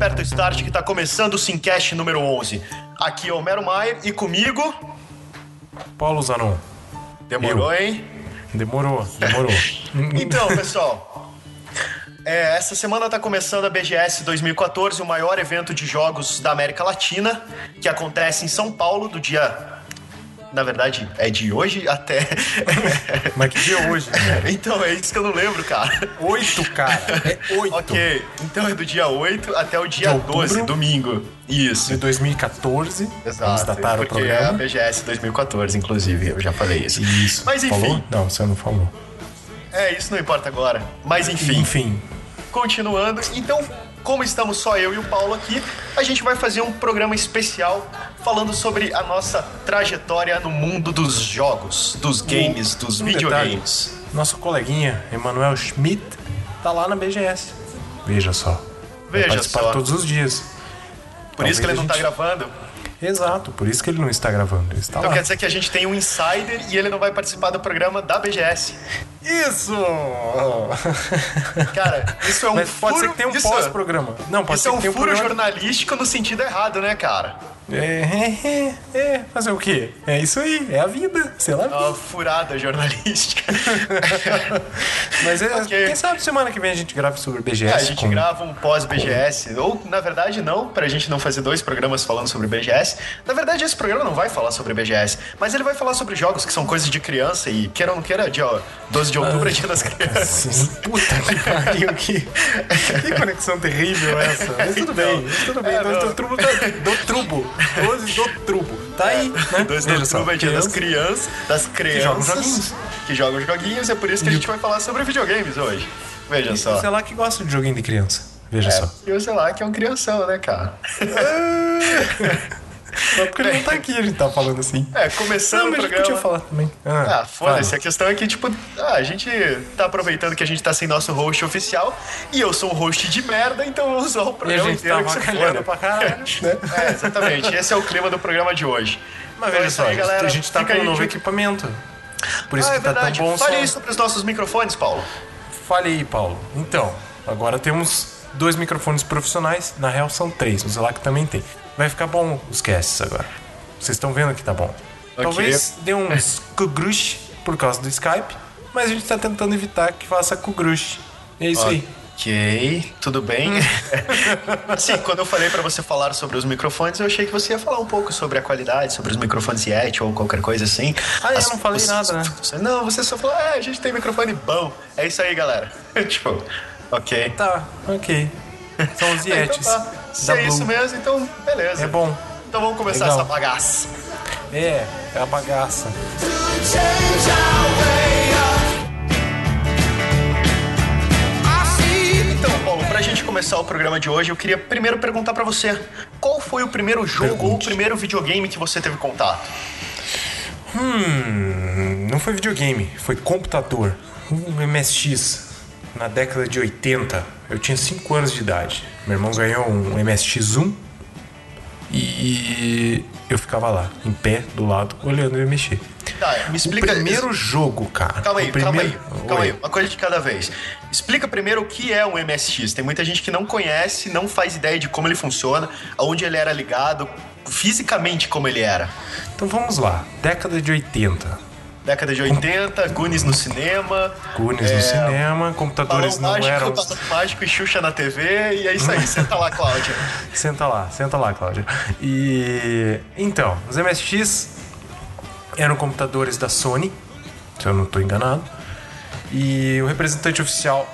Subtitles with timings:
[0.00, 2.62] aperta o start que tá começando o Simcast número 11.
[2.98, 4.74] Aqui é o Homero Maier e comigo...
[5.98, 6.56] Paulo Zanon.
[7.28, 7.82] Demorou, Eu.
[7.82, 8.04] hein?
[8.54, 9.52] Demorou, demorou.
[10.18, 11.30] Então, pessoal,
[12.24, 16.82] é, essa semana tá começando a BGS 2014, o maior evento de jogos da América
[16.82, 17.42] Latina,
[17.78, 19.79] que acontece em São Paulo do dia.
[20.52, 22.26] Na verdade, é de hoje até.
[23.36, 24.08] Mas que dia é hoje?
[24.50, 26.08] então, é isso que eu não lembro, cara.
[26.20, 27.00] Oito, cara.
[27.24, 27.74] É oito.
[27.76, 30.32] Ok, então é do dia 8 até o dia De outubro.
[30.48, 31.24] 12, domingo.
[31.48, 31.90] Isso.
[31.90, 33.04] De 2014.
[33.04, 34.58] Vamos Exato, datar o porque é a programa.
[34.58, 37.00] BGS 2014, inclusive, eu já falei isso.
[37.00, 37.42] Isso.
[37.46, 38.04] Mas enfim, Falou?
[38.10, 38.92] Não, você não falou.
[39.72, 40.82] é, isso não importa agora.
[41.04, 42.02] Mas enfim, Enfim.
[42.50, 43.20] continuando.
[43.34, 43.62] Então,
[44.02, 45.62] como estamos só eu e o Paulo aqui,
[45.96, 47.88] a gente vai fazer um programa especial
[48.24, 53.94] falando sobre a nossa trajetória no mundo dos jogos, dos games, dos um videogames.
[54.12, 56.02] Nosso coleguinha, Emanuel Schmidt,
[56.62, 57.52] tá lá na BGS.
[58.06, 58.60] Veja só.
[59.10, 59.72] Vai Veja participar só.
[59.72, 60.42] todos os dias.
[61.36, 62.50] Por isso que ele Talvez não tá gente- gravando.
[63.02, 64.66] Exato, por isso que ele não está gravando.
[64.72, 65.16] Ele está Então lá.
[65.16, 68.02] quer dizer que a gente tem um insider e ele não vai participar do programa
[68.02, 68.74] da BGS.
[69.22, 69.74] Isso!
[71.74, 73.00] Cara, isso é um Mas pode furo...
[73.00, 74.14] ser que tenha um isso- pós-programa.
[74.28, 75.28] Não, pode Isso ser é que um tenha um furo programa.
[75.28, 77.36] jornalístico no sentido errado, né, cara?
[77.76, 79.90] É, é, é, fazer o quê?
[80.06, 81.64] É isso aí, é a vida, sei lá.
[81.64, 83.52] É uma furada jornalística.
[85.24, 85.86] Mas é, Ok.
[85.86, 87.72] quem sabe semana que vem a gente grava sobre BGS.
[87.72, 89.54] É, a gente com- grava um pós-BGS.
[89.58, 92.96] Ou, na verdade, não, pra gente não fazer dois programas falando sobre BGS.
[93.26, 96.44] Na verdade, esse programa não vai falar sobre BGS, mas ele vai falar sobre jogos
[96.44, 98.46] que são coisas de criança e, queira ou não queira, dia
[98.90, 100.68] 12 de outubro é dia das crianças.
[100.82, 104.52] Puta que pariu, que, que conexão terrível essa.
[104.56, 105.74] Mas tudo bem, mas tudo bem.
[105.74, 105.98] É, não.
[106.08, 107.54] do trubo, do trubo.
[107.84, 108.76] 12 do trubo.
[108.96, 109.64] Tá aí, né?
[109.66, 112.74] 2 de Veja só, outubro é dia das criança- crianças, das crianças jogam joguinhos.
[113.06, 115.88] que jogam joguinhos, é por isso que a gente vai falar sobre videogames hoje.
[116.28, 116.80] Veja só.
[116.80, 118.22] Sei lá que gosta de joguinho de criança.
[118.52, 118.90] Veja só.
[119.06, 120.74] E lá que é um crianção, né, cara?
[123.16, 124.86] Só porque ele não tá aqui, a gente tá falando assim.
[124.94, 126.06] É, começando Não, o mas gente programa.
[126.16, 126.72] podia falar também.
[126.84, 127.70] Ah, foda-se.
[127.70, 127.76] fala.
[127.76, 129.30] A questão é que, tipo, ah, a gente
[129.76, 131.96] tá aproveitando que a gente tá sem nosso host oficial
[132.32, 134.64] e eu sou um host de merda, então eu vou usar o E a programa
[134.70, 135.62] gente inteiro tá que foda.
[135.62, 136.56] pra caralho, né?
[136.86, 137.54] É, exatamente.
[137.54, 139.00] Esse é o clima do programa de hoje.
[139.38, 140.26] Mas Então é veja isso só, aí, galera.
[140.26, 141.68] a gente tá com um novo de- equipamento.
[142.50, 143.18] Por isso Ah, é que tá verdade.
[143.18, 143.58] tão bom Fale som.
[143.62, 145.02] aí sobre os nossos microfones, Paulo.
[145.66, 146.38] Fale aí, Paulo.
[146.54, 146.94] Então,
[147.26, 149.74] agora temos dois microfones profissionais.
[149.78, 150.64] Na real, são três.
[150.64, 151.42] O Zelac também tem.
[151.76, 153.26] Vai ficar bom os casts agora.
[153.78, 154.74] Vocês estão vendo que tá bom.
[155.16, 158.34] Talvez dê uns kugrush por causa do Skype,
[158.74, 160.98] mas a gente tá tentando evitar que faça kugrush.
[161.40, 161.86] É isso aí.
[162.14, 163.50] Ok, tudo bem.
[164.78, 167.58] Sim, quando eu falei pra você falar sobre os microfones, eu achei que você ia
[167.58, 170.94] falar um pouco sobre a qualidade, sobre os microfones Yeti ou qualquer coisa assim.
[171.22, 172.22] Ah, eu As- não falei os- nada, né?
[172.42, 174.70] você- Não, você só falou, ah, a gente tem microfone bom.
[174.98, 175.72] É isso aí, galera.
[176.08, 176.42] tipo,
[176.90, 177.30] ok.
[177.30, 178.30] Tá, ok.
[178.98, 179.66] São os Yetis.
[179.66, 179.92] Então tá.
[180.14, 180.66] Se da é isso Blue.
[180.66, 181.84] mesmo, então beleza.
[181.84, 182.16] É bom.
[182.48, 183.20] Então vamos começar Legal.
[183.20, 183.88] essa bagaça.
[184.52, 184.84] É,
[185.14, 185.86] é a bagaça.
[192.32, 195.78] Então, Paulo, pra gente começar o programa de hoje, eu queria primeiro perguntar pra você:
[196.20, 197.66] qual foi o primeiro jogo ou o Pergunte.
[197.66, 199.48] primeiro videogame que você teve contato?
[200.74, 203.94] Hum, não foi videogame, foi computador.
[204.30, 205.49] Um MSX.
[206.00, 208.82] Na década de 80, eu tinha 5 anos de idade.
[209.06, 210.72] Meu irmão ganhou um MSX1
[211.92, 215.78] e eu ficava lá, em pé, do lado, olhando ele mexer.
[216.18, 216.94] Tá, me O explica.
[216.94, 218.22] primeiro jogo, cara.
[218.22, 218.98] Calma aí, o primeiro...
[218.98, 219.58] calma aí, calma aí, Oi.
[219.58, 220.50] uma coisa de cada vez.
[220.90, 222.72] Explica primeiro o que é um MSX.
[222.72, 225.68] Tem muita gente que não conhece, não faz ideia de como ele funciona,
[225.98, 227.06] aonde ele era ligado,
[227.46, 228.88] fisicamente como ele era.
[229.34, 231.49] Então vamos lá, década de 80.
[231.84, 234.12] Década de 80, Goonies no cinema.
[234.36, 236.74] Goonies no cinema, computadores não mágico, eram.
[237.08, 238.22] mágico e Xuxa na TV,
[238.54, 239.04] e é isso aí.
[239.08, 239.94] Senta lá, Cláudia.
[240.34, 241.64] Senta lá, senta lá, Cláudia.
[242.00, 244.50] E então, os MSX
[245.56, 246.92] eram computadores da Sony,
[247.58, 248.42] se eu não estou enganado.
[249.32, 250.86] E o representante oficial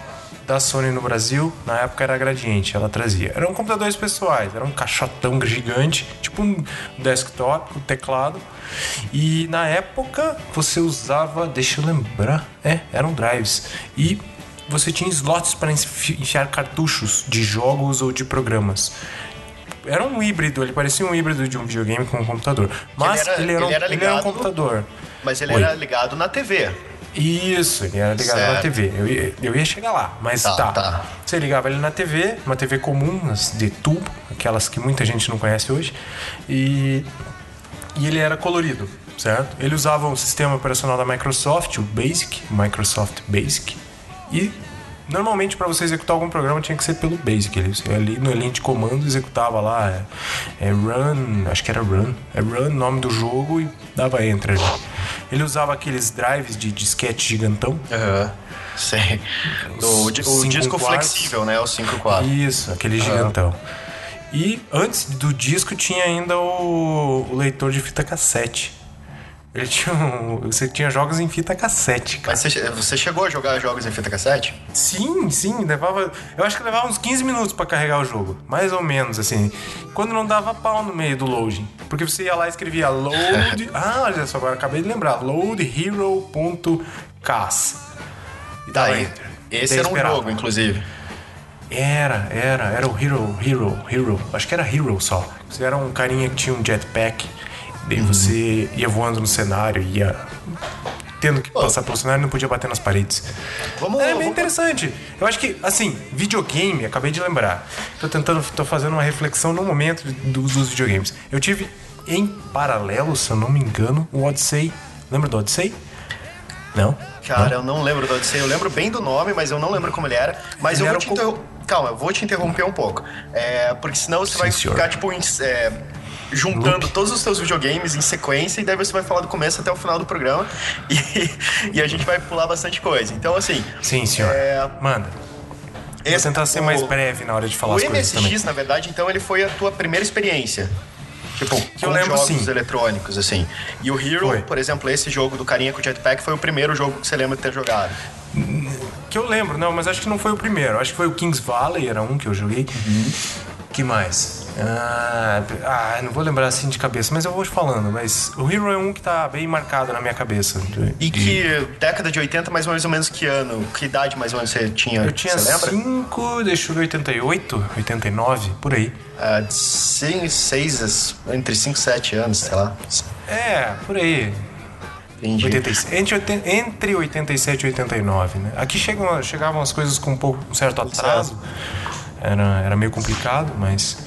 [0.47, 3.33] da Sony no Brasil, na época era a Gradiente, ela trazia.
[3.35, 6.65] Eram computadores pessoais, era um caixotão gigante, tipo um
[6.99, 8.41] desktop com teclado.
[9.13, 13.69] E na época você usava, deixa eu lembrar, é, eram drives.
[13.97, 14.21] E
[14.69, 18.93] você tinha slots para enfi- enfiar cartuchos de jogos ou de programas.
[19.87, 22.69] Era um híbrido, ele parecia um híbrido de um videogame com um computador.
[22.97, 24.85] Mas era- ele era, um, ele era ele era um ligado- computador.
[25.23, 25.63] Mas ele Oi.
[25.63, 26.71] era ligado na TV.
[27.15, 28.63] Isso, ele era ligado na Certo.
[28.63, 28.93] TV.
[28.99, 31.05] Eu ia, eu ia chegar lá, mas Tá, tá, tá.
[31.25, 35.39] Você ligava ele na TV, uma TV comum, de tubo, aquelas que muita gente não
[35.39, 35.95] conhece hoje,
[36.49, 37.05] e,
[37.99, 38.89] e ele era colorido,
[39.19, 39.57] certo?
[39.59, 43.77] Ele usava o sistema operacional da Microsoft, o Basic, Microsoft Basic,
[44.33, 44.51] e
[45.09, 47.57] Normalmente, para você executar algum programa, tinha que ser pelo Basic.
[47.57, 50.03] Ele, ali no linha de comando executava lá, é,
[50.67, 54.81] é Run, acho que era Run, é Run, nome do jogo e dava Enter ali.
[55.31, 57.79] Ele usava aqueles drives de disquete gigantão.
[57.91, 58.33] Aham.
[58.77, 59.21] Sei.
[59.81, 61.13] O, o disco quartos.
[61.13, 61.59] flexível, né?
[61.59, 62.29] O 5 4.
[62.29, 63.55] Isso, aquele gigantão.
[64.37, 68.71] E antes do disco tinha ainda o, o leitor de fita cassete.
[69.55, 72.37] Ele tinha um, você tinha jogos em fita cassete, cara.
[72.37, 74.53] Mas você, você chegou a jogar jogos em fita cassete?
[74.75, 76.13] Sim, sim, levava.
[76.37, 78.37] Eu acho que levava uns 15 minutos pra carregar o jogo.
[78.47, 79.51] Mais ou menos, assim.
[79.95, 81.67] Quando não dava pau no meio do loading.
[81.89, 83.71] Porque você ia lá e escrevia load.
[83.73, 85.23] ah, olha só, agora acabei de lembrar.
[85.23, 86.77] loadhero.cas.
[88.69, 89.31] E Daí, enter.
[89.51, 90.85] esse era um jogo, inclusive.
[91.71, 94.21] Era, era, era o Hero, Hero, Hero.
[94.33, 95.27] Acho que era Hero só.
[95.51, 97.29] Você era um carinha que tinha um jetpack.
[97.89, 98.07] Daí Uhum.
[98.07, 100.17] você ia voando no cenário, ia
[101.21, 103.23] tendo que passar pelo cenário e não podia bater nas paredes.
[103.81, 104.93] Vamos, É bem vamos- interessante.
[105.21, 107.67] Eu acho que, assim, videogame, acabei de lembrar.
[108.01, 111.15] Tô tentando, tô fazendo uma reflexão no momento dos, dos videogames.
[111.33, 111.69] Eu tive
[112.07, 114.73] em paralelo, se eu não me engano, o Odyssey.
[115.11, 115.75] Lembra do Odyssey?
[116.75, 116.97] Não?
[117.27, 118.41] Cara, eu não lembro do Odyssey.
[118.41, 120.41] Eu lembro bem do nome, mas eu não lembro como ele era.
[120.61, 121.41] Mas Ele eu era vou te co- interromper.
[121.67, 123.03] Calma, eu vou te interromper um pouco.
[123.33, 124.75] É, porque senão você Sim, vai senhor.
[124.75, 125.11] ficar, tipo,
[125.41, 125.73] é,
[126.33, 129.71] juntando todos os seus videogames em sequência e daí você vai falar do começo até
[129.71, 130.47] o final do programa
[130.91, 131.31] e,
[131.75, 133.13] e a gente vai pular bastante coisa.
[133.15, 133.65] Então, assim.
[133.83, 134.31] Sim, senhor.
[134.35, 135.09] É, Manda.
[136.09, 138.45] Vou tentar ser o- mais breve na hora de falar O as coisas MSX, também.
[138.45, 140.71] na verdade, então, ele foi a tua primeira experiência.
[141.37, 142.49] Tipo, eu com lembro, jogos sim.
[142.51, 143.47] eletrônicos, assim.
[143.83, 144.41] E o Hero, Foi.
[144.43, 147.37] por exemplo, esse jogo do carinha com jetpack foi o primeiro jogo que você lembra
[147.37, 147.91] de ter jogado.
[149.11, 150.79] Que eu lembro, não, mas acho que não foi o primeiro.
[150.79, 152.67] Acho que foi o Kings Valley, era um que eu joguei.
[152.87, 153.13] Uhum.
[153.73, 154.47] Que mais?
[154.59, 157.93] Ah, ah, não vou lembrar assim de cabeça, mas eu vou te falando.
[157.93, 160.63] Mas o Hero é um que tá bem marcado na minha cabeça.
[160.99, 161.45] E que
[161.79, 163.63] década de 80, mais ou menos que ano?
[163.75, 165.03] Que idade mais ou menos você tinha?
[165.03, 165.71] Eu tinha Você lembra?
[165.71, 168.93] 5, deixa eu ver, 88, 89, por aí.
[169.19, 172.75] Ah, de cinco, seis, entre 5 e 7 anos, sei lá.
[173.29, 174.33] É, por aí.
[175.19, 175.45] Entendi.
[175.47, 178.53] 86, entre, oiten- entre 87 e 89, né?
[178.57, 181.39] Aqui chegam, chegavam as coisas com um, pouco, um certo atraso.
[182.21, 183.99] Era, era meio complicado, mas.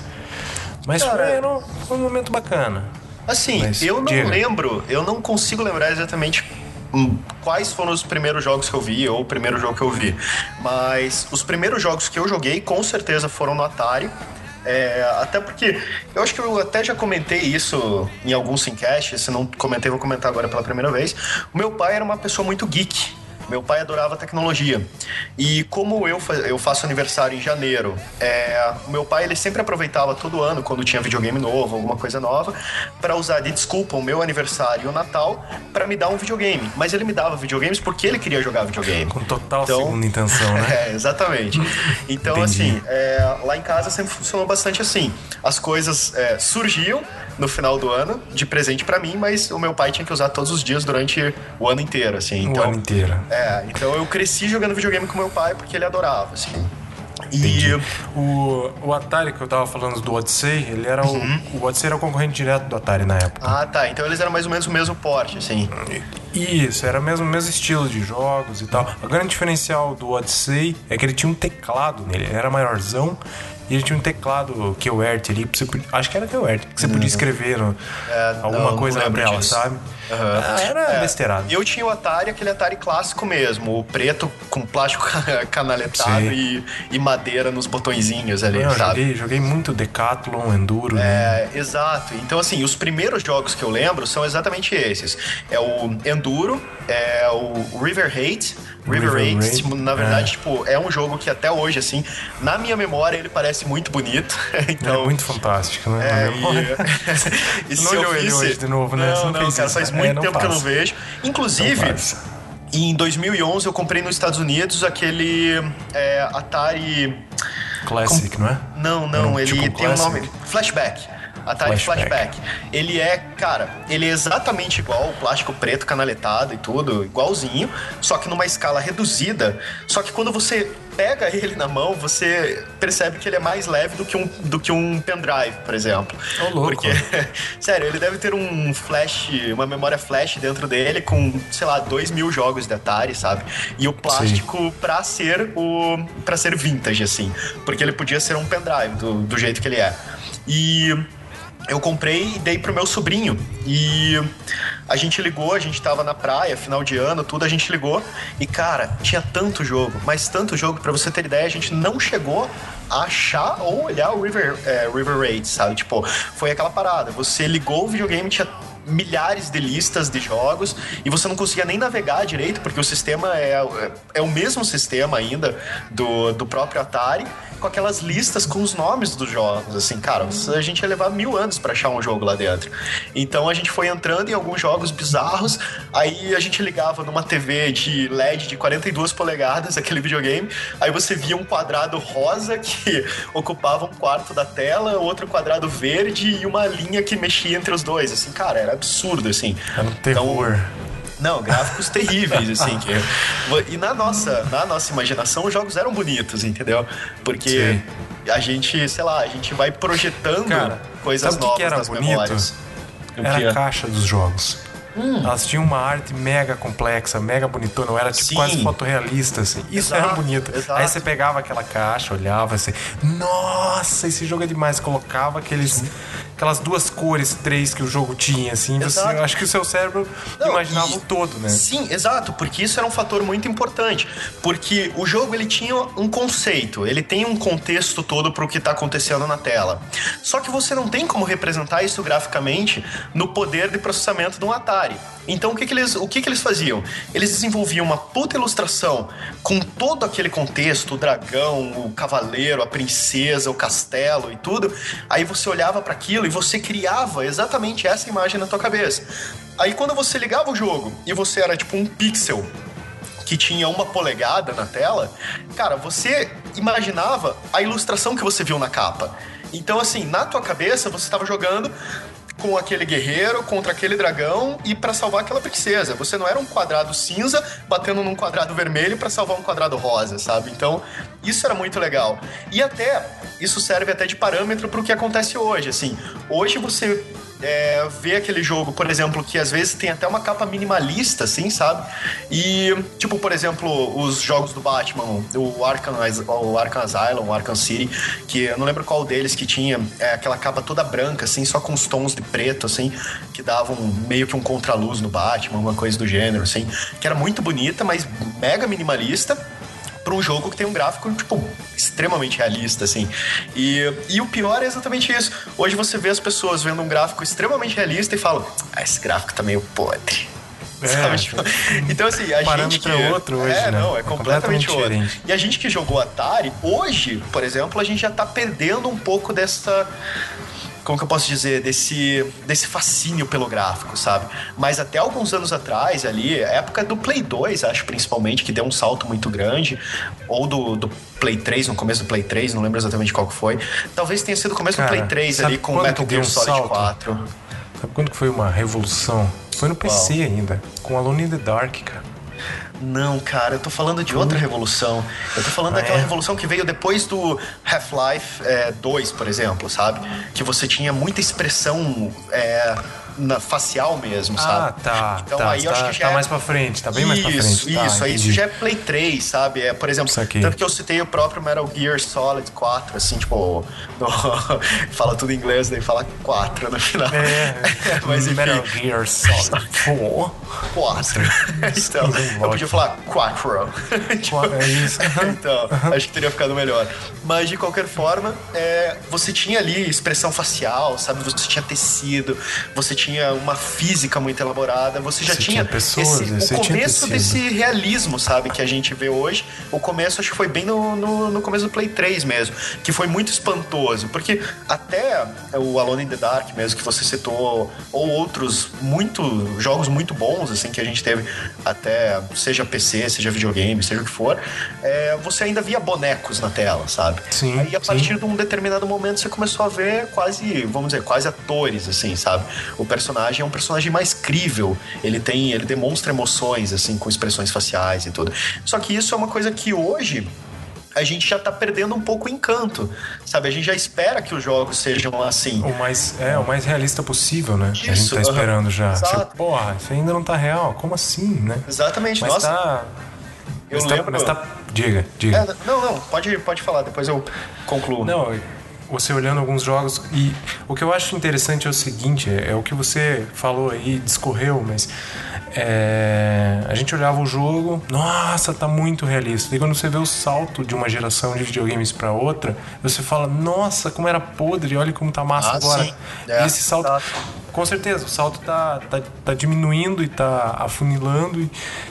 [0.86, 2.86] Mas Cara, foi, era um, um momento bacana.
[3.28, 4.28] Assim, Mas, eu não diga.
[4.28, 6.44] lembro, eu não consigo lembrar exatamente
[6.92, 9.92] hum, quais foram os primeiros jogos que eu vi ou o primeiro jogo que eu
[9.92, 10.16] vi.
[10.62, 14.10] Mas os primeiros jogos que eu joguei com certeza foram no Atari.
[14.66, 15.82] É, até porque
[16.14, 20.00] eu acho que eu até já comentei isso em alguns Simcast, se não comentei, vou
[20.00, 21.16] comentar agora pela primeira vez.
[21.54, 23.19] O meu pai era uma pessoa muito geek.
[23.50, 24.86] Meu pai adorava tecnologia.
[25.38, 30.14] E como eu, eu faço aniversário em janeiro, é, o meu pai ele sempre aproveitava
[30.16, 32.54] todo ano, quando tinha videogame novo, alguma coisa nova,
[33.02, 35.44] para usar de desculpa o meu aniversário e o Natal
[35.74, 36.70] para me dar um videogame.
[36.76, 39.10] Mas ele me dava videogames porque ele queria jogar videogame.
[39.10, 40.68] Com total Então- segunda intenção, né?
[40.90, 41.60] É, exatamente.
[42.08, 42.62] Então, Entendi.
[42.78, 45.12] assim, é, lá em casa sempre funcionou bastante assim.
[45.44, 47.02] As coisas é, surgiam
[47.40, 50.30] no final do ano de presente pra mim, mas o meu pai tinha que usar
[50.30, 52.48] todos os dias durante o ano inteiro, assim.
[52.48, 53.18] o Então, ano inteiro.
[53.32, 56.52] é, então eu cresci jogando videogame com meu pai porque ele adorava, assim.
[57.32, 57.70] Entendi.
[57.76, 57.82] E
[58.18, 61.18] O, o Atari que eu tava falando do Odyssey, ele era o.
[61.58, 63.42] O Odyssey era o concorrente direto do Atari na época.
[63.46, 63.90] ah, tá.
[63.90, 65.70] Então eles eram mais ou menos o mesmo porte, assim.
[66.34, 68.88] Isso, era mesmo o mesmo estilo de jogos e tal.
[69.04, 73.18] O grande diferencial do Odyssey é que ele tinha um teclado nele, ele era maiorzão
[73.70, 76.82] e ele tinha um teclado QWERTY ali, pra você, pod- acho que era QWERTY, que
[76.82, 77.76] você podia escrever no-
[78.10, 79.50] É, alguma não, coisa na tela, disso.
[79.56, 79.78] sabe?
[80.12, 81.46] Ah, era É, besteirado.
[81.50, 85.06] Eu tinha o Atari, aquele Atari clássico mesmo, o preto com plástico
[85.52, 89.02] canaletado e, e madeira nos botõezinhos ali, Eu sabe?
[89.02, 91.02] joguei, joguei muito Decathlon, Enduro, né?
[91.04, 92.14] É, exato.
[92.16, 95.18] Então, assim, os primeiros jogos que eu lembro são exatamente esses.
[95.52, 98.56] É o Enduro, é o River Hate.
[98.88, 100.32] River, Raid, tipo, na verdade, é.
[100.32, 102.04] tipo, é um jogo que até hoje, assim,
[102.42, 104.36] na minha memória ele parece muito bonito.
[104.54, 106.08] Ele então, é muito fantástico, né?
[106.10, 106.78] é, Na memória.
[107.70, 109.12] e, e se não eu visse- hoje de novo, né?
[109.14, 110.94] Não, não não, cara, faz É, muito não tempo que eu não vejo.
[111.24, 111.96] Inclusive,
[112.74, 115.62] em 2011 eu comprei nos Estados Unidos aquele
[115.94, 117.16] é, Atari...
[117.86, 118.58] Classic, não é?
[118.76, 120.30] Não, não, Não, ele tipo tem um nome.
[120.46, 121.19] Flashback.
[121.46, 122.36] Atari Flashback.
[122.36, 122.38] Flashback.
[122.72, 127.70] Ele é, cara, ele é exatamente igual o plástico preto canaletado e tudo, igualzinho,
[128.02, 129.60] só que numa escala reduzida.
[129.88, 133.96] Só que quando você pega ele na mão, você percebe que ele é mais leve
[133.96, 136.18] do que um, do que um pendrive, por exemplo.
[136.42, 136.70] Ô, louco.
[136.74, 136.90] Porque,
[137.60, 142.12] sério, ele deve ter um flash, uma memória flash dentro dele com, sei lá, dois
[142.12, 143.44] mil jogos de Atari, sabe?
[143.78, 145.98] E o plástico pra ser o.
[146.26, 147.32] para ser vintage, assim.
[147.66, 149.96] Porque ele podia ser um pendrive do, do jeito que ele é.
[150.46, 150.94] E.
[151.70, 153.38] eu comprei e dei pro meu sobrinho.
[153.66, 154.20] E
[154.88, 158.02] a gente ligou, a gente tava na praia, final de ano, tudo, a gente ligou.
[158.40, 162.00] E, cara, tinha tanto jogo, mas tanto jogo, para você ter ideia, a gente não
[162.00, 162.50] chegou
[162.90, 165.76] a achar ou olhar o River, é, River Raid, sabe?
[165.76, 167.12] Tipo, foi aquela parada.
[167.12, 168.48] Você ligou o videogame, tinha
[168.88, 173.38] milhares de listas de jogos e você não conseguia nem navegar direito, porque o sistema
[173.38, 175.56] é, é, é o mesmo sistema ainda
[175.92, 177.28] do, do próprio Atari
[177.60, 179.76] com aquelas listas com os nomes dos jogos.
[179.76, 182.72] Assim, cara, a gente ia levar mil anos para achar um jogo lá dentro.
[183.14, 185.60] Então a gente foi entrando em alguns jogos bizarros,
[185.94, 190.50] aí a gente ligava numa TV de LED de 42 polegadas, aquele videogame,
[190.80, 196.40] aí você via um quadrado rosa que ocupava um quarto da tela, outro quadrado verde
[196.42, 198.12] e uma linha que mexia entre os dois.
[198.12, 199.56] Assim, cara, era absurdo, assim.
[199.78, 200.54] Era um terror.
[200.54, 200.89] Então,
[201.20, 202.78] não, gráficos terríveis, assim.
[202.80, 202.94] Que...
[203.72, 206.86] E na nossa, na nossa imaginação, os jogos eram bonitos, entendeu?
[207.24, 207.82] Porque
[208.26, 208.32] Sim.
[208.32, 212.08] a gente, sei lá, a gente vai projetando Cara, coisas novas que era nas bonito?
[212.08, 212.54] memórias.
[213.18, 214.70] Era a caixa dos jogos.
[214.98, 215.22] Hum.
[215.24, 219.64] Elas tinham uma arte mega complexa, mega bonitona, era tipo, quase fotorrealista, assim.
[219.72, 220.52] Isso exato, era bonito.
[220.56, 220.80] Exato.
[220.80, 222.74] Aí você pegava aquela caixa, olhava assim,
[223.04, 224.80] nossa, esse jogo é demais.
[224.80, 225.84] Colocava aqueles,
[226.40, 228.80] aquelas duas cores, três que o jogo tinha, assim.
[228.80, 230.08] Você, eu acho que o seu cérebro
[230.40, 231.50] Não, imaginava e, o todo, né?
[231.50, 234.08] Sim, exato, porque isso era um fator muito importante.
[234.42, 238.58] Porque o jogo ele tinha um conceito, ele tem um contexto todo para o que
[238.58, 239.82] está acontecendo na tela.
[240.24, 244.54] Só que você não tem como representar isso graficamente no poder de processamento de um
[244.54, 244.96] Atari.
[245.28, 246.82] Então o que, que eles, o que, que eles faziam?
[247.14, 249.10] Eles desenvolviam uma puta ilustração
[249.44, 254.74] com todo aquele contexto, o dragão, o cavaleiro, a princesa, o castelo e tudo.
[255.10, 259.04] Aí você olhava para aquilo e você criava exatamente essa imagem na tua cabeça.
[259.58, 262.46] Aí quando você ligava o jogo e você era tipo um pixel
[263.26, 265.12] que tinha uma polegada na tela,
[265.56, 269.16] cara, você imaginava a ilustração que você viu na capa.
[269.52, 271.72] Então, assim, na tua cabeça você estava jogando
[272.40, 275.94] com aquele guerreiro contra aquele dragão e para salvar aquela princesa.
[275.96, 280.18] Você não era um quadrado cinza batendo num quadrado vermelho para salvar um quadrado rosa,
[280.18, 280.50] sabe?
[280.50, 280.82] Então,
[281.24, 282.20] isso era muito legal.
[282.52, 283.06] E até
[283.40, 285.98] isso serve até de parâmetro para o que acontece hoje, assim.
[286.30, 287.06] Hoje você
[287.42, 291.50] é, ver aquele jogo, por exemplo, que às vezes tem até uma capa minimalista, assim,
[291.50, 291.90] sabe?
[292.30, 295.96] E, tipo, por exemplo, os jogos do Batman, o Arkham,
[296.28, 297.90] o Arkham Asylum, o Arkham City,
[298.28, 301.60] que eu não lembro qual deles que tinha é, aquela capa toda branca, assim, só
[301.60, 302.92] com os tons de preto, assim,
[303.34, 303.76] que davam
[304.08, 306.68] meio que um contraluz no Batman, uma coisa do gênero, assim,
[307.00, 308.08] que era muito bonita, mas
[308.42, 309.38] mega minimalista
[310.10, 311.48] para um jogo que tem um gráfico, tipo,
[311.78, 313.08] extremamente realista, assim.
[313.56, 315.32] E, e o pior é exatamente isso.
[315.56, 318.44] Hoje você vê as pessoas vendo um gráfico extremamente realista e falam,
[318.76, 320.28] ah, esse gráfico tá meio podre.
[320.82, 321.36] É, tipo,
[321.90, 322.80] então, assim, a gente.
[322.80, 323.54] Que, é outro hoje.
[323.54, 323.80] É, né?
[323.80, 324.90] não, é, é completamente, completamente outro.
[324.90, 325.22] Diferente.
[325.28, 328.98] E a gente que jogou Atari, hoje, por exemplo, a gente já tá perdendo um
[328.98, 329.88] pouco dessa
[330.90, 334.26] como que eu posso dizer, desse, desse fascínio pelo gráfico, sabe?
[334.58, 338.72] Mas até alguns anos atrás, ali, época do Play 2, acho principalmente, que deu um
[338.72, 339.78] salto muito grande,
[340.28, 343.36] ou do, do Play 3, no começo do Play 3, não lembro exatamente qual que
[343.36, 343.60] foi.
[343.94, 346.52] Talvez tenha sido o começo Cara, do Play 3 ali com Metal Gear um Solid
[346.54, 346.70] salto?
[346.70, 347.20] 4.
[347.82, 349.32] Sabe quando que foi uma revolução?
[349.58, 352.09] Foi no PC ainda, com Alone in the Dark, cara.
[352.82, 355.04] Não, cara, eu tô falando de outra revolução.
[355.36, 356.02] Eu tô falando ah, daquela é?
[356.02, 360.00] revolução que veio depois do Half-Life é, 2, por exemplo, sabe?
[360.34, 362.76] Que você tinha muita expressão é,
[363.20, 364.56] na, facial mesmo, ah, sabe?
[364.56, 365.22] Ah, tá.
[365.26, 366.14] Então tá, aí eu tá, acho que já tá é...
[366.14, 367.46] mais pra frente, tá bem isso, mais pra frente.
[367.46, 368.04] Isso, tá, isso.
[368.04, 369.62] Aí isso já é Play 3, sabe?
[369.62, 373.66] É, por exemplo, tanto que eu citei o próprio Metal Gear Solid 4, assim, tipo,
[374.00, 374.08] no...
[374.92, 377.10] fala tudo em inglês, daí fala 4 no final.
[377.14, 377.56] É,
[378.06, 378.36] mas enfim.
[378.36, 380.36] Metal Gear Solid 4.
[380.74, 381.22] 4.
[381.78, 382.10] então,
[382.42, 383.74] eu podia falar 4.
[384.22, 385.00] tipo, é isso.
[385.30, 386.88] então, acho que teria ficado melhor.
[387.24, 391.24] Mas de qualquer forma, é, você tinha ali expressão facial, sabe?
[391.24, 392.38] Você tinha tecido,
[392.76, 396.58] você tinha tinha uma física muito elaborada, você já você tinha, tinha pessoas, esse, o
[396.60, 399.44] começo desse realismo, sabe, que a gente vê hoje.
[399.72, 402.92] O começo acho que foi bem no, no, no, começo do Play 3 mesmo, que
[402.92, 408.10] foi muito espantoso, porque até o Alone in the Dark mesmo que você citou, ou
[408.10, 411.26] outros muito jogos muito bons assim que a gente teve
[411.66, 414.38] até seja PC, seja videogame, seja o que for,
[414.84, 417.22] é, você ainda via bonecos na tela, sabe?
[417.32, 417.60] Sim.
[417.60, 418.18] Aí a partir sim.
[418.18, 422.44] de um determinado momento você começou a ver quase, vamos dizer, quase atores assim, sabe?
[422.78, 424.78] O personagem é um personagem mais crível.
[425.02, 428.32] Ele tem, ele demonstra emoções, assim, com expressões faciais e tudo.
[428.66, 430.28] Só que isso é uma coisa que hoje
[430.94, 432.90] a gente já tá perdendo um pouco o encanto,
[433.26, 433.48] sabe?
[433.48, 435.62] A gente já espera que os jogos sejam assim.
[435.64, 437.72] O mais, é, o mais realista possível, né?
[437.74, 438.72] Isso, a gente tá esperando uh -huh.
[438.72, 438.94] já.
[438.94, 440.74] Tipo, porra, isso ainda não tá real.
[440.74, 441.58] Como assim, né?
[441.68, 442.22] Exatamente.
[442.22, 442.50] Mas Nossa.
[442.50, 442.84] tá...
[443.70, 444.06] Eu mas lembro...
[444.06, 444.48] Tá, mas tá...
[444.74, 445.38] Diga, diga.
[445.38, 447.24] É, não, não, pode, pode falar, depois eu
[447.66, 448.04] concluo.
[448.04, 448.34] Não,
[448.90, 450.34] você olhando alguns jogos e
[450.68, 454.00] o que eu acho interessante é o seguinte, é, é o que você falou aí,
[454.00, 454.90] discorreu, mas
[455.56, 459.56] é, a gente olhava o jogo, nossa, tá muito realista.
[459.56, 463.28] E quando você vê o salto de uma geração de videogames para outra, você fala,
[463.28, 465.96] nossa, como era podre, olha como tá massa Ah, agora.
[466.28, 466.90] É, esse salto,
[467.52, 471.50] com certeza, o salto tá, tá, tá diminuindo e tá afunilando e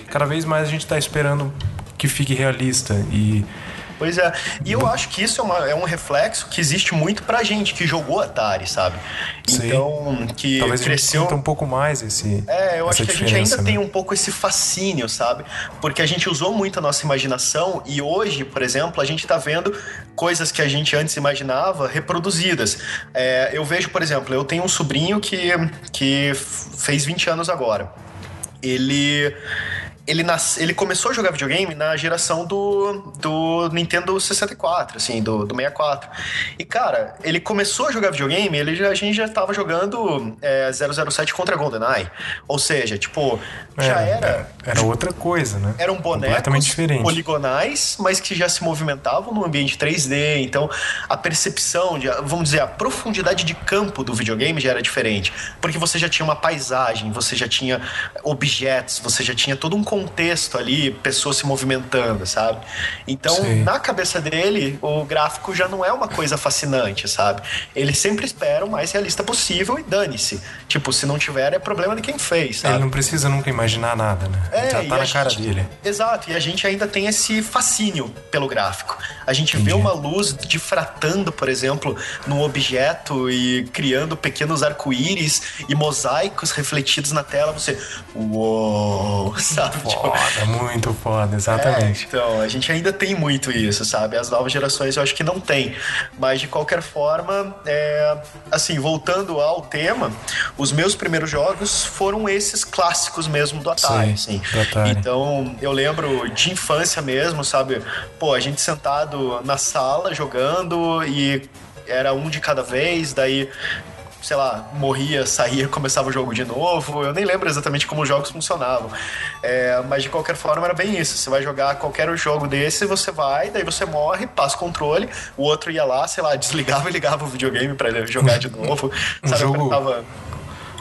[0.09, 1.53] cada vez mais a gente tá esperando
[1.97, 3.45] que fique realista e
[3.99, 4.33] Pois é.
[4.65, 7.75] E eu acho que isso é, uma- é um reflexo que existe muito pra gente
[7.75, 8.97] que jogou Atari, sabe?
[9.47, 9.67] Sim.
[9.67, 11.23] Então, que talvez a gente cresceu.
[11.23, 13.63] sinta um pouco mais esse É, eu acho que a gente ainda né?
[13.65, 15.45] tem um pouco esse fascínio, sabe?
[15.81, 19.37] Porque a gente usou muito a nossa imaginação e hoje, por exemplo, a gente tá
[19.37, 19.77] vendo
[20.15, 22.79] coisas que a gente antes imaginava reproduzidas.
[23.13, 25.53] É, eu vejo, por exemplo, eu tenho um sobrinho que,
[25.93, 27.91] que fez 20 anos agora.
[28.63, 29.35] Ele.
[30.09, 35.45] Ele, nas, ele começou a jogar videogame na geração do, do Nintendo 64, assim, do,
[35.45, 36.09] do 64.
[36.59, 41.35] E, cara, ele começou a jogar videogame, ele a gente já tava jogando é, 007
[41.35, 42.11] contra GoldenEye.
[42.47, 43.39] Ou seja, tipo,
[43.77, 45.75] já É, era era outra coisa, né?
[45.79, 47.03] eram bonecos completamente diferente.
[47.03, 50.39] poligonais, mas que já se movimentavam no ambiente 3D.
[50.39, 50.71] Então,
[51.09, 55.33] a percepção, de, vamos dizer, a profundidade de campo do videogame já era diferente.
[55.61, 57.81] Porque você já tinha uma paisagem, você já tinha
[58.23, 62.61] objetos, você já tinha todo um contexto ali, pessoas se movimentando, sabe?
[63.07, 63.63] Então, Sim.
[63.63, 67.43] na cabeça dele, o gráfico já não é uma coisa fascinante, sabe?
[67.75, 70.41] Ele sempre espera o mais realista possível e dane-se.
[70.69, 72.75] Tipo, se não tiver, é problema de quem fez, sabe?
[72.75, 74.39] Ele não precisa nunca imaginar nada, né?
[74.53, 75.67] É, já tá na cara gente- dele.
[75.85, 78.97] Exato, e a gente ainda tem esse fascínio pelo gráfico.
[79.27, 85.75] A gente vê uma luz difratando, por exemplo, num objeto e criando pequenos arco-íris e
[85.75, 87.53] mosaicos refletidos na tela.
[87.53, 87.79] Você,
[88.15, 89.77] uou, sabe?
[89.89, 92.05] Tipo, Foda, muito foda, exatamente.
[92.05, 94.17] é, então, a gente ainda tem muito isso, sabe?
[94.17, 95.75] As novas gerações eu acho que não tem.
[96.19, 98.19] Mas de qualquer forma, é,
[98.51, 100.13] assim, voltando ao tema,
[100.57, 104.43] os meus primeiros jogos foram esses clássicos mesmo do Atari, Sim, assim.
[104.53, 104.91] do Atari.
[104.91, 107.83] Então, eu lembro de infância mesmo, sabe?
[108.19, 111.49] Pô, a gente sentado na sala jogando e
[111.87, 113.49] era um de cada vez, daí
[114.29, 117.03] sei lá, morria, saía, começava o jogo de novo.
[117.03, 118.91] Eu nem lembro exatamente como os jogos funcionavam.
[119.43, 121.17] É, mas de qualquer forma era bem isso.
[121.17, 125.45] Você vai jogar qualquer jogo desse, você vai, daí você morre, passa o controle, o
[125.45, 128.93] outro ia lá, sei lá, desligava e ligava o videogame pra ele jogar de novo.
[129.25, 130.05] Um Sabe, jogo- O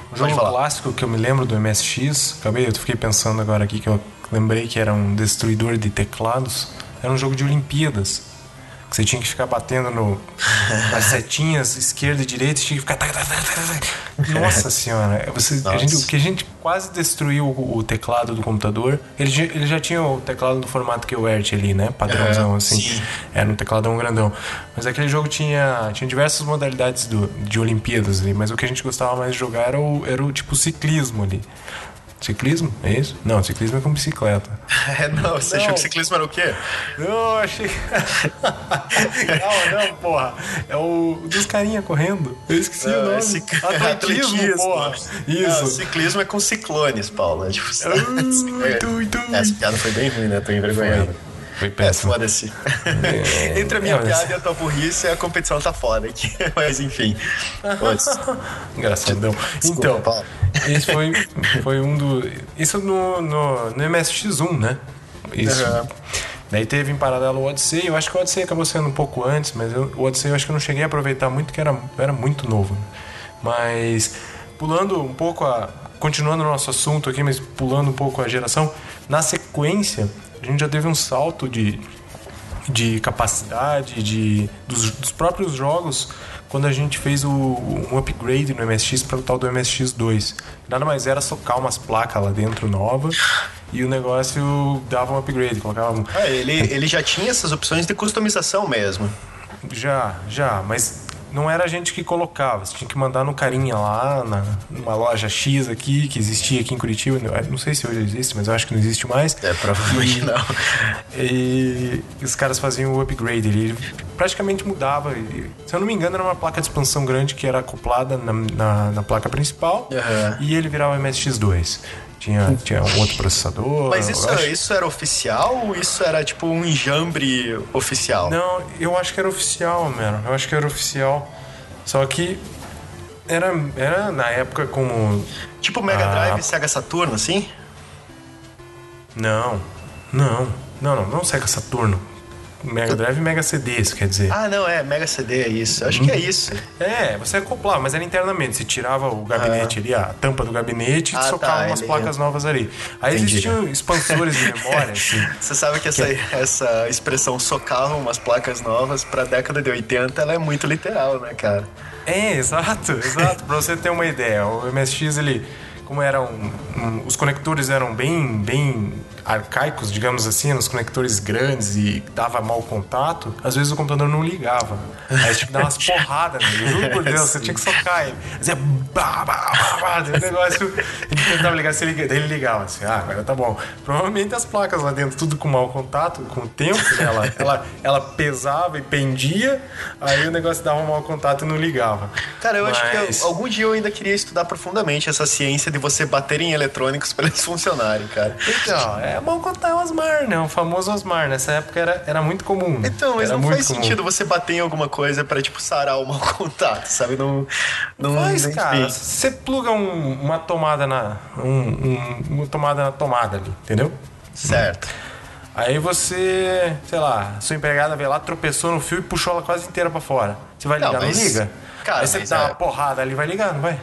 [0.09, 3.79] Pode jogo clássico que eu me lembro do MSX, acabei, eu fiquei pensando agora aqui
[3.79, 3.97] que eu
[4.29, 6.67] lembrei que era um destruidor de teclados,
[7.01, 8.23] era um jogo de Olimpíadas.
[8.89, 10.19] Que você tinha que ficar batendo no,
[10.91, 12.97] nas setinhas esquerda e direita, tinha que ficar.
[14.41, 15.77] Nossa senhora, você, a Nossa.
[15.79, 18.99] gente, o que a gente quase destruiu o, o teclado do computador.
[19.19, 21.89] Ele, já- ele já tinha o teclado do formato que o ERT ali, né?
[21.97, 22.79] Padrãozão É, assim.
[22.81, 23.01] sim.
[23.33, 24.31] Era um tecladão grandão.
[24.75, 28.67] Mas aquele jogo tinha, tinha diversas modalidades do, de Olimpíadas ali, mas o que a
[28.67, 31.41] gente gostava mais de jogar era o, era o tipo ciclismo ali.
[32.19, 32.73] Ciclismo?
[32.83, 33.15] É isso?
[33.23, 34.49] Não, ciclismo é com bicicleta.
[34.99, 35.63] É, não, você Não.
[35.63, 36.53] achou que ciclismo era o quê?
[36.97, 37.67] Não, achei.
[38.41, 40.33] não, não, porra.
[40.67, 42.37] É o dos carinha correndo.
[42.49, 43.15] Eu esqueci o Não, nome.
[43.17, 44.95] é cic- Atletismo, porra.
[45.27, 45.67] Não, Isso.
[45.67, 47.45] ciclismo é com ciclones, Paulo.
[47.47, 47.67] É, tipo,
[48.79, 49.09] tui.
[49.33, 50.39] Essa piada foi bem ruim, né?
[50.39, 51.05] Tô envergonhado.
[51.05, 51.26] Foi
[51.61, 52.11] É, péssimo.
[52.13, 52.51] foda-se.
[53.55, 56.31] Entre a minha É, piada e a tua burrice, a competição tá foda aqui.
[56.55, 57.15] Mas enfim.
[58.77, 59.35] Engraçadão.
[59.63, 60.01] Então,
[60.67, 61.11] esse foi,
[61.63, 62.29] foi um do.
[62.57, 64.77] Isso no, no, no MSX1, né?
[65.33, 65.63] Isso.
[65.63, 65.87] Uhum.
[66.49, 67.87] Daí teve em paralelo o Odyssey.
[67.87, 70.35] Eu acho que o Odyssey acabou sendo um pouco antes, mas eu- o Odyssey eu
[70.35, 72.77] acho que eu não cheguei a aproveitar muito, que era, era muito novo.
[73.43, 74.15] Mas
[74.57, 75.69] pulando um pouco a.
[75.99, 78.71] Continuando o nosso assunto aqui, mas pulando um pouco a geração,
[79.09, 80.07] na sequência,
[80.41, 81.79] a gente já teve um salto de,
[82.69, 86.09] de capacidade de, dos, dos próprios jogos
[86.49, 90.35] quando a gente fez o, um upgrade no MSX para o tal do MSX2.
[90.69, 93.17] Nada mais era socar umas placas lá dentro novas
[93.73, 97.85] e o negócio dava um upgrade, colocava um- Ah, ele, ele já tinha essas opções
[97.85, 99.09] de customização mesmo.
[99.73, 103.75] já, já, mas não era a gente que colocava, você tinha que mandar no carinha
[103.75, 107.99] lá, na, numa loja X aqui, que existia aqui em Curitiba, não- sei se hoje
[107.99, 109.35] existe, mas eu acho que não existe mais.
[109.43, 110.35] É, provavelmente não.
[111.19, 113.75] E os caras faziam o upgrade, ele
[114.15, 115.13] praticamente mudava.
[115.13, 118.17] e, se eu não me engano, era uma placa de expansão grande que era acoplada
[118.17, 120.37] na, na, na placa principal Aham.
[120.39, 121.79] e ele virava MSX2.
[122.19, 123.89] Tinha, tinha um outro processador.
[123.89, 128.29] Mas isso, isso era oficial ou isso era tipo um enjambre oficial?
[128.29, 130.23] Não, eu acho que era oficial, mano.
[130.25, 131.31] Eu acho que era oficial.
[131.85, 132.39] Só que
[133.27, 135.23] era, era na época como.
[135.61, 136.11] Tipo Mega Ah.
[136.11, 137.47] Drive e Sega Saturno, assim?
[139.15, 139.59] Não,
[140.11, 140.47] não,
[140.81, 141.99] não, não, não Sega Saturno.
[142.67, 144.31] Mega Drive e Mega CD, isso quer dizer.
[144.31, 145.85] Ah, não, é Mega CD, é isso.
[145.85, 146.51] Acho que é isso.
[146.79, 148.57] É, você acoplava, mas era internamente.
[148.57, 152.17] Você tirava o gabinete ali, a tampa do gabinete e Ah, socava tá, umas placas
[152.17, 152.69] novas ali.
[153.01, 153.31] Aí Entendi.
[153.31, 155.25] existiam expansores de memória, assim.
[155.39, 160.33] Você sabe que essa, essa expressão socavam umas placas novas pra década de 80, ela
[160.33, 161.63] é muito literal, né, cara?
[162.05, 163.43] É, exato, exato.
[163.43, 165.45] pra você ter uma ideia, o MSX, ele,
[165.85, 166.25] como eram.
[166.77, 168.93] um, os conectores eram bem, bem
[169.27, 174.07] arcaicos, digamos assim, eram os conectores grandes e dava mau contato, às vezes o computador
[174.07, 174.77] não ligava.
[175.09, 176.67] Aí que dar umas porradas nele.
[176.67, 178.15] Juro por Deus, você tinha que socar ele.
[178.37, 179.23] Fazia bah,
[180.01, 180.73] daí o negócio.
[181.11, 183.57] Ele tentava ligar, você liga, ele ligava assim, ah, agora tá bom.
[183.85, 187.03] Provavelmente as placas lá dentro, tudo com mau contato, com o tempo, né?
[187.03, 189.61] ela, ela, ela pesava e pendia,
[189.99, 192.09] aí o negócio dava um mau contato e não ligava.
[192.41, 195.71] Cara, eu acho Mas- que eu- algum dia eu ainda queria estudar profundamente essa ciência
[195.71, 198.35] de você bater em eletrônicos pra eles funcionarem, cara.
[198.63, 200.39] Então, é bom contar o Osmar, né?
[200.39, 201.27] O famoso Osmar.
[201.29, 202.81] Nessa época era, era muito comum.
[202.83, 203.81] Então, mas era não faz comum.
[203.81, 207.15] sentido você bater em alguma coisa pra, tipo, sarar o mau contato, sabe?
[207.15, 207.45] Não.
[207.97, 208.89] não Faz, cara.
[208.89, 211.17] Você pluga um- uma tomada na.
[211.37, 213.91] um- um- uma tomada na tomada ali, entendeu?
[214.33, 214.87] Certo.
[215.55, 219.67] Aí você, sei lá, sua empregada veio lá, tropeçou no fio e puxou ela quase
[219.67, 220.37] inteira pra fora.
[220.59, 221.49] Você vai Não, ligar, não, mas- liga?
[221.83, 223.79] cara, Aí você dá é- uma porrada ali, vai ligar, não vai?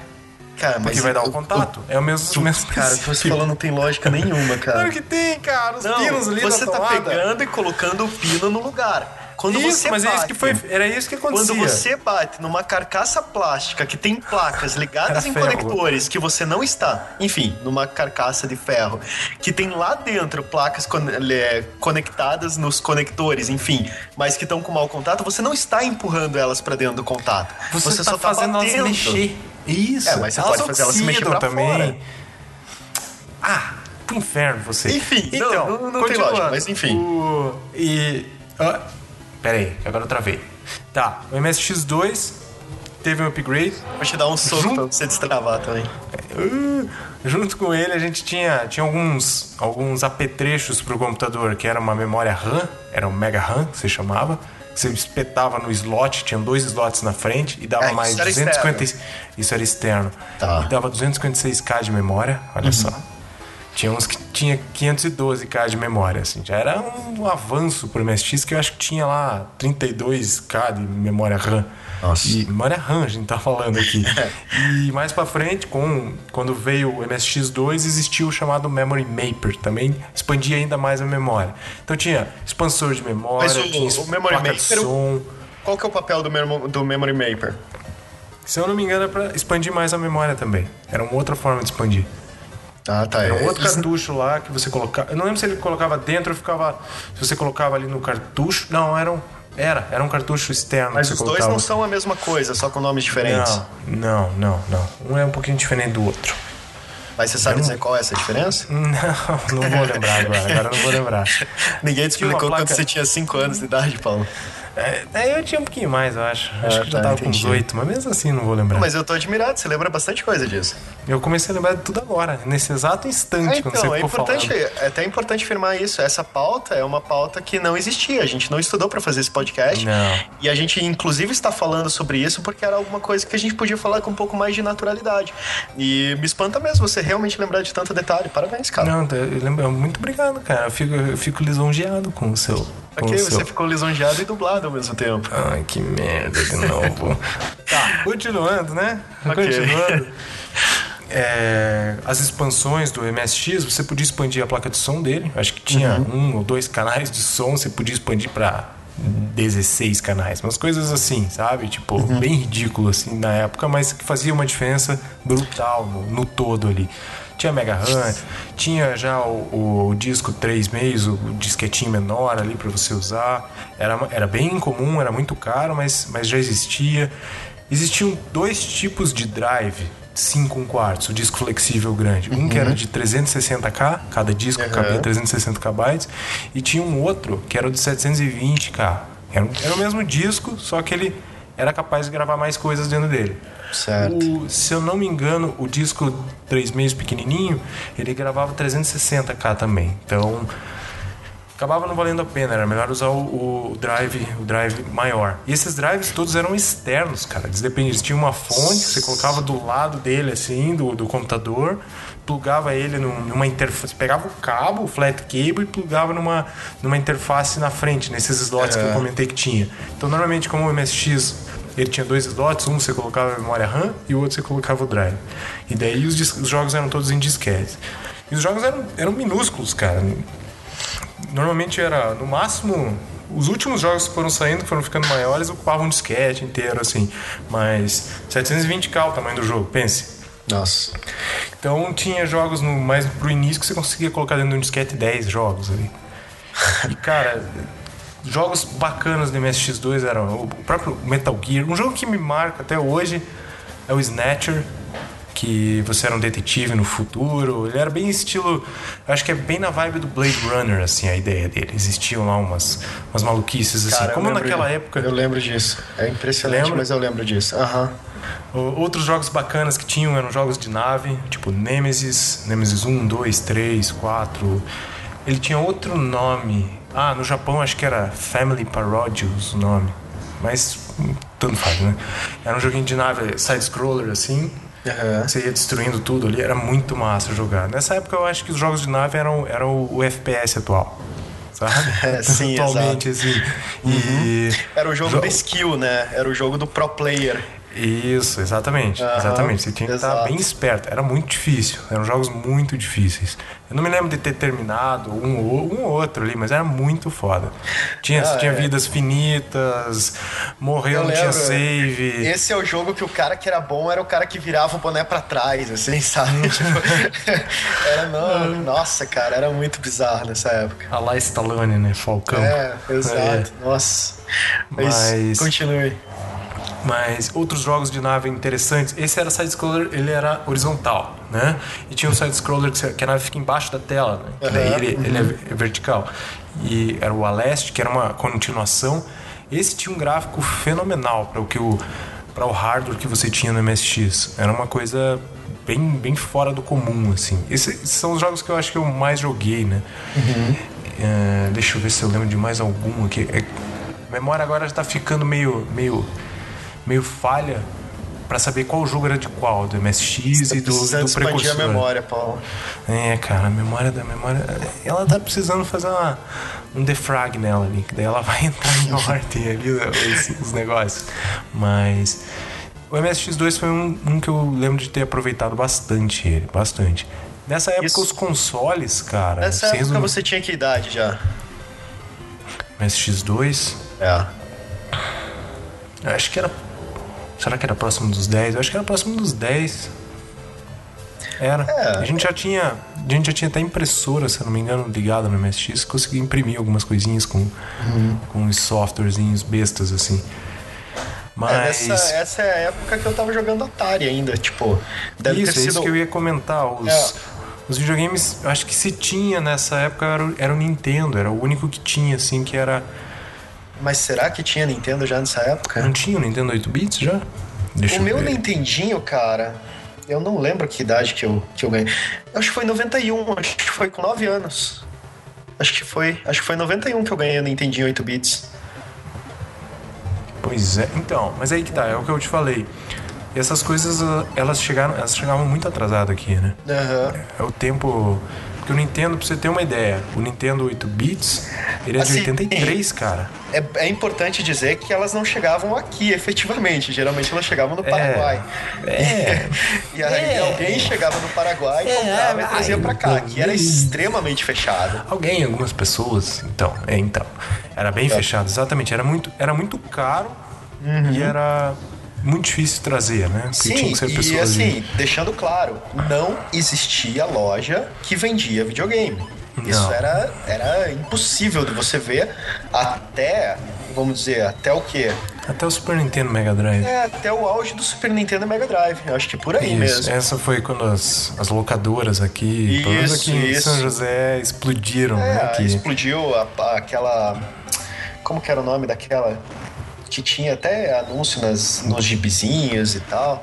[0.58, 0.84] Cara, mas.
[0.84, 1.80] Porque vai dar o eu- contato.
[1.88, 4.78] É o mesmo, eu- mesmo Cara, o que você falou não tem lógica nenhuma, cara.
[4.78, 5.78] Claro que tem, cara.
[5.78, 9.22] Os Não, pinos ali você tá pegando e colocando o pino no lugar.
[9.36, 11.54] Quando Isso, você mas bate, é isso que foi, era isso que acontecia.
[11.54, 15.46] Quando você bate numa carcaça plástica que tem placas ligadas em ferro.
[15.50, 19.00] conectores que você não está, enfim, numa carcaça de ferro,
[19.40, 20.88] que tem lá dentro placas
[21.30, 26.38] é, conectadas nos conectores, enfim, mas que estão com mau contato, você não está empurrando
[26.38, 27.54] elas para dentro do contato.
[27.72, 29.36] Você, tá só tá fazendo elas mexer.
[29.66, 30.08] Isso.
[30.08, 31.96] É, mas você pode fazer elas se mexer pra fora.
[33.42, 33.74] Ah,
[34.06, 34.96] pro inferno você.
[34.96, 36.96] Enfim, não, então, não- não tem continuando, lógica, mas enfim.
[36.98, 38.26] O, e.
[38.58, 38.78] ó,
[39.42, 40.40] pera aí, que agora eu travei.
[40.92, 42.32] Tá, o MSX2
[43.02, 43.74] teve um upgrade.
[43.96, 45.84] Vou te dar um soco Jun- pra você destravar também.
[46.34, 46.88] Uh,
[47.24, 51.94] junto com ele a gente tinha, tinha alguns, alguns apetrechos pro computador, que era uma
[51.94, 54.38] memória RAM, era um Mega RAM, que você chamava.
[54.74, 58.84] Você espetava no slot, tinha dois slots na frente e dava É, mais era 250.
[59.38, 60.10] Isso era externo.
[60.38, 60.62] Tá.
[60.64, 62.92] E dava 256k de memória, olha só.
[63.74, 66.42] Tinha uns que tinha 512k de memória, assim.
[66.44, 71.36] Já era um avanço pro MSX que eu acho que tinha lá 32k de memória
[71.36, 71.64] RAM.
[72.06, 72.28] Nossa.
[72.28, 74.04] E memória RAM, a gente tá falando aqui.
[74.86, 79.56] e mais pra frente, com, quando veio o MSX2, existiu o chamado Memory Maper.
[79.56, 81.54] Também expandia ainda mais a memória.
[81.82, 85.20] Então tinha expansor de memória, Mas o- tinha o Memory Maper- som.
[85.64, 87.54] Qual que é o papel do, memo- do Memory Maper?
[88.44, 90.68] Se eu não me engano, era pra expandir mais a memória também.
[90.92, 92.04] Era uma outra forma de expandir.
[92.86, 93.22] Ah, tá.
[93.22, 95.10] Era um é- outro cartucho lá que você colocava.
[95.10, 96.78] Eu não lembro se ele colocava dentro ou ficava.
[97.14, 98.66] Se você colocava ali no cartucho.
[98.68, 99.18] Não, era um.
[99.56, 101.52] Era, era um cartucho externo Mas os dois colocava.
[101.52, 103.60] não são a mesma coisa, só com nomes diferentes.
[103.86, 104.88] Não, não, não, não.
[105.10, 106.34] Um é um pouquinho diferente do outro.
[107.16, 108.66] Mas você sabe dizer qual é essa diferença?
[108.72, 110.40] Não, não vou lembrar agora.
[110.50, 111.24] Agora não vou lembrar.
[111.80, 114.26] Ninguém te explicou quando placa- você tinha 5 anos de idade, Paulo.
[114.76, 116.50] É, é, eu tinha um pouquinho mais, eu acho.
[116.62, 117.48] Acho que já tá, tava com uns entendi.
[117.52, 118.78] oito, mas mesmo assim não vou lembrar.
[118.78, 120.76] Mas eu tô admirado, você lembra bastante coisa disso.
[121.06, 124.00] Eu comecei a lembrar de tudo agora, nesse exato instante, É, quando você então, é
[124.00, 124.70] importante, falando.
[124.80, 126.00] é até importante afirmar isso.
[126.02, 128.22] Essa pauta é uma pauta que não existia.
[128.22, 129.84] A gente não estudou pra fazer esse podcast.
[129.84, 130.18] Não.
[130.40, 133.54] E a gente, inclusive, está falando sobre isso porque era alguma coisa que a gente
[133.54, 135.32] podia falar com um pouco mais de naturalidade.
[135.78, 138.28] E me espanta mesmo você realmente lembrar de tanto detalhe.
[138.28, 138.90] Parabéns, cara.
[138.90, 140.66] Não, eu lembro, muito obrigado, cara.
[140.66, 142.66] Eu fico, eu fico lisonjeado com o seu.
[143.18, 143.18] Seu...
[143.18, 145.28] você ficou lisonjeado e dublado ao mesmo tempo.
[145.32, 147.18] Ai, que merda de novo.
[147.68, 149.00] tá, continuando, né?
[149.24, 149.44] Ok.
[149.44, 150.06] Continuando.
[151.10, 155.30] É, as expansões do MSX, você podia expandir a placa de som dele.
[155.36, 160.40] Acho que tinha um ou dois canais de som, você podia expandir para 16 canais.
[160.40, 161.68] Umas coisas assim, sabe?
[161.68, 166.68] Tipo, bem ridículo assim na época, mas que fazia uma diferença brutal no, no todo
[166.68, 166.88] ali.
[167.36, 168.14] Tinha Mega RAM,
[168.56, 173.50] tinha já o, o disco 3 meios, o disquetinho menor ali para você usar.
[173.78, 177.10] Era, era bem comum, era muito caro, mas, mas já existia.
[177.70, 182.30] Existiam dois tipos de drive 5 1 quartos, o disco flexível grande.
[182.30, 184.70] Um que era de 360k, cada disco Uhum.
[184.70, 186.06] cabia 360 KB,
[186.54, 189.00] e tinha um outro que era de 720k.
[189.32, 191.14] Era, era o mesmo disco, só que ele
[191.56, 193.36] era capaz de gravar mais coisas dentro dele.
[193.74, 194.44] Certo.
[194.44, 196.12] O- se eu não me engano, o disco
[196.48, 197.60] 3 meios pequenininho,
[197.98, 199.96] ele gravava 360k também.
[200.04, 200.46] Então,
[201.56, 205.38] acabava não valendo a pena, era melhor usar o, o drive, o drive maior.
[205.46, 207.46] E esses drives todos eram externos, cara.
[207.46, 211.06] Eles dependiam, eles tinham uma fonte que você colocava do lado dele, assim, do, do
[211.06, 211.78] computador,
[212.26, 216.46] plugava ele numa interface, pegava o cabo, o flat cable e plugava numa,
[216.82, 218.80] numa interface na frente, nesses slots é.
[218.80, 219.68] que eu comentei que tinha.
[219.96, 221.43] Então, normalmente, como o MSX
[221.76, 224.84] ele tinha dois slots, um você colocava a memória RAM e o outro você colocava
[224.84, 225.16] o drive.
[225.68, 227.78] E daí os, os jogos eram todos em disquete.
[228.30, 230.02] E os jogos eram, eram minúsculos, cara
[231.34, 232.96] normalmente era no máximo
[233.34, 237.10] os últimos jogos que foram saindo, que foram ficando maiores, ocupavam um disquete inteiro, assim.
[237.50, 240.22] Mas 720k o tamanho do jogo, pense.
[240.48, 240.92] Nossa.
[241.58, 244.94] Então tinha jogos no, mais pro início que você conseguia colocar dentro de um disquete
[244.94, 245.90] 10 jogos ali.
[246.90, 247.42] E cara,
[248.24, 251.68] jogos bacanas do MSX2 eram o próprio Metal Gear.
[251.68, 253.22] Um jogo que me marca até hoje
[253.88, 254.64] é o Snatcher
[255.34, 257.66] que você era um detetive no futuro.
[257.66, 258.64] Ele era bem estilo.
[259.06, 261.72] Acho que é bem na vibe do Blade Runner, assim, a ideia dele.
[261.74, 262.80] Existiam lá umas,
[263.12, 263.98] umas maluquices, assim.
[263.98, 265.00] Cara, como naquela de, época.
[265.00, 265.78] Eu lembro disso.
[265.98, 267.56] É impressionante, mas eu lembro disso.
[267.56, 267.92] Aham.
[268.54, 268.80] Uhum.
[268.80, 273.90] Outros jogos bacanas que tinham eram jogos de nave, tipo Nemesis, Nemesis 1, 2, 3,
[273.90, 274.62] 4.
[275.26, 276.83] Ele tinha outro nome.
[276.94, 279.92] Ah, no Japão acho que era Family Parodius o nome.
[280.40, 281.94] Mas hum, tanto faz, né?
[282.44, 284.50] Era um joguinho de nave side-scroller assim.
[284.86, 285.22] Uhum.
[285.26, 287.68] Você ia destruindo tudo ali, era muito massa jogar.
[287.68, 291.00] Nessa época eu acho que os jogos de nave eram, eram o FPS atual.
[291.52, 291.72] Sabe?
[292.02, 293.28] É, sim, Totalmente exato.
[293.28, 293.42] assim.
[293.84, 294.48] Uhum.
[294.76, 295.20] Era o jogo jo...
[295.20, 296.08] do skill, né?
[296.12, 297.42] Era o jogo do pro player.
[297.74, 299.02] Isso, exatamente.
[299.02, 299.62] Uhum, exatamente.
[299.62, 300.14] Você tinha que exato.
[300.14, 300.88] estar bem esperto.
[300.88, 301.80] Era muito difícil.
[301.90, 303.36] Eram jogos muito difíceis.
[303.70, 307.10] Eu não me lembro de ter terminado um ou um outro ali, mas era muito
[307.10, 307.50] foda.
[308.02, 308.54] Tinha, ah, tinha é.
[308.54, 310.14] vidas finitas,
[310.60, 312.26] morreu, não tinha save.
[312.26, 314.76] Esse é o jogo que o cara que era bom era o cara que virava
[314.76, 316.48] o boné para trás, assim, sabe?
[316.50, 316.68] tipo,
[317.88, 320.86] era, não, nossa, cara, era muito bizarro nessa época.
[320.90, 321.94] A lá Stallone, né?
[321.94, 322.44] Falcão.
[322.44, 323.52] É, exato.
[323.60, 323.64] É.
[323.64, 324.14] Nossa.
[324.70, 325.96] Mas, mas continue.
[326.84, 331.56] Mas outros jogos de nave interessantes, esse era side-scroller, ele era horizontal, né?
[331.90, 334.32] E tinha um side-scroller que a nave fica embaixo da tela, né?
[334.40, 335.04] Que daí ele, uhum.
[335.04, 335.18] ele
[335.50, 336.06] é vertical.
[336.62, 339.04] E era o Aleste, que era uma continuação.
[339.50, 341.78] Esse tinha um gráfico fenomenal para o que o
[342.34, 344.34] para o hardware que você tinha no MSX.
[344.36, 345.20] Era uma coisa
[345.64, 347.42] bem, bem fora do comum, assim.
[347.48, 349.80] Esses são os jogos que eu acho que eu mais joguei, né?
[350.16, 350.56] Uhum.
[351.00, 353.28] É, deixa eu ver se eu lembro de mais algum aqui.
[353.32, 353.38] É,
[354.08, 356.04] a memória agora está ficando meio, meio
[356.86, 357.62] meio falha
[358.28, 361.50] para saber qual jogo era de qual, do MSX e do, do precursor.
[361.52, 362.40] a memória, Paulo.
[362.88, 364.44] É, cara, a memória da memória.
[364.84, 366.18] Ela tá precisando fazer uma,
[366.74, 371.06] um defrag nela ali, que daí ela vai entrar em ordem ali os, os negócios.
[371.52, 372.24] Mas.
[372.90, 377.06] O MSX2 foi um, um, que eu lembro de ter aproveitado bastante ele, bastante.
[377.46, 378.02] Nessa época Isso.
[378.02, 379.42] os consoles, cara.
[379.42, 381.18] Nessa época você tinha que idade já?
[382.80, 383.74] MSX2?
[384.00, 384.26] É.
[386.04, 386.50] acho que era
[387.44, 388.54] Será que era próximo dos 10?
[388.54, 389.90] Eu acho que era próximo dos 10.
[391.38, 391.64] Era.
[391.64, 392.72] É, a gente já tinha.
[392.96, 396.22] A gente já tinha até impressora, se eu não me engano, ligada no MSX, conseguia
[396.22, 398.18] imprimir algumas coisinhas com, uhum.
[398.32, 400.22] com uns softwarezinhos bestas assim.
[401.36, 401.52] Mas.
[401.52, 404.78] É, essa, essa é a época que eu tava jogando Atari ainda, tipo.
[405.20, 405.68] Deve isso, ter sido...
[405.68, 406.64] isso que eu ia comentar.
[406.80, 407.12] Os, é.
[407.68, 411.42] os videogames, eu acho que se tinha nessa época era, era o Nintendo, era o
[411.42, 412.82] único que tinha, assim, que era
[413.80, 415.82] mas será que tinha Nintendo já nessa época?
[415.82, 417.20] Não tinha o Nintendo 8 bits já?
[417.74, 418.30] Deixa o meu ver.
[418.30, 419.54] Nintendinho, cara,
[420.08, 421.92] eu não lembro que idade que eu, que eu ganhei.
[422.34, 424.84] Acho que foi em 91, acho que foi com 9 anos.
[425.58, 428.48] Acho que foi, acho que foi em 91 que eu ganhei o Nintendinho 8 bits.
[430.42, 432.66] Pois é, então, mas aí que tá, é o que eu te falei.
[433.34, 434.00] E essas coisas,
[434.36, 436.54] elas chegaram, elas chegavam muito atrasadas aqui, né?
[436.68, 437.20] Uhum.
[437.38, 438.20] É o tempo
[438.64, 441.50] porque o Nintendo, pra você ter uma ideia, o Nintendo 8 bits,
[441.86, 443.30] ele é assim, de 83, cara.
[443.52, 446.90] É, é, importante dizer que elas não chegavam aqui, efetivamente.
[446.90, 448.42] Geralmente elas chegavam no é, Paraguai.
[448.86, 449.48] É.
[449.94, 453.52] e aí é, alguém chegava no Paraguai, é, comprava e trazia pra cá, que era
[453.52, 455.02] extremamente fechado.
[455.10, 457.26] Alguém, algumas pessoas, então, é, então.
[457.76, 458.08] Era bem é.
[458.08, 458.94] fechado, exatamente.
[458.94, 460.30] Era muito, era muito caro
[460.82, 461.12] uhum.
[461.12, 461.74] e era
[462.24, 463.42] muito difícil trazer, né?
[463.42, 464.96] Porque Sim, tinha que ser e assim, de...
[464.96, 469.18] deixando claro, não existia loja que vendia videogame.
[469.56, 469.68] Não.
[469.68, 472.34] Isso era, era impossível de você ver
[472.72, 473.56] até,
[473.94, 475.12] vamos dizer, até o quê?
[475.46, 476.84] Até o Super Nintendo Mega Drive.
[476.84, 478.98] É, até o auge do Super Nintendo Mega Drive.
[479.06, 480.12] Eu acho que por aí isso, mesmo.
[480.12, 483.58] Essa foi quando as, as locadoras aqui, isso, pelo menos aqui isso.
[483.58, 485.52] em São José, explodiram, é, né?
[485.60, 487.38] Explodiu a, a, aquela.
[488.24, 489.38] Como que era o nome daquela?
[490.10, 493.42] Que tinha até anúncio nas, nos gibizinhos e tal.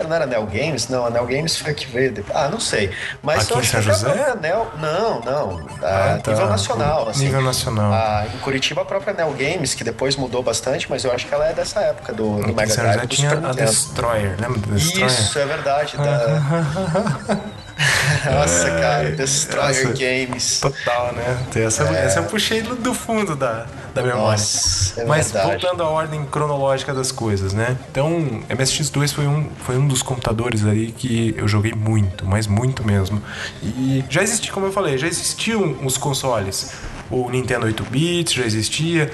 [0.00, 0.86] Não era Nel Games?
[0.88, 2.38] Não, a Nel Games foi a que veio depois.
[2.38, 2.88] Ah, não sei.
[3.20, 4.08] Mas Aqui eu em São que a José?
[4.12, 4.70] própria Nel...
[4.78, 5.66] Não, não.
[5.82, 6.30] A Ah, tá.
[6.30, 7.24] nível nacional, assim.
[7.24, 7.92] Nível nacional.
[7.92, 11.34] Ah, em Curitiba, a própria Nel Games, que depois mudou bastante, mas eu acho que
[11.34, 13.52] ela é dessa época do, do Aqui Mega Drive do tinha a.
[13.52, 15.06] Destroyer, lembra da Destroyer?
[15.10, 15.96] Isso, é verdade.
[15.96, 17.38] Da...
[18.30, 19.98] Nossa, cara, Destroyer Nossa.
[19.98, 20.60] Games.
[20.60, 21.46] Total, né?
[21.54, 24.32] Essa, essa eu puxei do, do fundo da, da memória.
[24.32, 25.62] Nossa, é Mas verdade.
[25.62, 27.76] voltando à ordem cronológica das coisas, né?
[27.90, 32.84] Então, MSX2 foi um, foi um dos computadores ali que eu joguei muito, mas muito
[32.84, 33.22] mesmo.
[33.62, 36.72] E já existia, como eu falei, já existiam os consoles.
[37.10, 39.10] O Nintendo 8-bits já existia.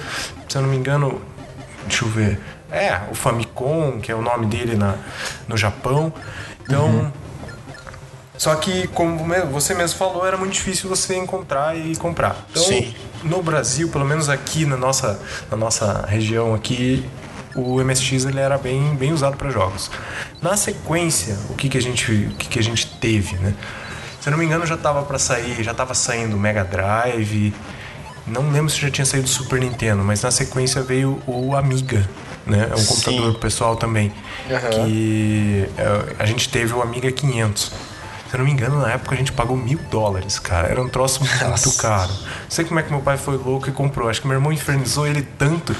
[0.49, 1.21] Se eu não me engano,
[1.85, 2.39] deixa eu ver.
[2.71, 4.95] É, o Famicom, que é o nome dele na,
[5.47, 6.11] no Japão.
[6.63, 6.87] Então.
[6.87, 7.24] Uhum.
[8.37, 9.17] Só que, como
[9.51, 12.45] você mesmo falou, era muito difícil você encontrar e comprar.
[12.51, 12.93] Então, Sim.
[13.23, 15.19] no Brasil, pelo menos aqui na nossa,
[15.49, 17.05] na nossa região aqui,
[17.55, 19.89] o MSX ele era bem, bem usado para jogos.
[20.41, 23.53] Na sequência, o que, que a gente, o que, que a gente teve, né?
[24.19, 27.53] Se eu não me engano, já tava para sair, já tava saindo o Mega Drive.
[28.27, 32.09] Não lembro se já tinha saído o Super Nintendo, mas na sequência veio o Amiga,
[32.45, 32.67] né?
[32.71, 32.87] É um Sim.
[32.87, 34.11] computador pessoal também.
[34.49, 34.69] Aham.
[34.69, 37.71] Que é, a gente teve o Amiga 500.
[38.35, 40.67] Se eu não me engano, na época a gente pagou mil dólares, cara.
[40.67, 41.81] Era um troço muito Nossa.
[41.81, 42.11] caro.
[42.11, 44.09] Não sei como é que meu pai foi louco e comprou.
[44.09, 45.73] Acho que meu irmão infernizou ele tanto.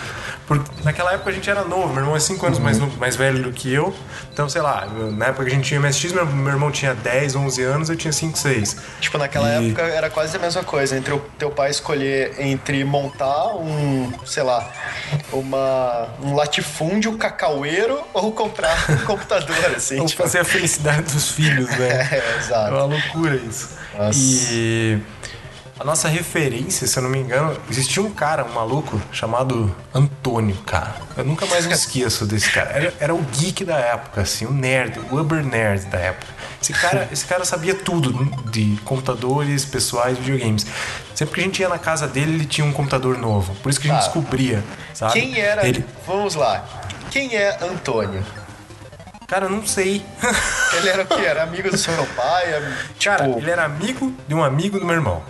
[0.47, 1.87] Porque naquela época a gente era novo.
[1.93, 3.95] Meu irmão é 5 anos mais, novo- mais velho do que eu.
[4.31, 4.85] Então, sei lá,
[5.17, 7.95] na época que a gente tinha MSX, meu, meu irmão tinha 10, 11 anos, eu
[7.95, 8.75] tinha 5, 6.
[9.01, 12.83] Tipo, naquela E- época era quase a mesma coisa, entre o teu pai escolher entre
[12.83, 14.69] montar um, sei lá,
[15.33, 19.99] uma, um latifúndio cacaueiro ou comprar um computador, assim.
[19.99, 20.21] Ou tipo.
[20.21, 21.89] fazer a felicidade dos filhos, né?
[22.11, 22.73] É, É exato.
[22.73, 23.69] uma loucura isso.
[23.97, 24.19] Nossa.
[24.19, 24.99] E
[25.79, 30.55] a nossa referência, se eu não me engano, existia um cara, um maluco, chamado Antônio,
[30.65, 30.95] cara.
[31.17, 32.69] Eu nunca mais me esqueço desse cara.
[32.71, 36.33] Era, era o geek da época, assim, o nerd, o uber nerd da época.
[36.61, 38.13] Esse cara, esse cara sabia tudo
[38.49, 40.65] de computadores, pessoais, videogames.
[41.13, 43.53] Sempre que a gente ia na casa dele, ele tinha um computador novo.
[43.55, 44.05] Por isso que a gente Tá.
[44.07, 45.13] descobria, sabe?
[45.13, 45.67] Quem era.
[45.67, 46.63] Ele, Vamos lá.
[47.11, 48.23] Quem é Antônio?
[49.27, 50.05] cara, eu não sei.
[50.77, 51.21] Ele era o quê?
[51.25, 52.53] Era amigo do seu pai?
[52.55, 55.23] am- Tipo, Cara, ele era amigo de um amigo do meu irmão.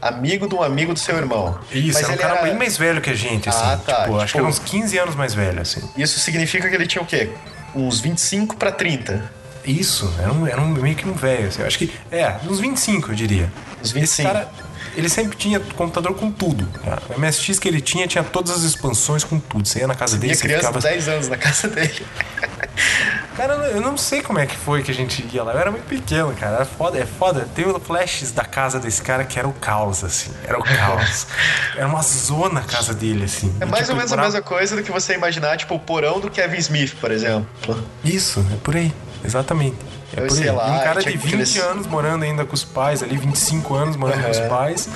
[0.00, 1.58] Amigo de um amigo do seu irmão.
[1.72, 3.58] Isso, Mas era um cara era- bem mais velho que a gente, assim.
[3.62, 5.82] Ah, tá, Tipo, acho tipo- que era uns 15 anos mais velho, assim.
[5.96, 7.30] Isso significa que ele tinha o quê?
[7.74, 9.30] Uns 25 pra 30.
[9.64, 11.60] Isso, era, um, era um, meio que um velho, assim.
[11.60, 13.52] Eu acho que, é, uns 25, eu diria.
[13.80, 14.28] Uns Esse 25.
[14.32, 14.48] cara,
[14.96, 16.66] ele sempre tinha computador com tudo.
[16.82, 17.02] Cara.
[17.10, 19.68] O MSX que ele tinha, tinha todas as expansões com tudo.
[19.68, 20.80] Você ia na casa dele, Minha você criança ficava...
[20.80, 22.02] de 10 anos na casa dele.
[23.40, 25.54] Cara, eu não sei como é que foi que a gente ia lá.
[25.54, 26.56] Eu era muito pequeno, cara.
[26.56, 27.48] Era foda, é foda.
[27.54, 30.30] Tem flashes da casa desse cara que era o caos, assim.
[30.46, 31.26] Era o caos.
[31.74, 33.50] era uma zona a casa dele, assim.
[33.58, 35.74] É E, mais tipo, ou menos a morava- mesma coisa do que você imaginar, tipo,
[35.74, 37.82] o porão do Kevin Smith, por exemplo.
[38.04, 38.92] Isso, é por aí.
[39.24, 39.76] Exatamente.
[40.14, 40.54] É Eu por sei aí.
[40.54, 43.74] lá, e um cara de 20 aqueles- anos morando ainda com os pais ali, 25
[43.74, 44.86] anos morando com os pais.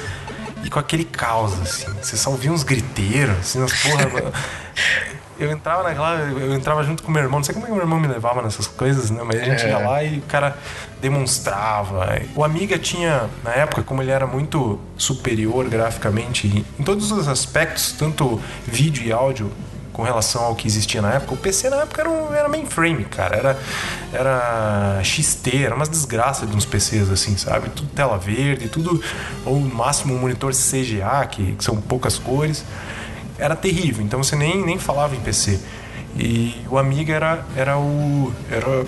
[0.62, 1.86] E com aquele caos, assim.
[2.02, 4.32] Você só ouvia uns griteiros, assim, umas porra.
[5.38, 6.16] eu entrava naquela.
[6.20, 7.38] Eu entrava junto com meu irmão.
[7.38, 9.22] Não sei como é que meu irmão me levava nessas coisas, né?
[9.24, 9.68] Mas a gente É.
[9.68, 10.56] ia lá e o cara
[11.00, 12.06] demonstrava.
[12.34, 17.92] O Amiga tinha, na época, como ele era muito superior graficamente em todos os aspectos,
[17.92, 19.50] tanto vídeo e áudio,
[19.92, 21.34] com relação ao que existia na época.
[21.34, 23.36] O PC na época era, um, era mainframe, cara.
[23.36, 23.58] Era,
[24.12, 27.68] era XT, era umas desgraças de uns PCs assim, sabe?
[27.70, 29.00] Tudo tela verde, tudo.
[29.44, 32.64] Ou no máximo um monitor CGA, que, que são poucas cores.
[33.38, 35.60] Era terrível, então você nem, nem falava em PC.
[36.16, 38.32] E o Amiga era, era o.
[38.50, 38.84] Era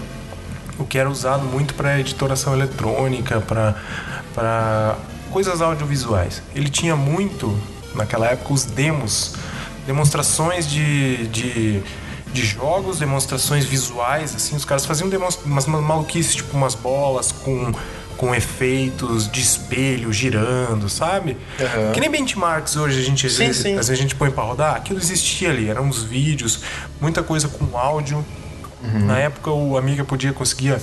[0.78, 4.96] o que era usado muito para editoração eletrônica, para
[5.30, 6.42] coisas audiovisuais.
[6.54, 7.59] Ele tinha muito,
[7.94, 9.35] naquela época, os demos,
[9.87, 11.82] demonstrações de, de,
[12.32, 17.72] de jogos, demonstrações visuais, assim, os caras faziam umas umas maluquices, tipo umas bolas com,
[18.16, 21.37] com efeitos de espelho girando, sabe?
[21.61, 21.92] Aham.
[21.92, 23.72] Que nem benchmarks hoje a gente, às Sim, vezes- sim.
[23.79, 26.61] às vezes a gente põe para rodar, aquilo existia ali, eram uns vídeos,
[27.00, 28.24] muita coisa com áudio.
[28.83, 29.07] Uhum.
[29.07, 30.79] Na época o Amiga podia conseguir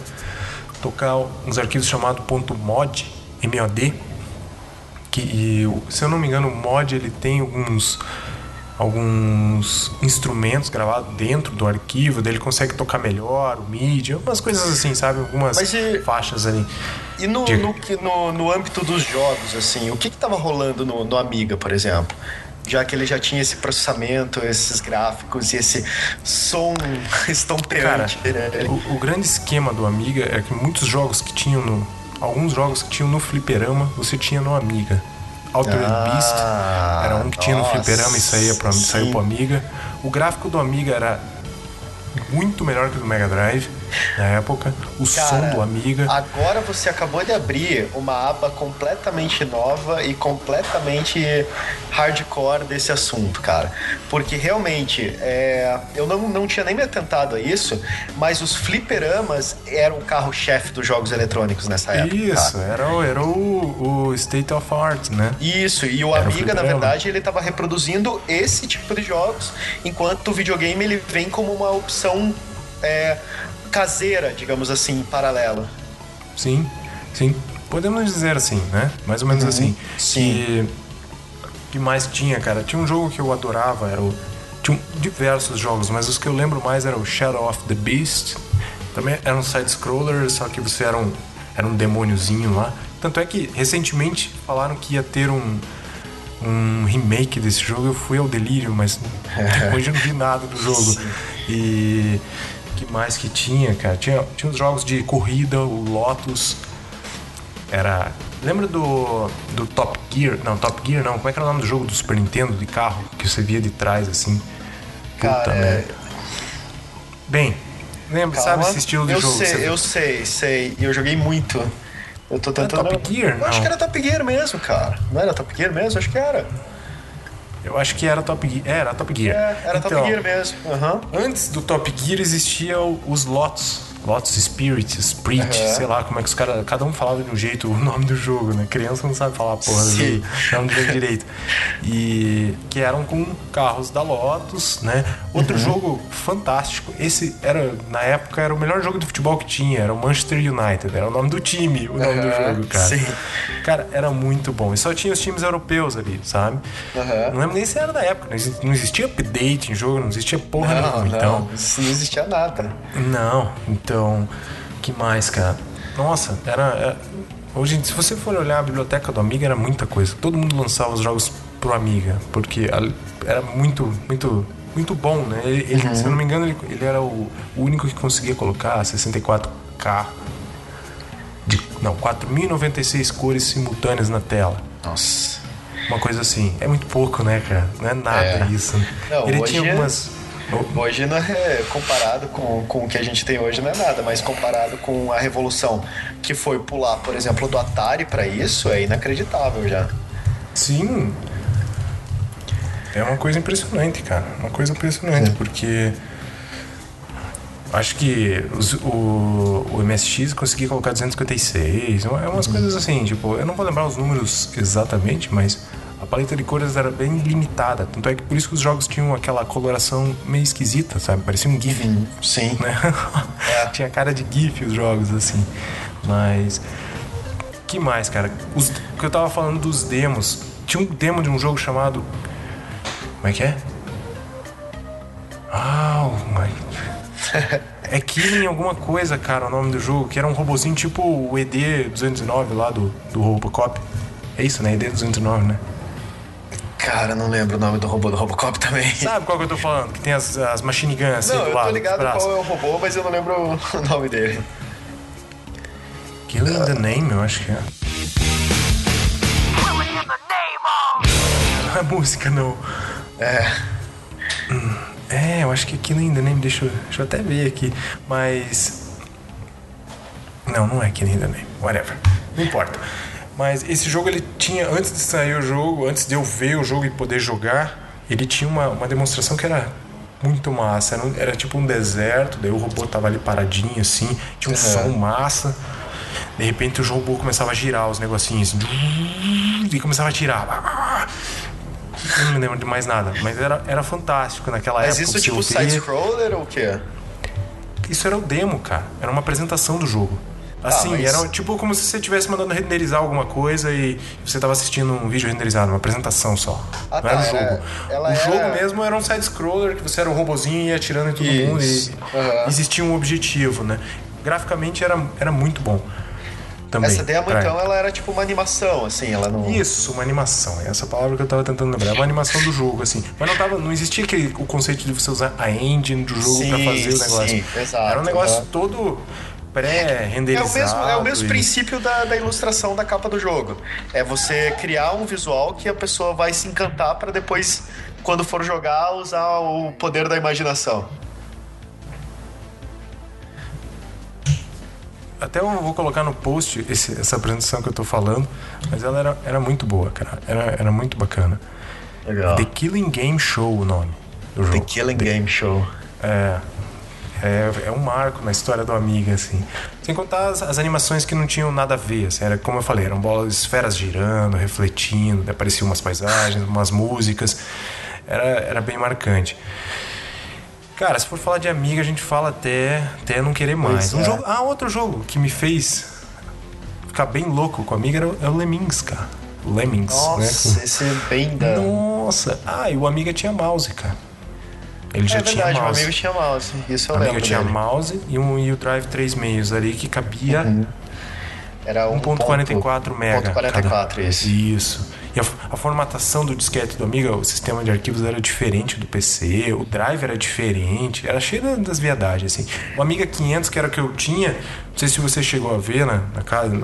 [0.81, 1.15] tocar
[1.47, 2.23] uns arquivos chamados
[2.59, 3.05] .mod,
[3.43, 3.93] MOD,
[5.09, 7.99] que e, se eu não me engano o mod ele tem alguns
[8.77, 14.63] alguns instrumentos gravados dentro do arquivo, daí ele consegue tocar melhor, o MIDI, algumas coisas
[14.73, 15.19] assim, sabe?
[15.19, 15.71] Algumas Mas
[16.03, 16.65] faixas ali.
[17.23, 21.05] E no, no, no, no âmbito dos jogos, assim, o que que tava rolando no,
[21.05, 22.15] no Amiga, por exemplo?
[22.67, 25.85] Já que ele já tinha esse processamento, esses gráficos e esse
[26.21, 28.19] som Cara, estonteante.
[28.25, 28.49] né?
[28.67, 31.87] O, o grande esquema do Amiga é que muitos jogos que tinham no.
[32.19, 35.01] Alguns jogos que tinham no Fliperama, você tinha no Amiga.
[35.53, 39.11] Altered Ah, Beast era um que tinha no nossa, Fliperama e saía pro, saiu sim.
[39.11, 39.63] pro Amiga.
[40.03, 41.19] O gráfico do Amiga era
[42.31, 43.69] muito melhor que o do Mega Drive
[44.17, 44.73] na época.
[44.99, 46.05] O Cara, som do Amiga.
[46.11, 51.45] Agora você acabou de abrir uma aba completamente nova e completamente
[51.91, 53.71] hardcore desse assunto, cara.
[54.09, 57.81] Porque realmente, é, eu não, não tinha nem me atentado a isso,
[58.17, 62.15] mas os fliperamas eram o carro-chefe dos jogos eletrônicos nessa época.
[62.15, 62.73] Isso, cara.
[62.73, 65.31] era, o- era o, o State of Art, né?
[65.39, 66.67] Isso, e o Era o Amiga, na fliperama.
[66.79, 69.51] verdade, ele estava reproduzindo esse tipo de jogos,
[69.85, 72.33] enquanto o videogame ele vem como uma opção
[72.81, 73.17] é,
[73.73, 75.67] caseira, digamos assim, em paralelo.
[76.37, 76.65] Sim,
[77.11, 77.35] sim.
[77.71, 78.91] Podemos dizer assim, né?
[79.07, 79.69] Mais ou menos assim.
[79.69, 79.75] Uhum.
[79.97, 80.21] sim.
[80.21, 80.69] Que,
[81.71, 82.63] que mais tinha, cara?
[82.63, 84.13] Tinha um jogo que eu adorava, era o.
[84.61, 88.37] Tinha diversos jogos, mas os que eu lembro mais era o Shadow of the Beast.
[88.93, 91.11] Também era um side-scroller, só que você era um,
[91.55, 92.71] era um demôniozinho lá.
[93.01, 95.59] Tanto é que recentemente falaram que ia ter um,
[96.43, 97.87] um remake desse jogo.
[97.87, 98.99] Eu fui ao delírio, mas
[99.59, 100.79] depois eu não vi nada do jogo.
[100.79, 101.09] Sim.
[101.49, 102.21] E
[102.83, 103.95] que mais que tinha, cara?
[103.97, 106.55] Tinha, tinha os jogos de corrida, o Lotus.
[107.71, 108.11] Era.
[108.43, 110.37] Lembra do, do Top Gear?
[110.43, 111.13] Não, Top Gear não.
[111.17, 113.03] Como é que era o nome do jogo do Super Nintendo de carro?
[113.17, 114.41] Que você via de trás assim.
[115.19, 115.95] Cara, é- merda.
[117.29, 117.55] Bem,
[118.11, 118.69] lembra, sabe Calma.
[118.69, 119.37] esse estilo de eu jogo?
[119.37, 120.75] Sei, você- eu sei, sei.
[120.77, 121.57] E eu joguei muito.
[122.29, 122.89] Eu tô tentando.
[122.89, 123.37] Top Gear?
[123.39, 123.61] Eu acho Não.
[123.61, 124.99] que era Top Gear mesmo, cara.
[125.11, 125.97] Não era Top Gear mesmo?
[125.97, 126.45] Acho que era.
[127.63, 128.63] Eu acho que era Top Gear.
[128.67, 129.35] É, era Top Gear.
[129.35, 130.57] É, era Top Então, Gear mesmo.
[130.71, 131.01] Aham.
[131.13, 133.92] Antes do Top Gear existiam os Lotus.
[134.05, 135.75] Lotus Spirit, Spirit, Aham.
[135.75, 136.63] sei lá como é que os caras.
[136.65, 138.67] Cada um falava de um jeito o nome do jogo, né?
[138.69, 139.97] Criança não sabe falar porra do Sim.
[140.21, 141.25] jogo, não do jogo direito.
[141.83, 145.03] E que eram com carros da Lotus, né?
[145.33, 145.63] Outro Uhum.
[145.63, 146.93] jogo fantástico.
[146.99, 149.79] Esse era, na época, era o melhor jogo de futebol que tinha.
[149.79, 150.95] Era o Manchester United.
[150.95, 152.87] Era o nome do time, o nome do Aham, jogo, cara.
[152.87, 153.05] sim.
[153.63, 154.73] Cara, era muito bom.
[154.73, 156.59] E só tinha os times europeus ali, sabe?
[157.31, 158.35] Não lembro nem se era da época.
[158.63, 161.05] Não existia, update em jogo, não existia porra Não, nenhuma.
[161.05, 161.39] não, Então,
[161.77, 162.71] não existia nada.
[162.95, 163.92] não, então,
[164.81, 165.57] que mais, cara?
[165.97, 166.97] Nossa, era, era-
[167.55, 170.15] Hoje, se você for olhar a biblioteca do Amiga, era muita coisa.
[170.19, 171.31] Todo mundo lançava os jogos
[171.61, 172.67] pro Amiga, porque
[173.27, 174.43] era muito, muito,
[174.75, 175.41] muito bom, né?
[175.45, 178.33] Ele, ele, se eu não me engano, ele, ele era o, o único que conseguia
[178.33, 180.05] colocar 64K.
[181.45, 184.57] De, não, 4.096 cores simultâneas na tela.
[184.83, 185.39] Nossa.
[185.89, 186.55] Uma coisa assim.
[186.59, 187.69] É muito pouco, né, cara?
[187.81, 188.47] Não é nada É.
[188.49, 188.81] isso.
[189.09, 190.09] Não, ele tinha é- algumas.
[190.75, 194.01] Hoje não é comparado com, com o que a gente tem hoje não é nada,
[194.03, 195.83] mas comparado com a revolução
[196.21, 199.87] que foi pular, por exemplo, do Atari pra isso, é inacreditável já.
[200.53, 201.13] Sim.
[202.95, 204.23] É uma coisa impressionante, cara.
[204.39, 205.91] Uma coisa impressionante, porque.
[207.71, 212.05] Acho que os- o, o MSX conseguia colocar 256.
[212.05, 215.57] É umas coisas assim, tipo, eu não vou lembrar os números exatamente, mas
[216.03, 217.87] a paleta de cores era bem limitada.
[217.91, 221.23] Tanto é que por isso que os jogos tinham aquela coloração meio esquisita, sabe?
[221.23, 221.81] Parecia um GIF
[222.21, 222.57] Sim.
[222.59, 222.77] né?
[223.47, 223.67] É.
[223.71, 225.43] Tinha cara de GIF os jogos, assim.
[226.05, 226.59] Mas.
[227.65, 228.29] que mais, cara?
[228.53, 230.43] Os, que eu tava falando dos demos.
[230.67, 232.03] Tinha um demo de um jogo chamado.
[233.21, 233.57] Como é que é?
[235.51, 236.49] Ah, oh my.
[237.83, 241.33] É Killing alguma coisa, cara, o nome do jogo, que era um robozinho tipo o
[241.33, 243.79] ED209 lá do, do Robocop.
[244.35, 244.75] É isso, né?
[244.75, 245.59] ED209, né?
[246.83, 248.93] Cara, não lembro o nome do robô do Robocop também.
[248.93, 249.93] Sabe qual que eu tô falando?
[249.93, 251.65] Que tem as, as machine guns assim Não, do eu lado.
[251.67, 253.57] tô dos ligado qual é o robô, mas eu não lembro o
[253.89, 254.43] nome dele.
[256.27, 257.57] Killing the Name, eu acho que é.
[261.73, 262.57] Não é música, não.
[263.17, 263.51] É.
[265.09, 267.73] É, eu acho que Killing the Name, deixa eu, deixa eu até ver aqui.
[268.07, 268.91] Mas.
[270.45, 271.95] Não, não é Killing the Name, whatever.
[272.35, 272.77] Não importa.
[273.37, 276.63] Mas esse jogo ele tinha, antes de sair o jogo, antes de eu ver o
[276.63, 279.69] jogo e poder jogar, ele tinha uma, uma demonstração que era
[280.21, 280.95] muito massa.
[280.95, 284.57] Era, um- era tipo um deserto, daí o robô tava ali paradinho assim, tinha um
[284.57, 285.55] som massa.
[286.37, 291.07] De repente o robô começava a girar os negocinhos assim, e começava a tirar.
[292.19, 295.03] Eu não me lembro de mais nada, mas era, era fantástico naquela Mas época.
[295.03, 296.79] isso você tipo ouvia- side-scroller ou o quê?
[297.89, 298.83] Isso era o demo, cara.
[299.01, 300.17] Era uma apresentação do jogo.
[300.63, 304.53] Assim, mas- era tipo como se você estivesse mandando renderizar alguma coisa e você tava
[304.53, 306.63] assistindo um vídeo renderizado, uma apresentação só.
[306.89, 307.63] Ah, não era tá, o era- jogo.
[307.89, 310.75] ela o era- jogo mesmo era um side-scroller que você era um robozinho e ia
[310.77, 311.91] atirando em todo Isso.
[311.91, 312.47] mundo e Aham.
[312.47, 313.77] existia um objetivo, né?
[314.23, 315.81] Graficamente era, era muito bom.
[316.71, 316.89] Também.
[316.89, 319.47] Essa demo, pra então, ela era tipo uma animação, assim, ela não...
[319.47, 320.59] isso, uma animação.
[320.65, 321.89] É essa palavra que eu tava tentando lembrar.
[321.91, 323.03] É uma animação do jogo, assim.
[323.19, 326.47] Mas não, tava, não existia aquele, o conceito de você usar a engine do jogo
[326.47, 327.27] pra Sim, fazer o negócio.
[327.27, 328.45] sim, exato, Era um negócio aham.
[328.51, 328.97] todo
[329.55, 330.49] É pré-renderizado.
[330.49, 333.57] o mesmo, é o mesmo e- princípio da, da ilustração da capa do jogo.
[333.93, 337.63] É você criar um visual que a pessoa vai se encantar pra depois
[338.01, 340.87] quando for jogar, usar o poder da imaginação.
[345.19, 348.27] Até eu vou colocar no post esse, essa apresentação que eu tô falando,
[348.69, 350.19] mas ela era, era muito boa, cara.
[350.27, 351.39] Era, era muito bacana.
[352.05, 352.35] Legal.
[352.35, 353.91] The Killing Game Show o nome
[354.35, 354.59] do jogo.
[354.59, 355.65] The Killing Game Show.
[356.01, 356.39] É,
[357.23, 359.41] é, é um marco na história do Amiga, assim.
[359.81, 362.23] Sem contar as, as animações que não tinham nada a ver, assim.
[362.25, 367.39] Era, como eu falei, eram bolas, esferas girando, refletindo, apareciam umas paisagens, umas músicas.
[368.05, 369.37] Era, era bem marcante.
[370.75, 373.91] Cara, se for falar de Amiga, a gente fala até, até não querer mais.
[373.91, 374.03] Pois Um é.
[374.03, 375.85] jogo, ah, outro jogo que me fez
[376.87, 379.07] ficar bem louco com a Amiga era, o- é o Lemmings, cara.
[379.45, 380.63] Lemmings, Nossa, né?
[380.63, 381.57] esse é bem da.
[381.57, 382.39] Nossa!
[382.45, 383.95] Ah, e o Amiga tinha mouse, cara.
[384.93, 385.79] Ele já é tinha verdade, meu mouse.
[385.81, 386.51] amigo tinha mouse.
[386.69, 387.25] Isso eu A amiga lembro.
[387.27, 387.51] tinha dele.
[387.51, 390.45] mouse e um e o drive 3 meios ali que cabia
[391.65, 393.31] Era 1.44 mega.
[393.33, 394.27] 1.44, cada- isso.
[394.27, 394.93] Isso.
[395.15, 398.87] E a, a formatação do disquete do Amiga, o sistema de arquivos era diferente do
[398.87, 402.47] PC, o drive era diferente, era cheio da- das viadagens, assim.
[402.75, 405.57] O Amiga 500, que era o que eu tinha, não sei se você chegou a
[405.59, 406.55] ver na, na casa,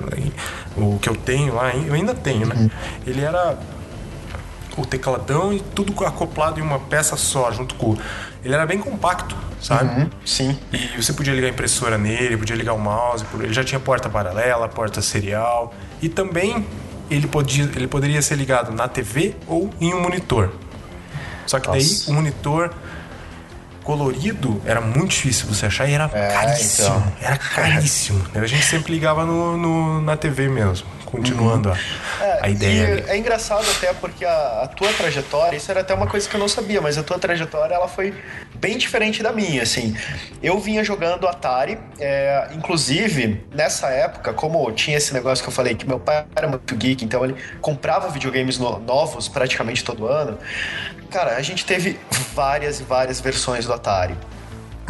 [0.76, 2.68] o que eu tenho lá, eu ainda tenho, né?
[3.06, 3.56] Ele era
[4.80, 7.96] o tecladão e tudo acoplado em uma peça só, junto com.
[8.44, 10.08] Ele era bem compacto, sabe?
[10.24, 10.58] Sim.
[10.72, 14.08] E você podia ligar a impressora nele, podia ligar o mouse, ele já tinha porta
[14.08, 15.74] paralela, porta serial.
[16.00, 16.66] E também
[17.10, 20.50] ele, podia, ele poderia ser ligado na TV ou em um monitor.
[21.46, 22.10] Só que daí Nossa.
[22.10, 22.70] o monitor
[23.82, 26.86] colorido era muito difícil você achar e era É, caríssimo.
[26.88, 27.12] então.
[27.20, 28.22] Era caríssimo.
[28.34, 31.76] A gente sempre ligava no, no- na TV mesmo, continuando a,
[32.42, 32.82] a ideia.
[32.82, 33.10] E ali.
[33.10, 36.40] é engraçado até porque a, a tua trajetória, isso era até uma coisa que eu
[36.40, 38.14] não sabia, mas a tua trajetória ela foi
[38.54, 39.96] bem diferente da minha, assim.
[40.42, 45.74] Eu vinha jogando Atari, é, inclusive nessa época, como tinha esse negócio que eu falei
[45.74, 50.38] que meu pai era muito geek, então ele comprava videogames no- novos praticamente todo ano.
[51.10, 51.98] Cara, a gente teve
[52.34, 54.14] várias e várias versões do Atari.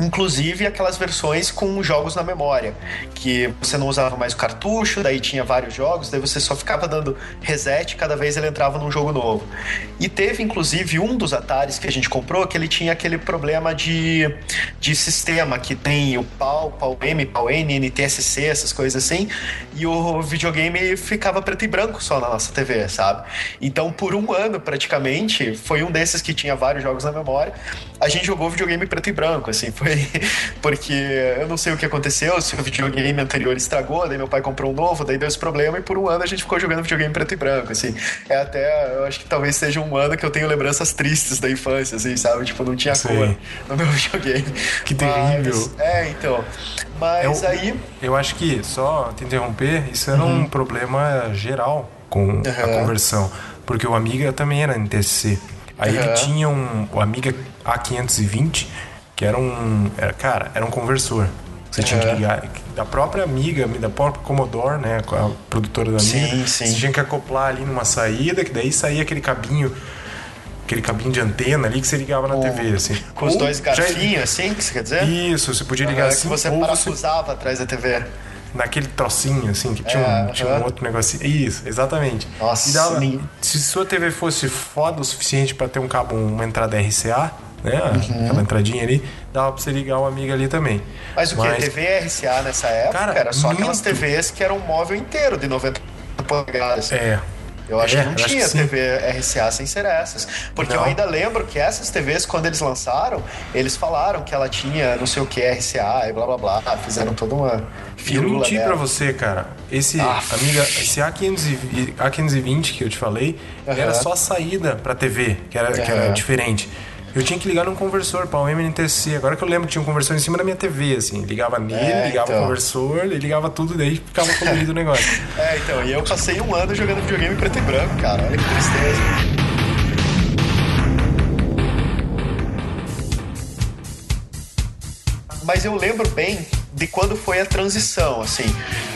[0.00, 2.74] Inclusive aquelas versões com jogos na memória,
[3.14, 6.88] que você não usava mais o cartucho, daí tinha vários jogos, daí você só ficava
[6.88, 9.46] dando reset cada vez ele entrava num jogo novo.
[9.98, 13.74] E teve inclusive um dos Ataris que a gente comprou que ele tinha aquele problema
[13.74, 14.34] de,
[14.80, 19.28] de sistema que tem o PAL, PAL-M, PAL-N, NTSC, essas coisas assim,
[19.76, 23.28] e o videogame ficava preto e branco só na nossa TV, sabe?
[23.60, 27.52] Então por um ano praticamente, foi um desses que tinha vários jogos na memória,
[28.00, 29.89] a gente jogou videogame preto e branco, assim, foi
[30.62, 34.40] porque eu não sei o que aconteceu, se o videogame anterior estragou, daí meu pai
[34.40, 36.82] comprou um novo, daí deu esse problema e por um ano a gente ficou jogando
[36.82, 37.94] videogame preto e branco, assim.
[38.28, 41.50] É até, eu acho que talvez seja um ano que eu tenho lembranças tristes da
[41.50, 42.44] infância, assim, sabe?
[42.44, 43.16] Tipo, não tinha Sei.
[43.16, 43.36] cor
[43.68, 44.44] no meu videogame.
[44.84, 45.70] Que Mas- terrível.
[45.78, 46.44] é, então.
[46.98, 47.74] Mas o- aí.
[48.02, 52.78] Eu acho que, só te interromper, isso era um problema geral com a Uhum.
[52.80, 53.30] conversão.
[53.64, 55.38] Porque o Amiga também era NTSC.
[55.78, 56.14] Aí ele Uhum.
[56.14, 57.32] tinha um, o Amiga
[57.64, 58.66] A520,
[59.20, 59.90] que era um.
[59.98, 61.26] Era, cara, era um conversor.
[61.70, 62.14] Você tinha que Uhum.
[62.14, 62.42] ligar.
[62.74, 64.96] Da própria Amiga, da própria Commodore, né?
[64.96, 66.26] A produtora da Amiga.
[66.26, 66.64] Sim, sim.
[66.66, 69.70] Você tinha que acoplar ali numa saída, que daí saía aquele cabinho.
[70.64, 72.96] Aquele cabinho de antena ali que você ligava na TV, assim.
[73.14, 75.02] Com os Ou dois já- garfinhos, assim, que você quer dizer?
[75.04, 76.22] Isso, você podia ligar Aham, assim.
[76.22, 78.02] que você ou você parafusava atrás da TV.
[78.54, 81.24] naquele trocinho, assim, que tinha, É, um, tinha um outro negocinho.
[81.24, 82.26] Isso, exatamente.
[82.40, 83.00] Nossa, dava-
[83.40, 87.30] se sua TV fosse foda o suficiente pra ter um cabo, uma entrada RCA,
[87.62, 87.80] né?
[87.82, 88.24] Uhum.
[88.26, 90.82] Aquela entradinha ali, dava pra você ligar o amigo ali também.
[91.14, 91.48] Mas o que?
[91.54, 93.96] TV RCA nessa época Cara, era só aquelas muito.
[93.98, 95.80] TVs que eram um móvel inteiro de 90
[96.26, 96.92] polegadas.
[96.92, 97.18] É.
[97.68, 98.52] Eu acho É, que não eu tinha que.
[98.52, 100.26] TV RCA sem ser essas.
[100.56, 100.86] Porque eu Não.
[100.86, 103.22] ainda lembro que essas TVs, quando eles lançaram,
[103.54, 106.62] eles falaram que ela tinha não sei o que RCA e blá blá blá.
[106.78, 107.62] Fizeram toda uma
[108.10, 108.66] eu menti dela.
[108.66, 109.46] pra você, cara.
[109.70, 110.34] Esse, Aff.
[110.34, 113.38] amiga, esse A520, A520 que eu te falei,
[113.68, 113.78] Aham.
[113.78, 116.68] era só saída pra TV, que era, que era diferente.
[117.14, 119.16] Eu tinha que ligar num conversor para o MNTC.
[119.16, 121.22] Agora que eu lembro que tinha um conversor em cima da minha TV, assim.
[121.22, 122.38] Ligava nele, É, ligava então.
[122.40, 125.20] o conversor, ligava tudo, daí ficava colorido o negócio.
[125.36, 128.22] É, então, e eu passei um ano jogando videogame preto e branco, cara.
[128.24, 129.00] Olha que tristeza.
[135.44, 136.46] Mas eu lembro bem
[136.80, 138.46] de quando foi a transição, assim.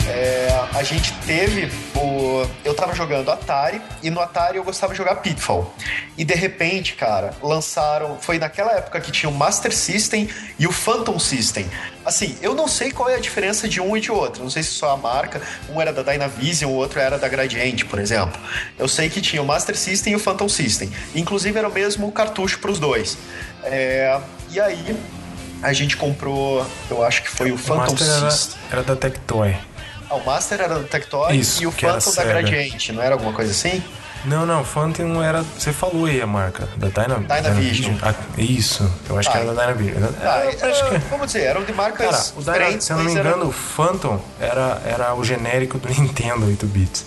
[0.09, 2.47] É, a gente teve o.
[2.65, 5.71] Eu tava jogando Atari e no Atari eu gostava de jogar Pitfall.
[6.17, 8.17] E de repente, cara, lançaram.
[8.19, 11.67] Foi naquela época que tinha o Master System e o Phantom System.
[12.07, 14.43] Assim, eu não sei qual é a diferença de um e de outro.
[14.43, 15.43] Não sei se só a marca.
[15.69, 18.41] Um era da Dynavision, o outro era da Gradiente, por exemplo.
[18.79, 20.91] Eu sei que tinha o Master System e o Phantom System.
[21.15, 23.19] Inclusive era o mesmo cartucho para os dois.
[23.63, 24.19] É,
[24.51, 24.97] e aí
[25.63, 28.29] a gente comprou, eu acho que foi o O Phantom Master era,
[28.73, 29.57] era da Tectoy.
[30.11, 32.25] Ah, o Master era do Tectoy Isso, e o era Phantom da.
[32.25, 33.83] Gradiente, não era alguma coisa assim?
[34.25, 35.43] Não, não, Phantom era.
[35.59, 37.95] Você falou aí a marca, da Dyna, Dynavision.
[38.03, 40.03] Ah, isso, eu acho Ah, que era da Dynavision.
[40.23, 40.95] Ah, acho que.
[40.95, 42.87] é, vamos dizer, eram de marcas Cara, o Dyna, diferentes.
[42.87, 47.05] se eu não me engano, o Phantom era, era o genérico do Nintendo 8 bits.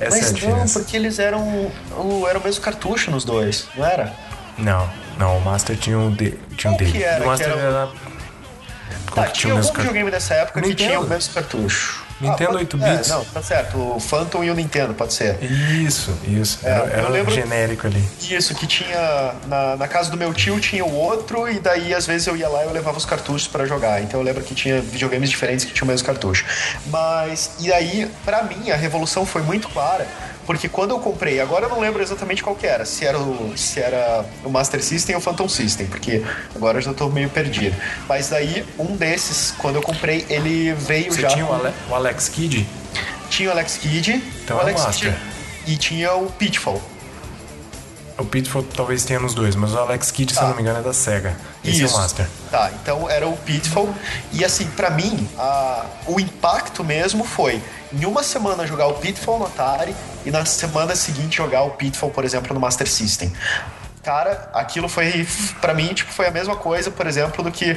[0.00, 3.84] Essa Mas é não, porque eles eram o, era o mesmo cartucho nos dois, não
[3.84, 4.12] era?
[4.58, 4.88] Não,
[5.18, 7.04] não, o Master tinha um, de, tinha um Qual que dele.
[7.04, 7.88] era o Master que era era.
[9.14, 10.88] Tá, que tinha o algum videogame dessa época que Nintendo.
[10.90, 12.02] tinha o mesmo cartucho.
[12.18, 13.10] Nintendo pode- 8 bits.
[13.10, 13.76] É, não, tá certo.
[13.96, 15.42] O Phantom e o Nintendo, pode ser.
[15.42, 16.60] Isso, isso.
[16.62, 18.02] É, era eu era lembro- genérico ali.
[18.22, 19.34] Isso, que tinha.
[19.48, 22.48] Na, na casa do meu tio tinha o outro, e daí às vezes eu ia
[22.48, 24.00] lá e eu levava os cartuchos pra jogar.
[24.02, 26.44] Então eu lembro que tinha videogames diferentes que tinham o mesmo cartucho.
[26.86, 30.06] Mas, e aí, pra mim, a revolução foi muito clara,
[30.46, 33.56] porque quando eu comprei, agora eu não lembro exatamente qual que era, se era o,
[33.56, 36.22] se era o Master System ou o Phantom System, porque
[36.54, 37.76] agora eu já tô meio perdido.
[38.08, 41.28] Mas daí, um desses, quando eu comprei, ele veio Você já.
[41.28, 42.66] tinha o, Ale- o Alex Kidd?
[43.30, 45.12] tinha o Alex Kidd, Então o é o Alex Master.
[45.12, 46.82] Kidd, e tinha o Pitfall.
[48.18, 50.48] O Pitfall talvez tenha nos dois, mas o Alex Kidd, se eu Tá.
[50.48, 51.36] não me engano, é da SEGA.
[51.64, 52.26] Esse é o Master.
[52.50, 53.92] Tá, então era o Pitfall.
[54.32, 59.38] E assim, pra mim, a- o impacto mesmo foi em uma semana jogar o Pitfall
[59.38, 59.94] no Atari
[60.24, 63.32] e na semana seguinte jogar o Pitfall, por exemplo, no Master System.
[64.02, 65.26] Cara, aquilo foi,
[65.60, 67.76] pra mim, tipo, foi a mesma coisa, por exemplo, do que.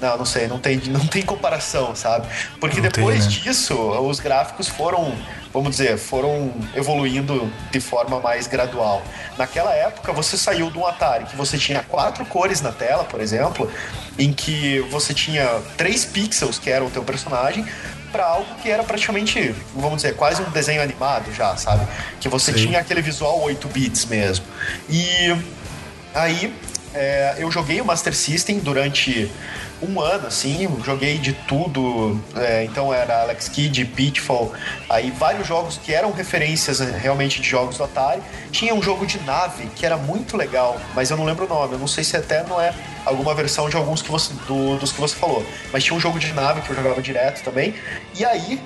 [0.00, 2.26] Não, não sei, não tem, não tem comparação, sabe?
[2.58, 3.30] Porque Não tem, depois né?
[3.30, 5.14] disso, os gráficos foram,
[5.52, 9.02] vamos dizer, foram evoluindo de forma mais gradual.
[9.36, 13.20] Naquela época, você saiu de um Atari que você tinha quatro cores na tela, por
[13.20, 13.70] exemplo,
[14.18, 15.46] em que você tinha
[15.76, 17.66] três pixels, que era o teu personagem,
[18.10, 21.86] para algo que era praticamente, vamos dizer, quase um desenho animado já, sabe?
[22.20, 22.66] Que você Sim.
[22.66, 24.44] tinha aquele visual 8 bits mesmo.
[24.88, 25.36] E
[26.14, 26.52] Aí
[26.94, 29.30] é, eu joguei o Master System durante
[29.82, 32.20] um ano, assim, joguei de tudo.
[32.36, 34.52] é, então era Alex Kidd, Pitfall,
[34.88, 38.20] aí vários jogos que eram referências é, realmente de jogos do Atari.
[38.52, 41.74] Tinha um jogo de nave que era muito legal, mas eu não lembro o nome.
[41.74, 42.74] Eu não sei se até não é
[43.06, 45.44] alguma versão de alguns que você, do- dos que você falou.
[45.72, 47.74] Mas tinha um jogo de nave que eu jogava direto também.
[48.14, 48.60] E aí,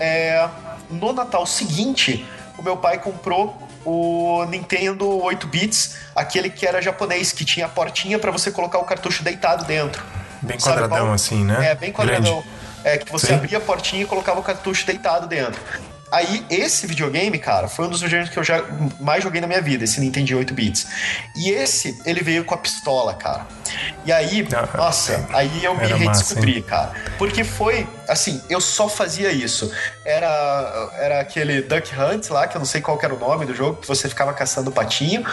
[0.00, 0.48] é,
[0.88, 2.24] no Natal seguinte,
[2.56, 3.54] o meu pai comprou
[3.84, 8.78] o Nintendo 8 bits, aquele que era japonês, que tinha a portinha pra você colocar
[8.78, 10.02] o cartucho deitado dentro.
[10.42, 11.14] Bem Sabe quadradão qual?
[11.14, 11.70] assim, né?
[11.70, 12.42] É, bem quadradão.
[12.42, 12.64] Grande.
[12.84, 13.34] É, que você Sim.
[13.34, 15.60] abria a portinha e colocava o cartucho deitado dentro.
[16.14, 18.62] Aí, esse videogame, cara, foi um dos videogames que eu já
[19.00, 20.86] mais joguei na minha vida, esse Nintendo 8 bits.
[21.34, 23.48] E esse, ele veio com a pistola, cara.
[24.06, 26.92] E aí, Ah, nossa, aí eu me era massa, redescobri, cara.
[27.18, 29.72] Porque foi, assim, eu só fazia isso.
[30.04, 33.52] Era, era aquele Duck Hunt lá, que eu não sei qual era o nome do
[33.52, 35.26] jogo, que você ficava caçando o patinho.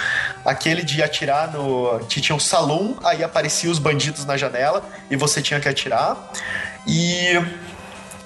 [0.44, 2.00] Aquele de atirar no.
[2.10, 6.18] que tinha um salão, aí apareciam os bandidos na janela e você tinha que atirar.
[6.88, 7.40] E.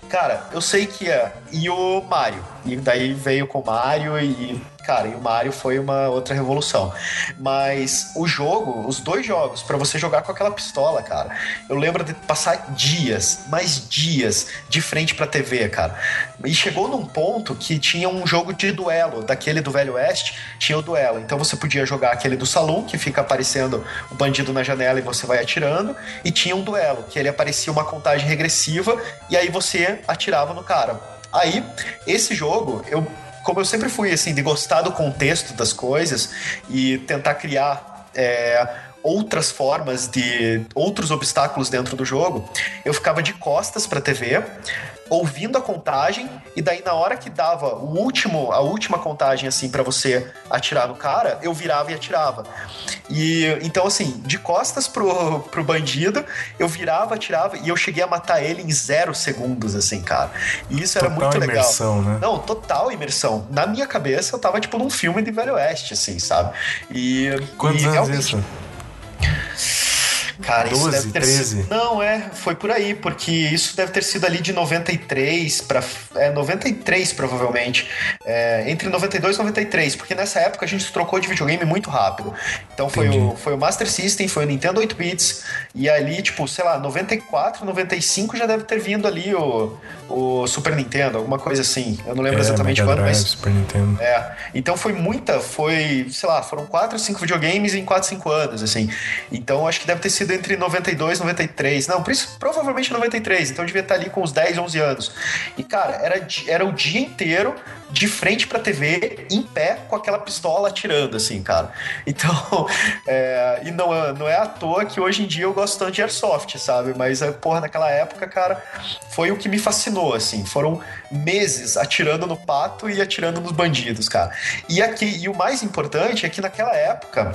[0.09, 1.33] Cara, eu sei que é.
[1.55, 2.43] E o Mario.
[2.65, 4.61] E daí veio com o Mario e.
[4.85, 6.93] Cara, e o Mario foi uma outra revolução.
[7.39, 11.35] Mas o jogo, os dois jogos, pra você jogar com aquela pistola, cara,
[11.67, 15.97] eu lembro de passar dias, mais dias, de frente pra TV, cara.
[16.43, 20.77] E chegou num ponto que tinha um jogo de duelo, daquele do Velho Oeste, tinha
[20.77, 21.19] o duelo.
[21.19, 25.01] Então você podia jogar aquele do salão, que fica aparecendo o bandido na janela e
[25.01, 29.01] você vai atirando, e tinha um duelo, que ele aparecia uma contagem regressiva,
[29.31, 31.14] e aí você atirava no cara.
[31.35, 31.63] Aí,
[32.07, 33.05] esse jogo, eu
[33.43, 36.31] como eu sempre fui assim de gostar do contexto das coisas
[36.67, 38.67] e tentar criar é,
[39.03, 42.49] outras formas de outros obstáculos dentro do jogo,
[42.83, 44.43] eu ficava de costas para a TV,
[45.09, 49.69] ouvindo a contagem e daí na hora que dava o último a última contagem assim
[49.69, 52.43] para você atirar no cara, eu virava e atirava.
[53.09, 56.25] E então assim, de costas pro, pro bandido,
[56.57, 60.31] eu virava, atirava e eu cheguei a matar ele em zero segundos assim, cara.
[60.69, 61.55] E isso era Total muito legal.
[61.57, 62.17] imersão, né?
[62.19, 63.47] Não, total imersão.
[63.51, 66.51] Na minha cabeça, eu tava tipo num filme de Velho Oeste, assim, sabe?
[66.89, 67.29] E.
[67.57, 68.43] Quantos e anos realmente- isso?
[70.41, 71.45] Cara, isso 12, deve ter 13?
[71.45, 71.69] sido.
[71.69, 75.83] Não, é, foi por aí, porque isso deve ter sido ali de 93 para
[76.15, 77.87] é 93 provavelmente.
[78.25, 82.33] É, entre 92 e 93, porque nessa época a gente trocou de videogame muito rápido.
[82.73, 83.25] Então foi Entendi.
[83.25, 86.77] o, foi o Master System, foi o Nintendo 8 bits e ali, tipo, sei lá,
[86.77, 89.77] 94, 95 já deve ter vindo ali o,
[90.09, 91.97] o Super Nintendo, alguma coisa assim.
[92.05, 94.01] Eu não lembro É, exatamente Mega quando, Drive, mas Super Nintendo.
[94.01, 98.29] é, então foi muita, foi, sei lá, foram quatro ou cinco videogames em quatro, cinco
[98.31, 98.89] anos, assim.
[99.31, 101.87] Então acho que deve ter sido entre 92 e 93.
[101.87, 103.51] Não, por isso, provavelmente 93.
[103.51, 105.11] Então eu devia estar ali com uns 10, 11 anos.
[105.57, 107.55] E, cara, era, era o dia inteiro
[107.95, 111.71] de frente pra TV, em pé, com aquela pistola atirando, assim, cara.
[112.05, 112.67] Então,
[113.07, 115.93] é, e não, é, não é à toa que hoje em dia eu gosto tanto
[115.93, 116.93] de Airsoft, sabe?
[116.93, 118.61] Mas, é, porra, naquela época, cara,
[119.11, 120.45] foi o que me fascinou, assim.
[120.45, 124.29] Foram meses atirando no pato e atirando nos bandidos, cara.
[124.67, 127.33] E aqui, e o mais importante é que naquela época,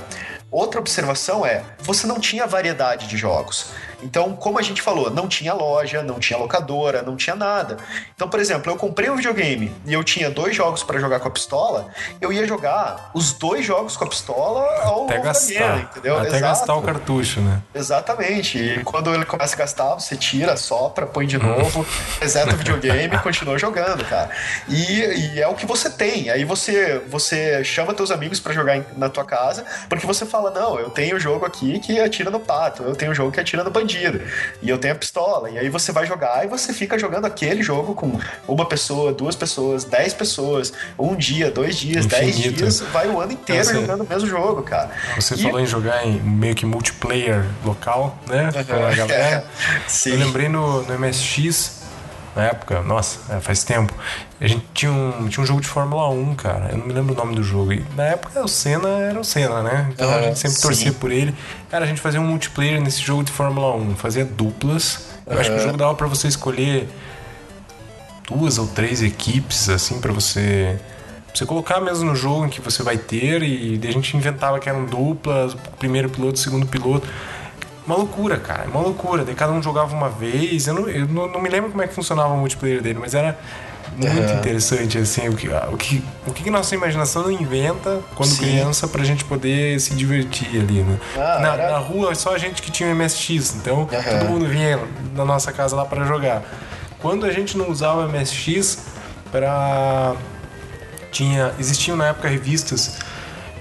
[0.51, 3.71] outra observação é, você não tinha variedade de jogos.
[4.03, 7.77] Então, como a gente falou, não tinha loja, não tinha locadora, não tinha nada.
[8.15, 11.27] Então, por exemplo, eu comprei um videogame e eu tinha dois jogos para jogar com
[11.27, 11.87] a pistola,
[12.19, 15.75] eu ia jogar os dois jogos com a pistola ao Até longo gastar.
[15.75, 16.17] vida, entendeu?
[16.17, 16.41] Até Exato.
[16.41, 17.61] gastar o cartucho, né?
[17.73, 18.57] Exatamente.
[18.57, 21.85] E quando ele começa a gastar, você tira, sopra, põe de novo,
[22.21, 24.29] reseta o videogame e continua jogando, cara.
[24.67, 26.29] E, e é o que você tem.
[26.29, 30.79] Aí você, você chama teus amigos para jogar na tua casa, porque você fala: não,
[30.79, 33.63] eu tenho o jogo aqui que atira no pato, eu tenho o jogo que atira
[33.63, 35.49] no bandido, e eu tenho a pistola.
[35.49, 39.35] E aí você vai jogar e você fica jogando aquele jogo com uma pessoa, duas
[39.35, 42.57] pessoas, dez pessoas, um dia, dois dias, dez Infinito.
[42.57, 44.91] dias, vai o ano inteiro Você- jogando o mesmo jogo, cara.
[45.15, 48.49] Você E- falou em jogar em meio que multiplayer local, né?
[48.53, 48.63] Com a
[48.93, 49.45] galera.
[49.87, 50.11] Sim.
[50.13, 51.80] Eu lembrei no, no MSX,
[52.35, 53.93] na época, nossa, é, faz tempo.
[54.39, 56.69] A gente tinha um, tinha um jogo de Fórmula 1, cara.
[56.71, 57.73] Eu não me lembro o nome do jogo.
[57.73, 59.89] E na época o Senna era o Senna, né?
[59.91, 60.61] Então a gente sempre sim.
[60.61, 61.35] torcia por ele.
[61.69, 65.07] Cara, a gente fazia um multiplayer nesse jogo de Fórmula 1, fazia duplas.
[65.27, 66.87] Eu acho que o jogo dava pra você escolher
[68.29, 70.79] duas ou três equipes, assim, pra você.
[71.33, 74.67] Você colocar mesmo no jogo em que você vai ter, e a gente inventava que
[74.67, 77.07] eram duplas, primeiro piloto, segundo piloto.
[77.85, 79.25] Uma loucura, cara, uma loucura.
[79.25, 80.67] Daí cada um jogava uma vez.
[80.67, 83.13] Eu não, eu não, não me lembro como é que funcionava o multiplayer dele, mas
[83.15, 83.37] era
[83.97, 88.37] muito interessante, assim, o que, o que, o que nossa imaginação não inventa quando Sim.
[88.45, 90.97] criança pra gente poder se divertir ali, né?
[91.17, 94.19] Ah, na, era- na rua, só a gente que tinha o MSX, então Aham.
[94.19, 94.79] todo mundo vinha
[95.13, 96.41] na nossa casa lá pra jogar.
[96.99, 98.85] Quando a gente não usava o MSX
[99.31, 100.15] para
[101.11, 102.97] tinha existiam na época revistas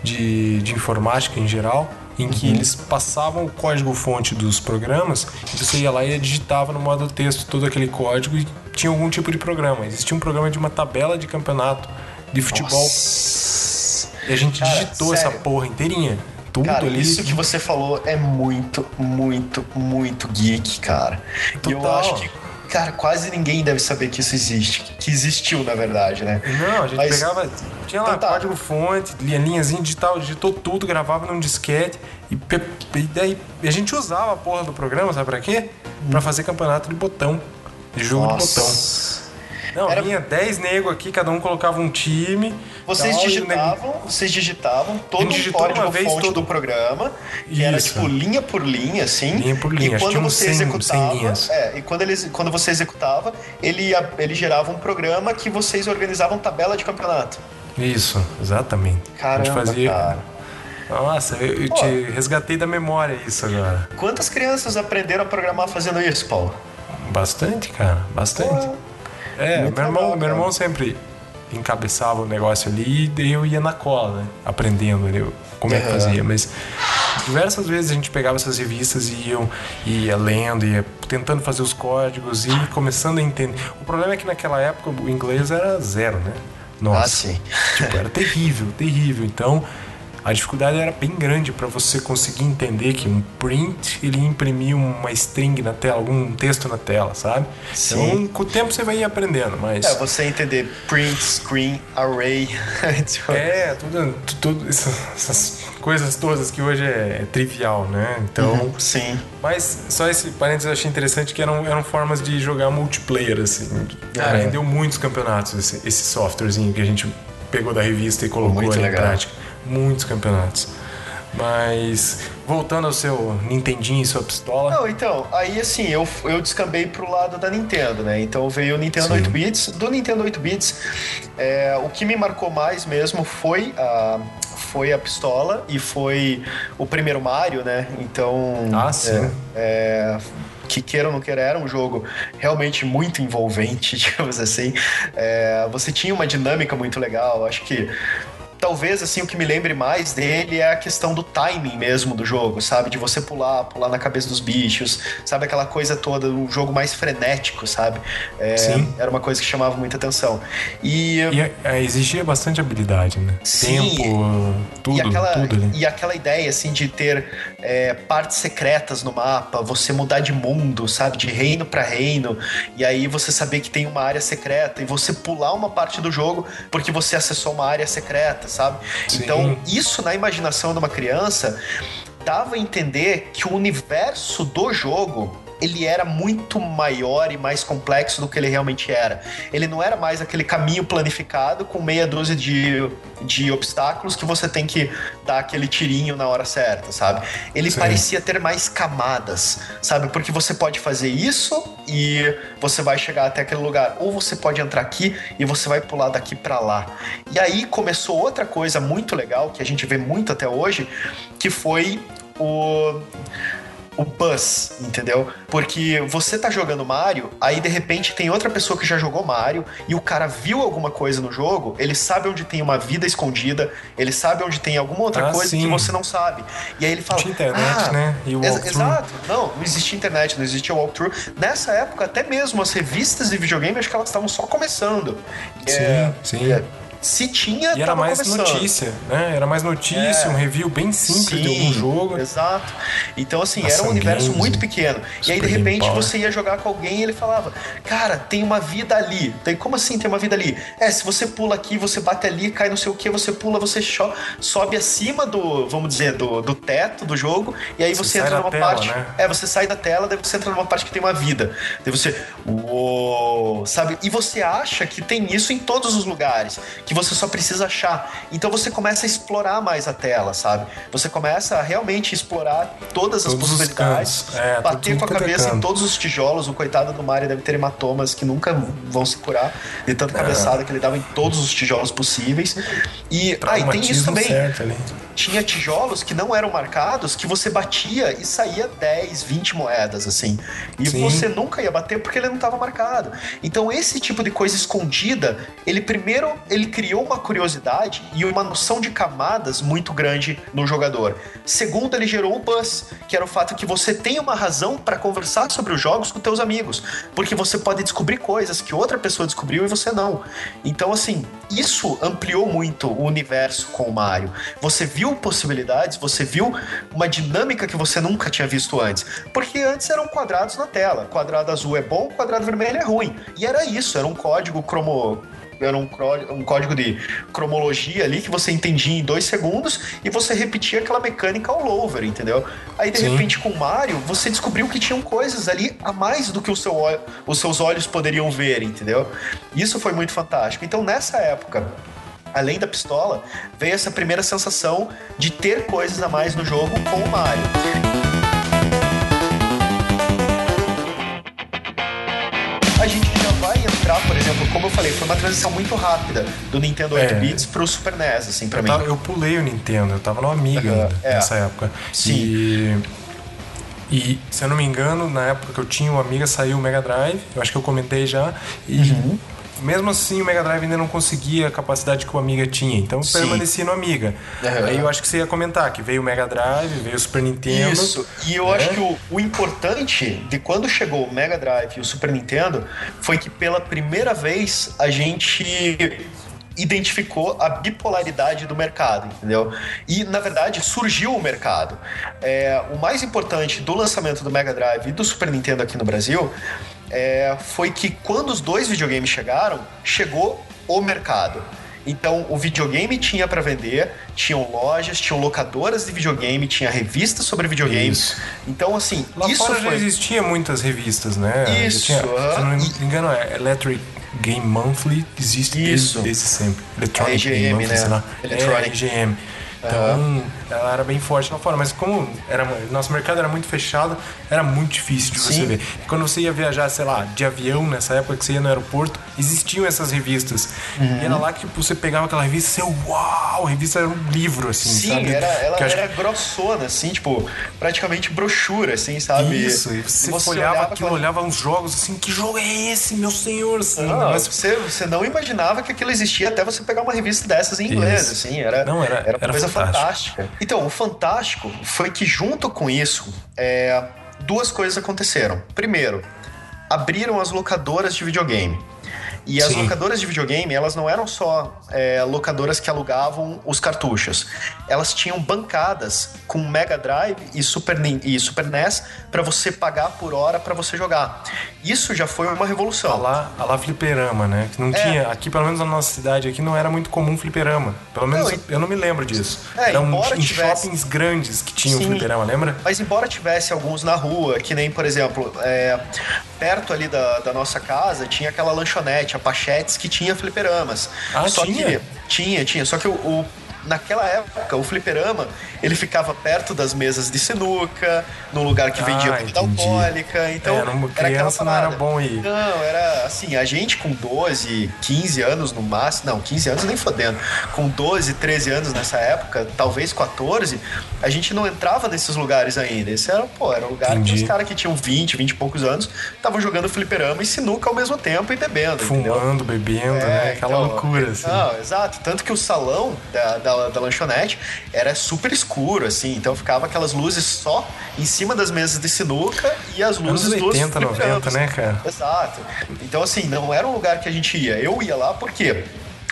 [0.02, 1.90] de, de informática em geral
[2.22, 2.54] em que Uhum.
[2.54, 7.08] eles passavam o código fonte dos programas e você ia lá e digitava no modo
[7.08, 9.86] texto todo aquele código e tinha algum tipo de programa.
[9.86, 11.88] Existia um programa de uma tabela de campeonato
[12.32, 14.08] de futebol Nossa.
[14.28, 15.40] e a gente Cara, digitou essa sério.
[15.40, 16.18] porra inteirinha.
[16.52, 17.00] Tudo Cara, ali.
[17.00, 21.22] isso que você falou é muito, muito, muito geek, cara.
[21.66, 21.98] E eu Total.
[22.00, 22.30] acho que,
[22.70, 24.82] cara, quase ninguém deve saber que isso existe.
[24.98, 26.40] Que existiu, na verdade, né?
[26.44, 27.50] Não, a gente Mas- pegava.
[27.86, 28.28] Tinha lá Então tá.
[28.28, 31.98] código fonte, linha- linhazinha digital, digitou tudo, gravava num disquete.
[32.30, 32.38] E,
[32.96, 35.70] e daí a gente usava a porra do programa, sabe pra quê?
[36.10, 37.40] Pra fazer campeonato de botão.
[37.94, 38.62] De jogo de botão.
[38.64, 39.20] Nossa.
[39.74, 42.54] Não, Era- vinha 10 nego aqui, cada um colocava um time.
[42.86, 46.34] Vocês tal, e o nego- digitavam, vocês digitavam todo um digitou código vez fonte todo-
[46.34, 47.12] do programa,
[47.48, 47.94] que era Isso.
[47.94, 49.36] tipo linha por linha, assim.
[49.36, 51.50] Linha por linha, E quando você 100 executava, 100 linhas.
[51.50, 56.38] é, e quando, eles, quando você executava, ele, ele gerava um programa que vocês organizavam
[56.38, 57.38] tabela de campeonato.
[57.78, 59.02] Isso, exatamente.
[59.16, 59.90] a Caramba, gente fazia.
[59.90, 60.18] cara.
[60.88, 61.74] Nossa, eu, eu Pô.
[61.76, 63.88] te resgatei da memória isso agora.
[63.96, 66.52] Quantas crianças aprenderam a programar fazendo isso, Paulo?
[67.10, 68.66] Bastante, cara, bastante.
[68.66, 68.74] Pô,
[69.38, 70.96] É, Muito meu irmão, legal, meu irmão sempre
[71.53, 74.26] encabeçava o negócio ali e eu ia na cola, né?
[74.44, 75.24] Aprendendo ali
[75.59, 76.24] como é que fazia.
[76.24, 76.51] Mas
[77.26, 79.48] diversas vezes a gente pegava essas revistas e iam,
[79.84, 83.59] ia lendo, ia tentando fazer os códigos e começando a entender.
[83.80, 86.32] O problema é que naquela época o inglês era zero, né?
[86.80, 87.28] Nossa.
[87.28, 87.76] Ah.
[87.76, 89.24] Tipo, era terrível, terrível.
[89.24, 89.64] Então,
[90.24, 94.76] a dificuldade era bem grande para você conseguir entender que um print ele ia imprimir
[94.76, 97.46] uma string na tela, algum texto na tela, sabe?
[97.74, 98.02] Sim.
[98.12, 102.48] Então, com o tempo você vai aprendendo, mas É, você entender print, screen, array.
[103.06, 108.18] tipo, é tudo, tu- tudo essas coisas todas que hoje é, trivial, né?
[108.30, 109.18] Então, Uhum, sim.
[109.42, 113.86] mas só esse parênteses eu achei interessante que eram, eram formas de jogar multiplayer, assim.
[114.14, 114.42] Cara, É.
[114.44, 117.06] rendeu muitos campeonatos esse, esse softwarezinho que a gente
[117.50, 119.02] pegou da revista e colocou Muito ali legal.
[119.02, 119.32] em prática.
[119.66, 120.68] Muitos campeonatos.
[121.34, 124.70] Mas, voltando ao seu Nintendinho e sua pistola.
[124.72, 128.20] Não, então, aí assim, eu, eu descambei pro lado da Nintendo, né?
[128.20, 129.12] Então veio o Nintendo Sim.
[129.14, 129.66] 8 bits.
[129.68, 130.74] Do Nintendo 8 bits,
[131.38, 136.42] é, o que me marcou mais mesmo foi a, foi a pistola e foi
[136.76, 137.86] o primeiro Mario, né?
[138.00, 138.68] Então.
[138.72, 139.30] Ah, sim.
[139.54, 140.18] é,
[140.70, 142.04] que queira ou não queira, era um jogo
[142.38, 144.72] realmente muito envolvente, digamos assim.
[145.16, 147.90] É, você tinha uma dinâmica muito legal, acho que
[148.61, 152.24] talvez assim o que me lembre mais dele é a questão do timing mesmo do
[152.24, 152.90] jogo, sabe?
[152.90, 155.46] De você pular, pular na cabeça dos bichos, sabe?
[155.46, 158.00] Aquela coisa toda, um jogo mais frenético, sabe?
[158.38, 158.94] É, Sim.
[158.98, 160.40] Era uma coisa que chamava muita atenção.
[160.82, 163.34] E, E é, exigia bastante habilidade, né?
[163.42, 163.96] Sim.
[163.96, 165.70] Tempo, tudo, e aquela, tudo ali.
[165.74, 167.24] e aquela ideia assim de ter
[167.62, 172.36] é, partes secretas no mapa, você mudar de mundo, sabe, de reino para reino,
[172.76, 176.11] e aí você saber que tem uma área secreta e você pular uma parte do
[176.11, 178.84] jogo porque você acessou uma área secreta, sabe?
[179.09, 179.22] Sim.
[179.22, 181.61] Então isso na imaginação de uma criança
[182.24, 188.20] dava a entender que o universo do jogo ele era muito maior e mais complexo
[188.20, 189.20] do que ele realmente era.
[189.52, 192.90] Ele não era mais aquele caminho planificado com meia dúzia de,
[193.22, 194.90] de obstáculos que você tem que
[195.26, 197.26] dar aquele tirinho na hora certa, sabe?
[197.54, 197.80] Ele Sim.
[197.80, 200.08] parecia ter mais camadas, sabe?
[200.08, 204.61] Porque você pode fazer isso e você vai chegar até aquele lugar, ou você pode
[204.61, 206.86] entrar aqui e você vai pular daqui para lá.
[207.32, 210.88] E aí começou outra coisa muito legal que a gente vê muito até hoje,
[211.38, 212.00] que foi
[212.38, 213.00] o
[213.97, 215.28] o buzz, entendeu?
[215.49, 219.64] Porque você tá jogando Mario, aí de repente tem outra pessoa que já jogou Mario
[219.88, 223.72] e o cara viu alguma coisa no jogo, ele sabe onde tem uma vida escondida,
[223.99, 225.61] ele sabe onde tem alguma outra Ah, coisa sim.
[225.62, 226.45] que você não sabe.
[226.78, 228.16] E aí ele fala: Tinha internet, ah, né?
[228.24, 228.64] E o ex-.
[228.66, 229.12] Exato.
[229.28, 231.12] Não, não existia internet, não existia walkthrough.
[231.38, 235.18] Nessa época, até mesmo as revistas de videogame, acho que elas estavam só começando.
[235.66, 236.53] É, Sim, sim.
[236.53, 236.62] é,
[237.01, 238.46] se tinha, E era mais começando.
[238.46, 239.32] notícia, né?
[239.34, 240.28] Era mais notícia, É.
[240.28, 242.18] um review bem simples de algum jogo.
[242.18, 242.72] Exato.
[243.16, 245.01] Então, assim, era um universo games, muito pequeno.
[245.26, 245.94] E aí, de repente, Power.
[245.94, 247.53] você ia jogar com alguém e ele falava:
[247.84, 249.34] Cara, tem uma vida ali.
[249.44, 250.57] Tem, como assim tem uma vida ali?
[250.78, 253.59] É, se você pula aqui, você bate ali, cai não sei o que, você pula,
[253.59, 253.80] você
[254.40, 258.38] sobe acima do, vamos dizer, do, do teto do jogo, e aí Você você, entra
[258.38, 258.88] numa tela, parte.
[258.88, 259.07] né?
[259.18, 261.57] É, você sai da tela, daí você entra numa parte que tem uma vida.
[261.84, 262.14] Daí você.
[262.46, 263.64] Uou!
[263.66, 263.98] Sabe?
[264.03, 266.59] E você acha que tem isso em todos os lugares,
[266.91, 268.26] que você só precisa achar.
[268.32, 270.66] Então você começa a explorar mais a tela, sabe?
[270.91, 274.24] Você começa a realmente explorar todas as Todos os possibilidades.
[274.34, 276.49] É, bater com a é cabeça em todos os tijolos.
[276.49, 278.53] O coitado do Mario deve ter hematomas que nunca
[278.88, 279.53] vão se curar
[279.86, 279.95] de É.
[279.95, 282.57] tanta cabeçada que ele dava em todos os tijolos possíveis.
[283.09, 284.76] E, ah, e tem isso também certo ali.
[285.14, 290.36] tinha tijolos que não eram marcados, que você batia e saía 10, 20 moedas, assim.
[290.76, 291.01] E Sim.
[291.03, 293.12] você nunca ia bater porque ele não estava marcado.
[293.45, 298.80] Então, esse tipo de coisa escondida, ele primeiro, ele criou uma curiosidade e uma noção
[298.80, 301.14] de camadas muito grande no jogador.
[301.44, 304.96] Segundo, ele gerou o buzz, que era o fato que você tem uma razão para
[304.96, 306.82] conversar sobre os jogos com teus amigos,
[307.14, 310.22] porque você pode descobrir coisas que outra pessoa descobriu e você não.
[310.64, 314.32] Então, assim, isso ampliou muito o universo com o Mario.
[314.62, 316.50] Você viu possibilidades, você viu
[316.94, 319.04] uma dinâmica que você nunca tinha visto antes.
[319.34, 321.04] Porque antes eram quadrados na tela.
[321.04, 323.14] Quadrado azul é bom, quadrado vermelho é ruim.
[323.36, 325.20] E era isso, era um código cromo
[325.61, 325.88] era um,
[326.30, 326.98] um código de
[327.32, 332.02] cromologia ali que você entendia em dois segundos e você repetia aquela mecânica all over,
[332.04, 332.44] entendeu?
[332.78, 333.11] Aí de Sim.
[333.11, 336.56] repente com o Mario você descobriu que tinham coisas ali a mais do que o
[336.56, 336.76] seu,
[337.26, 339.11] os seus olhos poderiam ver, entendeu?
[339.54, 340.64] Isso foi muito fantástico.
[340.64, 341.66] Então nessa época
[342.32, 343.24] além da pistola,
[343.58, 344.88] veio essa primeira sensação
[345.18, 347.42] de ter coisas a mais no jogo com o Mario.
[354.30, 357.18] Exemplo, como eu falei, foi uma transição muito rápida do Nintendo 8 É.
[357.20, 358.68] bits pro Super NES, assim, pra Eu, mim.
[358.68, 361.14] tava- eu pulei o Nintendo, eu tava no Amiga ainda, é.
[361.14, 361.70] nessa época.
[361.92, 362.12] Sim.
[362.14, 362.78] E,
[363.90, 366.60] e, se eu não me engano, na época que eu tinha o Amiga, saiu o
[366.60, 368.32] Mega Drive, eu acho que eu comentei já.
[368.68, 369.18] E Uhum.
[369.62, 372.78] Mesmo assim, o Mega Drive ainda não conseguia a capacidade que o Amiga tinha.
[372.78, 373.20] Então, Sim.
[373.20, 374.14] permaneci no Amiga.
[374.42, 374.66] Aham.
[374.66, 377.22] Aí eu acho que você ia comentar que veio o Mega Drive, veio o Super
[377.22, 377.72] Nintendo.
[377.72, 378.56] Isso, e eu né?
[378.56, 382.66] acho que o, o importante de quando chegou o Mega Drive e o Super Nintendo
[383.00, 385.44] foi que pela primeira vez a gente
[386.56, 389.52] identificou a bipolaridade do mercado, entendeu?
[389.88, 391.78] E na verdade surgiu o mercado.
[392.20, 395.84] É, o mais importante do lançamento do Mega Drive e do Super Nintendo aqui no
[395.84, 396.32] Brasil
[396.91, 401.43] é, foi que quando os dois videogames chegaram, chegou o mercado.
[401.86, 407.49] Então, o videogame tinha para vender, tinham lojas, tinham locadoras de videogame, tinha revistas sobre
[407.49, 407.99] videogames.
[407.99, 408.16] Isso.
[408.47, 409.76] Então, assim, Lá isso fora já foi.
[409.76, 411.47] existia muitas revistas, né?
[411.47, 412.30] Já Isso, tinha, aham.
[412.34, 413.80] se eu não me E- engano, é Electric
[414.20, 416.01] Game Monthly existe Isso.
[416.01, 416.62] desde, desde sempre.
[416.76, 417.76] Electronic A EGM, Game Monthly, né?
[417.78, 418.05] sei lá.
[418.24, 418.84] Electronic.
[418.84, 419.16] É, EGM.
[419.62, 421.56] Então, ela era bem forte lá fora.
[421.56, 423.96] Mas como era, nosso mercado era muito fechado,
[424.30, 425.46] era muito difícil de você Sim.
[425.46, 425.61] ver.
[425.82, 428.48] E quando você ia viajar, sei lá, de avião, nessa época que você ia no
[428.48, 430.48] aeroporto, existiam essas revistas.
[430.78, 430.98] Uhum.
[431.02, 433.88] E era lá que tipo, você pegava aquela revista e você, uau, a revista era
[433.88, 435.12] um livro, assim, Sim, sabe?
[435.12, 439.36] era, ela Que eu acho era grossona, assim, tipo, praticamente brochura, assim, sabe?
[439.44, 443.61] Isso, e você, olhava aquilo, olhava uns jogos assim, que jogo é esse, meu senhor?
[443.61, 447.26] Assim, Não, negócio- você, você não imaginava que aquilo existia até você pegar uma revista
[447.28, 448.12] dessas em inglês, Isso.
[448.26, 450.16] assim, era, Não, era- uma era coisa fantástico.
[450.16, 450.28] fantástica.
[450.40, 453.84] Então, o fantástico foi que junto com isso, é,
[454.20, 455.42] duas coisas aconteceram.
[455.55, 456.03] Primeiro,
[456.68, 458.59] abriram as locadoras de videogame.
[459.26, 459.62] E as Sim.
[459.62, 464.26] locadoras de videogame, elas não eram só é, locadoras que alugavam os cartuchos.
[464.68, 470.14] Elas tinham bancadas com Mega Drive e Super, e Super NES para você pagar por
[470.14, 471.22] hora para você jogar.
[471.62, 472.96] Isso já foi uma A revolução.
[473.00, 474.48] lá, a lá fliperama, né?
[474.52, 474.72] Que não É.
[474.72, 477.74] tinha, aqui pelo menos na nossa cidade, aqui não era muito comum fliperama.
[477.92, 479.40] Pelo menos Não, e- eu não me lembro disso.
[479.56, 481.86] É, Eram embora em tivesse- shoppings grandes que tinham Sim.
[481.86, 482.56] fliperama, lembra?
[482.64, 485.78] Mas embora tivesse alguns na rua, que nem, por exemplo, é,
[486.38, 490.90] perto ali da, da nossa casa, tinha aquela lanchonete, a Pachetes, que tinha fliperamas.
[491.14, 491.78] Ah, só tinha?
[491.78, 492.64] Que, tinha, tinha.
[492.64, 493.26] Só que o, o-
[493.64, 495.26] naquela época, o fliperama,
[495.62, 499.62] ele ficava perto das mesas de sinuca, num lugar que vendia Ah, bebida entendi.
[499.62, 500.30] alcoólica.
[500.32, 501.76] Então, É, numa era aquela criança não era parada.
[501.76, 502.22] bom ir.
[502.22, 506.76] Não, era assim, a gente com 12, 15 anos no máximo, não, 15 anos nem
[506.76, 507.18] fodendo.
[507.52, 510.61] Com 12, 13 anos nessa época, talvez 14,
[511.02, 512.90] a gente não entrava nesses lugares ainda.
[512.90, 514.14] Esse era, pô, era um lugar Entendi.
[514.14, 517.68] que os caras que tinham 20, 20 e poucos anos estavam jogando fliperama e sinuca
[517.68, 519.14] ao mesmo tempo e bebendo, entendeu?
[519.14, 520.32] Fumando, bebendo, né?
[520.32, 521.26] Aquela então, loucura, assim.
[521.28, 521.98] Não, exato.
[522.02, 524.38] Tanto que o salão da, da, da lanchonete
[524.72, 526.14] era super escuro, assim.
[526.16, 530.40] Então ficava aquelas luzes só em cima das mesas de sinuca e as luzes Anos
[530.40, 531.34] dos 80, 90, fliperamas.
[531.34, 531.82] né, cara?
[531.84, 532.40] Exato.
[532.82, 534.59] Então, assim, não era um lugar que a gente ia.
[534.59, 535.64] Eu ia lá porque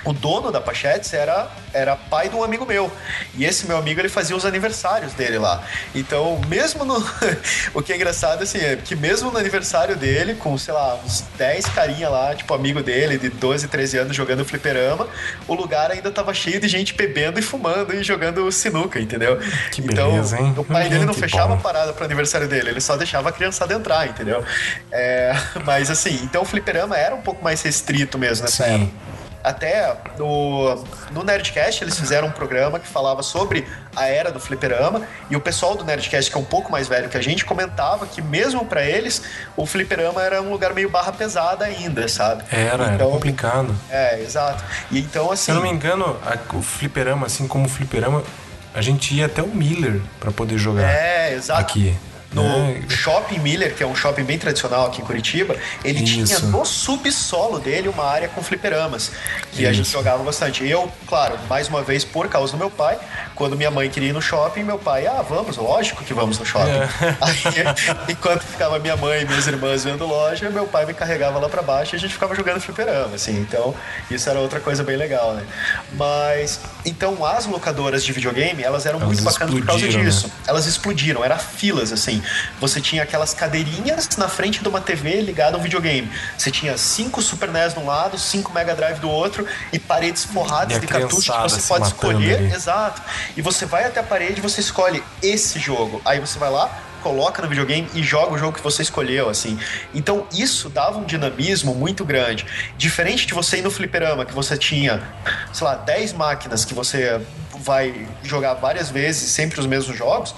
[0.09, 2.90] o dono da Pachetes era, era pai de um amigo meu.
[3.36, 5.62] E esse meu amigo, ele fazia os aniversários dele lá.
[5.94, 6.96] Então, mesmo no...
[7.74, 11.24] o que é engraçado, assim, é que mesmo no aniversário dele, com, sei lá, uns
[11.36, 15.06] 10 carinha lá, tipo, amigo dele, de 12, 13 anos, jogando fliperama,
[15.46, 19.38] o lugar ainda tava cheio de gente bebendo e fumando e jogando sinuca, entendeu?
[19.70, 20.54] Que então, beleza, hein?
[20.56, 21.54] o pai dele não Que fechava bom.
[21.54, 24.42] a parada pro aniversário dele, ele só deixava a criançada entrar, entendeu?
[24.90, 25.34] É,
[25.66, 28.84] mas assim, então o fliperama era um pouco mais restrito mesmo nessa Sim.
[28.84, 29.18] época.
[29.49, 35.03] Até no, no Nerdcast eles fizeram um programa que falava sobre a era do fliperama
[35.30, 38.07] e o pessoal do Nerdcast, que é um pouco mais velho que a gente, comentava
[38.07, 39.22] que mesmo pra eles
[39.57, 42.44] o fliperama era um lugar meio barra pesada ainda, sabe?
[42.53, 43.74] Era, era então, complicado.
[43.88, 44.62] É, exato.
[44.90, 45.44] E então assim.
[45.46, 48.22] Se eu não me engano, a- o fliperama, assim como o fliperama,
[48.74, 51.61] a gente ia até o Miller pra poder jogar É, exato.
[51.62, 51.96] aqui.
[52.33, 52.83] No né?
[52.89, 56.47] Shopping Miller, que é um shopping bem tradicional aqui em Curitiba, ele tinha Isso.
[56.47, 59.12] no subsolo dele uma área com fliperamas,
[59.53, 59.93] que a gente Isso.
[59.93, 60.66] jogava bastante.
[60.68, 62.99] Eu, claro, mais uma vez por causa do meu pai,
[63.35, 66.45] quando minha mãe queria ir no shopping, meu pai, ah, vamos, lógico que vamos no
[66.45, 66.70] shopping.
[66.70, 66.89] É.
[67.20, 71.49] Aí, enquanto ficava minha mãe e minhas irmãs vendo loja, meu pai me carregava lá
[71.49, 73.39] pra baixo e a gente ficava jogando fliperama, assim.
[73.39, 73.74] Então,
[74.11, 75.45] isso era outra coisa bem legal, né?
[75.93, 79.91] Mas, então, as locadoras de videogame, elas eram Elas muito bacanas por causa né?
[79.91, 82.17] disso elas explodiram, era filas assim.
[82.60, 86.10] Você tinha aquelas cadeirinhas na frente de uma TV ligada a um videogame.
[86.36, 90.24] Você tinha cinco Super NES de um lado, cinco Mega Drive do outro e paredes
[90.24, 92.38] forradas E de cartucho que você pode escolher.
[92.38, 92.52] ali.
[92.54, 93.02] Exato.
[93.36, 96.00] E você vai até a parede e você escolhe esse jogo.
[96.04, 96.70] Aí você vai lá,
[97.02, 99.58] coloca no videogame e joga o jogo que você escolheu, assim.
[99.94, 102.44] Então isso dava um dinamismo muito grande.
[102.76, 105.02] Diferente de você ir no fliperama, que você tinha,
[105.52, 107.20] sei lá, 10 máquinas que você
[107.61, 110.34] vai jogar várias vezes, sempre os mesmos jogos,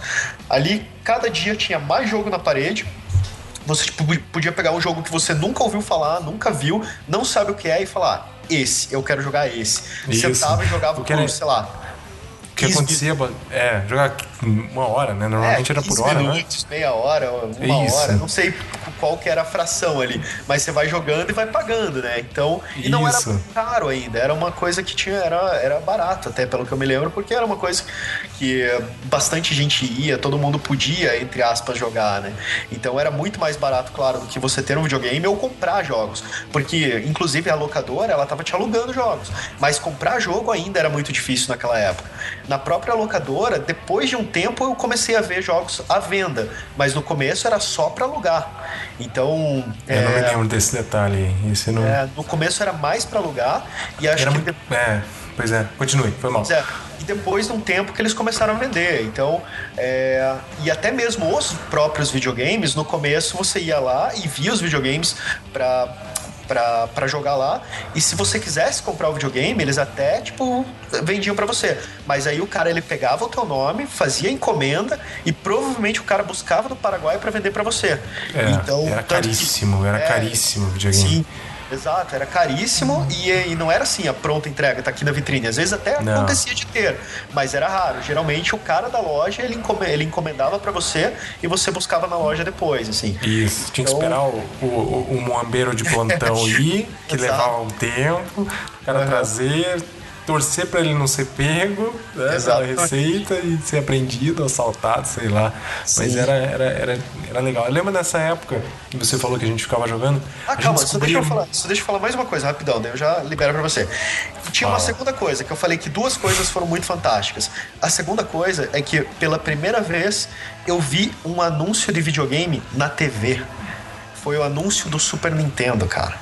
[0.49, 2.87] ali cada dia tinha mais jogo na parede.
[3.67, 7.51] Você tipo, podia pegar um jogo que você nunca ouviu falar, nunca viu, não sabe
[7.53, 9.83] o que é e falar: esse, eu quero jogar esse.
[10.09, 10.35] Isso.
[10.35, 11.69] Sentava e jogava que era- sei lá,
[12.61, 13.17] que 15 acontecia,
[13.51, 15.29] é, jogar uma hora, né?
[15.29, 16.33] Normalmente era por 15 hora, né?
[16.33, 17.97] minutos, meia hora, uma Isso.
[17.97, 18.55] hora, não sei
[18.99, 22.21] qual que era a fração ali, mas você vai jogando e vai pagando, né?
[22.21, 23.41] Então, e não era Isso.
[23.55, 26.85] caro ainda, era uma coisa que tinha, era, era barato até, pelo que eu me
[26.85, 27.83] lembro, porque era uma coisa
[28.39, 28.63] que
[29.05, 32.33] bastante gente ia, todo mundo podia, entre aspas, jogar, né?
[32.71, 36.23] Então era muito mais barato, claro, do que você ter um videogame ou comprar jogos,
[36.53, 41.11] porque inclusive a locadora, ela tava te alugando jogos, mas comprar jogo ainda era muito
[41.13, 42.09] difícil naquela época.
[42.51, 46.93] Na própria locadora, depois de um tempo eu comecei a ver jogos à venda, mas
[46.97, 48.51] no começo era só para alugar.
[48.99, 51.33] Então, Eu não me é, lembro desse detalhe.
[51.53, 51.87] Esse não.
[51.87, 53.65] é, no começo era mais para alugar
[54.01, 54.57] e acho Era que muito.
[54.69, 55.01] É,
[55.37, 55.65] pois é.
[55.79, 56.43] Continue, foi mal.
[56.43, 56.65] Pois é,
[56.99, 59.05] e depois de um tempo que eles começaram a vender.
[59.05, 59.41] Então,
[59.79, 60.35] é,
[60.65, 65.15] e até mesmo os próprios videogames, no começo você ia lá e via os videogames
[65.53, 65.89] para
[66.55, 67.63] pra jogar lá.
[67.95, 70.65] E se você quisesse comprar o videogame, eles até, tipo,
[71.03, 71.79] vendiam para você.
[72.07, 76.23] Mas aí o cara, ele pegava o teu nome, fazia encomenda e provavelmente o cara
[76.23, 77.99] buscava no Paraguai para vender para você.
[78.35, 81.09] É, então, era caríssimo, que, era é, caríssimo o videogame.
[81.09, 81.27] Sim.
[81.73, 85.47] Exato, era caríssimo e, e, não era assim a pronta entrega, tá aqui na vitrine.
[85.47, 86.15] Às vezes até não.
[86.15, 86.97] acontecia de ter,
[87.33, 88.03] mas era raro.
[88.03, 91.13] Geralmente o cara da loja ele, ele encomendava para você
[91.43, 93.19] e você buscava na loja depois, assim.
[93.23, 93.99] Isso, tinha então...
[93.99, 99.01] que esperar o, o, o moambeiro de plantão ir, que levava um tempo, o cara
[99.01, 99.07] uhum.
[99.07, 99.83] trazer
[100.27, 105.53] torcer para ele não ser pego, né, pela receita e ser apreendido, assaltado, sei lá.
[105.85, 106.03] Sim.
[106.03, 106.99] Mas era, era, era,
[107.29, 107.67] era legal.
[107.67, 110.23] Eu lembro nessa época que você falou que a gente ficava jogando.
[110.47, 112.93] Ah, calma, só, deixa eu falar, só deixa eu falar mais uma coisa rapidão, daí
[112.93, 113.89] eu já libero para você.
[114.53, 114.81] Tinha Fala.
[114.81, 117.51] uma segunda coisa, que eu falei que duas coisas foram muito fantásticas.
[117.81, 120.29] A segunda coisa é que pela primeira vez
[120.67, 123.43] eu vi um anúncio de videogame na TV.
[124.15, 126.15] Foi o anúncio do Super Nintendo, cara.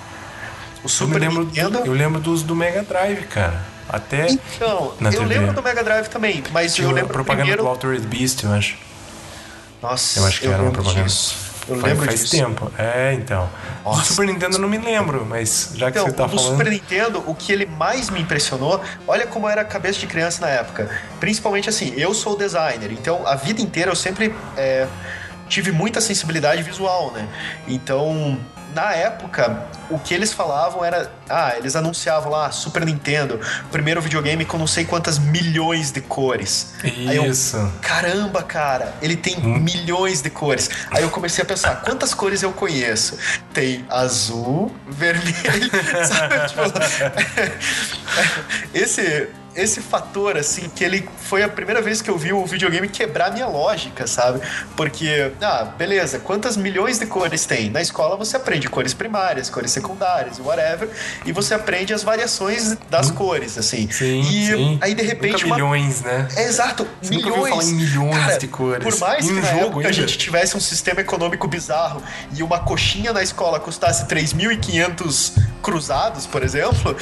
[0.85, 1.81] O Super eu Nintendo.
[1.81, 3.61] Do, eu lembro dos do Mega Drive, cara.
[3.89, 4.29] Até.
[4.31, 5.25] Então, eu TV.
[5.25, 7.13] lembro do Mega Drive também, mas Tinha eu lembro.
[7.13, 7.63] propaganda primeiro...
[7.63, 8.77] do Altered Beast, eu acho.
[9.83, 11.05] Nossa, eu acho que eu era uma propaganda.
[11.05, 11.49] Disso.
[11.69, 12.37] Eu faz, lembro faz disso.
[12.37, 12.73] tempo.
[12.79, 13.49] É, então.
[13.85, 14.01] Nossa.
[14.01, 16.47] Do Super Nintendo eu não me lembro, mas já que então, você tá do falando.
[16.47, 20.07] Do Super Nintendo, o que ele mais me impressionou, olha como era a cabeça de
[20.07, 20.91] criança na época.
[21.21, 24.87] Principalmente assim, eu sou designer, então a vida inteira eu sempre é,
[25.49, 27.29] tive muita sensibilidade visual, né?
[27.67, 28.39] Então,
[28.75, 31.11] na época, o que eles falavam era.
[31.29, 33.41] Ah, eles anunciavam lá Super Nintendo,
[33.71, 36.75] primeiro videogame com não sei quantas milhões de cores.
[36.85, 37.57] Isso.
[37.57, 39.59] Eu, Caramba, cara, ele tem hum.
[39.59, 40.71] milhões de cores.
[40.91, 43.19] Aí eu comecei a pensar, quantas cores eu conheço?
[43.53, 45.71] Tem azul, vermelho,
[46.07, 46.49] sabe?
[46.49, 46.63] Tipo,
[48.73, 52.89] esse esse fator, assim, que ele foi a primeira vez que eu vi o videogame
[52.89, 54.41] quebrar minha lógica, sabe?
[54.77, 57.71] Porque, ah, beleza, quantas milhões de cores tem?
[57.71, 60.89] Na escola você aprende cores primárias, cores secundárias, whatever,
[61.25, 63.15] e você aprende as variações das hum.
[63.15, 63.91] cores, assim.
[63.91, 64.79] Sim, e sim.
[64.81, 65.45] aí, de repente.
[65.45, 66.11] Nunca milhões, uma...
[66.11, 66.29] né?
[66.37, 67.37] É, exato, você milhões.
[67.37, 68.85] Nunca falar em milhões Cara, de cores.
[68.85, 72.03] Por mais em que um na jogo época a gente tivesse um sistema econômico bizarro
[72.35, 75.33] e uma coxinha na escola custasse 3.500
[75.63, 76.97] cruzados, por exemplo,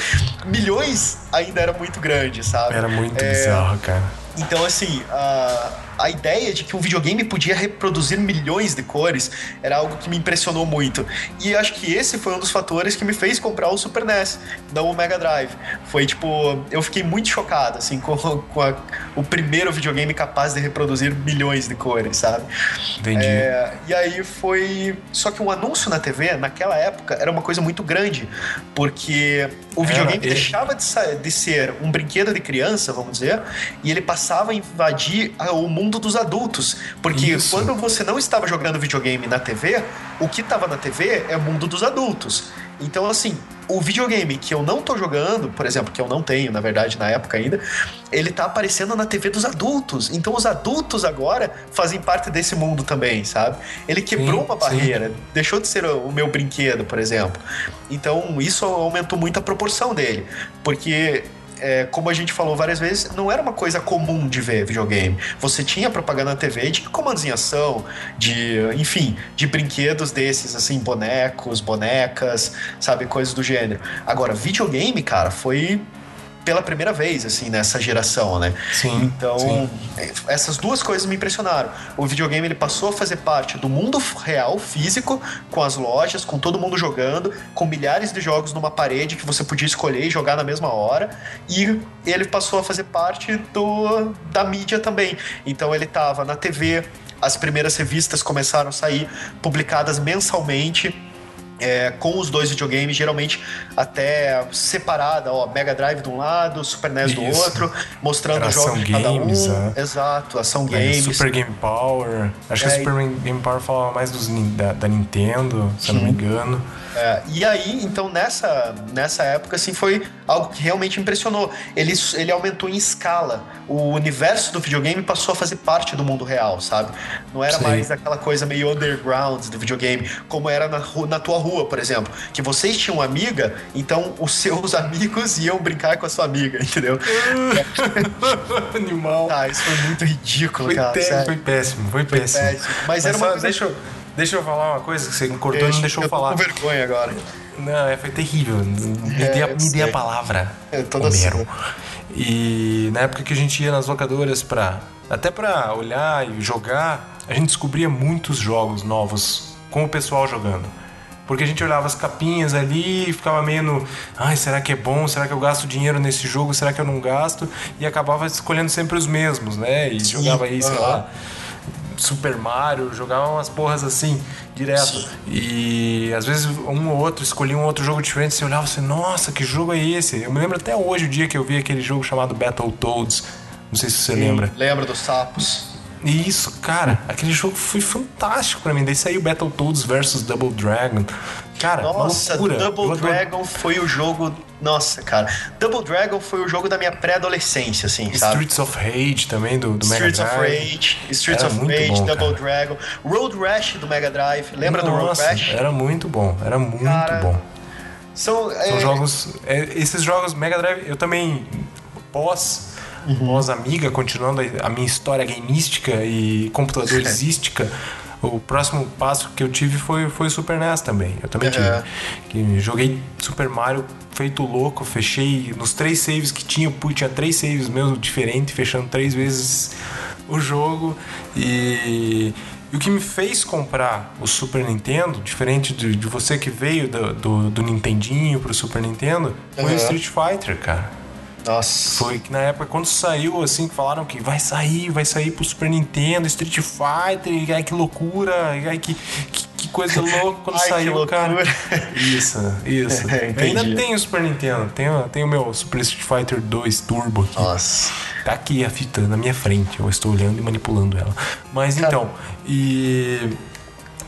[0.45, 2.75] milhões ainda era muito grande, sabe?
[2.75, 3.29] Era muito é...
[3.29, 4.03] bizarro, cara.
[4.37, 9.31] Então, assim, a, a ideia de que um videogame podia reproduzir milhões de cores
[9.61, 11.05] era algo que me impressionou muito.
[11.43, 14.39] E acho que esse foi um dos fatores que me fez comprar o Super NES,
[14.73, 15.51] não o Mega Drive.
[15.85, 18.75] Foi tipo, eu fiquei muito chocado, assim, com, com a,
[19.15, 22.45] o primeiro videogame capaz de reproduzir milhões de cores, sabe?
[22.99, 23.25] Entendi.
[23.25, 24.97] É, e aí foi.
[25.11, 28.27] Só que um anúncio na TV, naquela época, era uma coisa muito grande,
[28.75, 30.83] porque o videogame é, deixava de,
[31.21, 33.41] de ser um brinquedo de criança, vamos dizer,
[33.83, 36.77] e ele passava a invadir o mundo mundo dos adultos.
[37.01, 37.55] Porque Isso.
[37.55, 39.81] quando você não estava jogando videogame na TV,
[40.19, 42.51] o que estava na TV é o mundo dos adultos.
[42.79, 43.35] Então, assim,
[43.67, 46.99] o videogame que eu não tô jogando, por exemplo, que eu não tenho, na verdade,
[46.99, 47.59] na época ainda,
[48.11, 50.11] ele tá aparecendo na TV dos adultos.
[50.11, 53.57] Então os adultos agora fazem parte desse mundo também, sabe?
[53.87, 55.15] Ele quebrou sim, uma barreira, sim.
[55.33, 57.41] deixou de ser o meu brinquedo, por exemplo.
[57.89, 60.25] Então isso aumentou muito a proporção dele.
[60.63, 61.23] Porque
[61.61, 65.17] é, como a gente falou várias vezes, não era uma coisa comum de ver videogame.
[65.39, 67.85] Você tinha propaganda na TV de comandos em ação,
[68.17, 73.79] de, enfim, de brinquedos desses, assim, bonecos, bonecas, sabe, coisas do gênero.
[74.05, 75.81] Agora, videogame, cara, foi
[76.47, 78.53] pela primeira vez, assim, nessa geração, né?
[78.71, 79.03] Sim.
[79.03, 79.69] Então, sim.
[80.29, 81.69] essas duas coisas me impressionaram.
[81.97, 85.21] O videogame ele passou a fazer parte do mundo real, físico,
[85.51, 89.43] com as lojas, com todo mundo jogando, com milhares de jogos numa parede que você
[89.43, 91.09] podia escolher e jogar na mesma hora.
[91.49, 95.17] E ele passou a fazer parte do, da mídia também.
[95.45, 96.81] Então, ele estava na TV,
[97.21, 99.09] as primeiras revistas começaram a sair
[99.41, 100.95] publicadas mensalmente
[101.59, 103.41] é, com os dois videogames, geralmente
[103.75, 107.15] até separada, ó, Mega Drive de um lado, Super NES Isso.
[107.15, 109.73] do outro, mostrando Era os jogos de cada games, um.
[109.75, 109.81] É.
[109.81, 111.03] Exato, ação games.
[111.03, 112.31] Super Game Power.
[112.49, 112.93] Acho que a Super
[113.23, 116.61] Game Power falava mais dos, da, da Nintendo, se eu não me engano.
[116.97, 121.51] É, e aí, então, nessa, nessa época, assim, foi algo que realmente impressionou.
[121.75, 123.43] Ele, ele aumentou em escala.
[123.67, 126.91] O universo do videogame passou a fazer parte do mundo real, sabe?
[127.31, 127.63] Não era Sim.
[127.63, 132.11] mais aquela coisa meio underground do videogame, como era na, na tua rua, por exemplo.
[132.33, 136.57] Que vocês tinham uma amiga, então os seus amigos iam brincar com a sua amiga,
[136.63, 136.99] entendeu?
[138.73, 139.27] Animal.
[139.29, 140.93] Ah, isso foi muito ridículo, foi cara.
[141.25, 142.43] foi péssimo, foi, foi péssimo.
[142.43, 142.73] péssimo.
[142.87, 143.43] Mas, Mas era uma coisa...
[143.43, 143.75] Deixa eu
[144.17, 146.31] Deixa eu falar uma coisa que você me cortou e não deixou eu falar.
[146.31, 147.15] com vergonha agora.
[147.59, 148.55] Não, é, foi terrível.
[148.55, 150.51] Me, é, dê, a, me dê a palavra.
[150.71, 151.41] É toda Homero.
[151.41, 152.13] Assim.
[152.15, 154.79] E na época que a gente ia nas locadoras pra.
[155.07, 160.65] Até pra olhar e jogar, a gente descobria muitos jogos novos com o pessoal jogando.
[161.27, 163.87] Porque a gente olhava as capinhas ali e ficava meio no.
[164.17, 165.07] Ai, será que é bom?
[165.07, 166.55] Será que eu gasto dinheiro nesse jogo?
[166.55, 167.47] Será que eu não gasto?
[167.79, 169.93] E acabava escolhendo sempre os mesmos, né?
[169.93, 171.07] E jogava aí, sei lá.
[171.97, 174.21] Super Mario, jogava umas porras assim,
[174.55, 174.99] direto.
[174.99, 175.07] Sim.
[175.27, 179.31] E às vezes um ou outro escolhia um outro jogo diferente, você olhava assim, nossa,
[179.31, 180.21] que jogo é esse?
[180.23, 183.23] Eu me lembro até hoje o dia que eu vi aquele jogo chamado Battletoads.
[183.71, 184.51] Não sei se você lembra.
[184.55, 185.77] Lembra dos sapos?
[186.03, 188.85] E isso, cara, aquele jogo foi fantástico pra mim.
[188.85, 191.03] Daí saiu Battletoads versus Double Dragon.
[191.59, 192.33] Cara, Nossa.
[192.33, 194.33] Eu Double adoro- Dragon foi o jogo.
[194.61, 195.27] Nossa, cara.
[195.59, 198.45] Double Dragon foi o jogo da minha pré-adolescência, assim, sabe?
[198.45, 200.59] Streets of Rage também, do, do Mega Streets of Drive.
[200.59, 202.33] Rage, Streets Era of Rage, bom, Double cara.
[202.33, 204.55] Dragon, Road Rash do Mega Drive.
[204.55, 205.49] Lembra do Road Nossa, Rash?
[205.53, 207.41] Era muito bom, era muito Cara, bom.
[208.15, 209.35] São, São é, jogos.
[209.45, 211.45] é, esses jogos Mega Drive, eu também
[212.11, 212.69] pós.
[213.07, 213.15] Uhum.
[213.27, 217.71] Pós amiga, continuando a- a minha história gameística e computadorizística,
[218.21, 221.15] o próximo passo que eu tive foi, foi o Super NES também.
[221.21, 221.53] Eu também Uhum.
[221.55, 221.83] tive.
[222.29, 227.35] Que joguei Super Mario feito louco, fechei nos três saves que tinha, pô, tinha três
[227.35, 229.71] saves meus diferentes, fechando três vezes
[230.27, 230.97] o jogo.
[231.35, 232.33] E,
[232.73, 236.87] e o que me fez comprar o Super Nintendo, diferente de, de você que veio
[236.87, 239.71] do, do, do Nintendinho pro Super Nintendo, foi Uhum.
[239.73, 240.91] o Street Fighter, cara.
[241.47, 242.03] Nossa.
[242.03, 245.43] Foi que na época, quando saiu, assim, que falaram que vai sair, vai sair pro
[245.43, 250.69] Super Nintendo, Street Fighter, ai que loucura, ai que, que, que coisa louca quando Ai,
[250.69, 251.43] saiu, cara.
[251.95, 253.07] Isso, isso.
[253.17, 257.23] É, ainda tenho o Super Nintendo, tenho, tenho o meu Super Street Fighter 2 Turbo
[257.23, 257.39] aqui.
[257.39, 257.91] Nossa.
[258.25, 261.15] Tá aqui a fita na minha frente, eu estou olhando e manipulando ela.
[261.53, 262.09] Mas então,
[262.45, 263.31] e.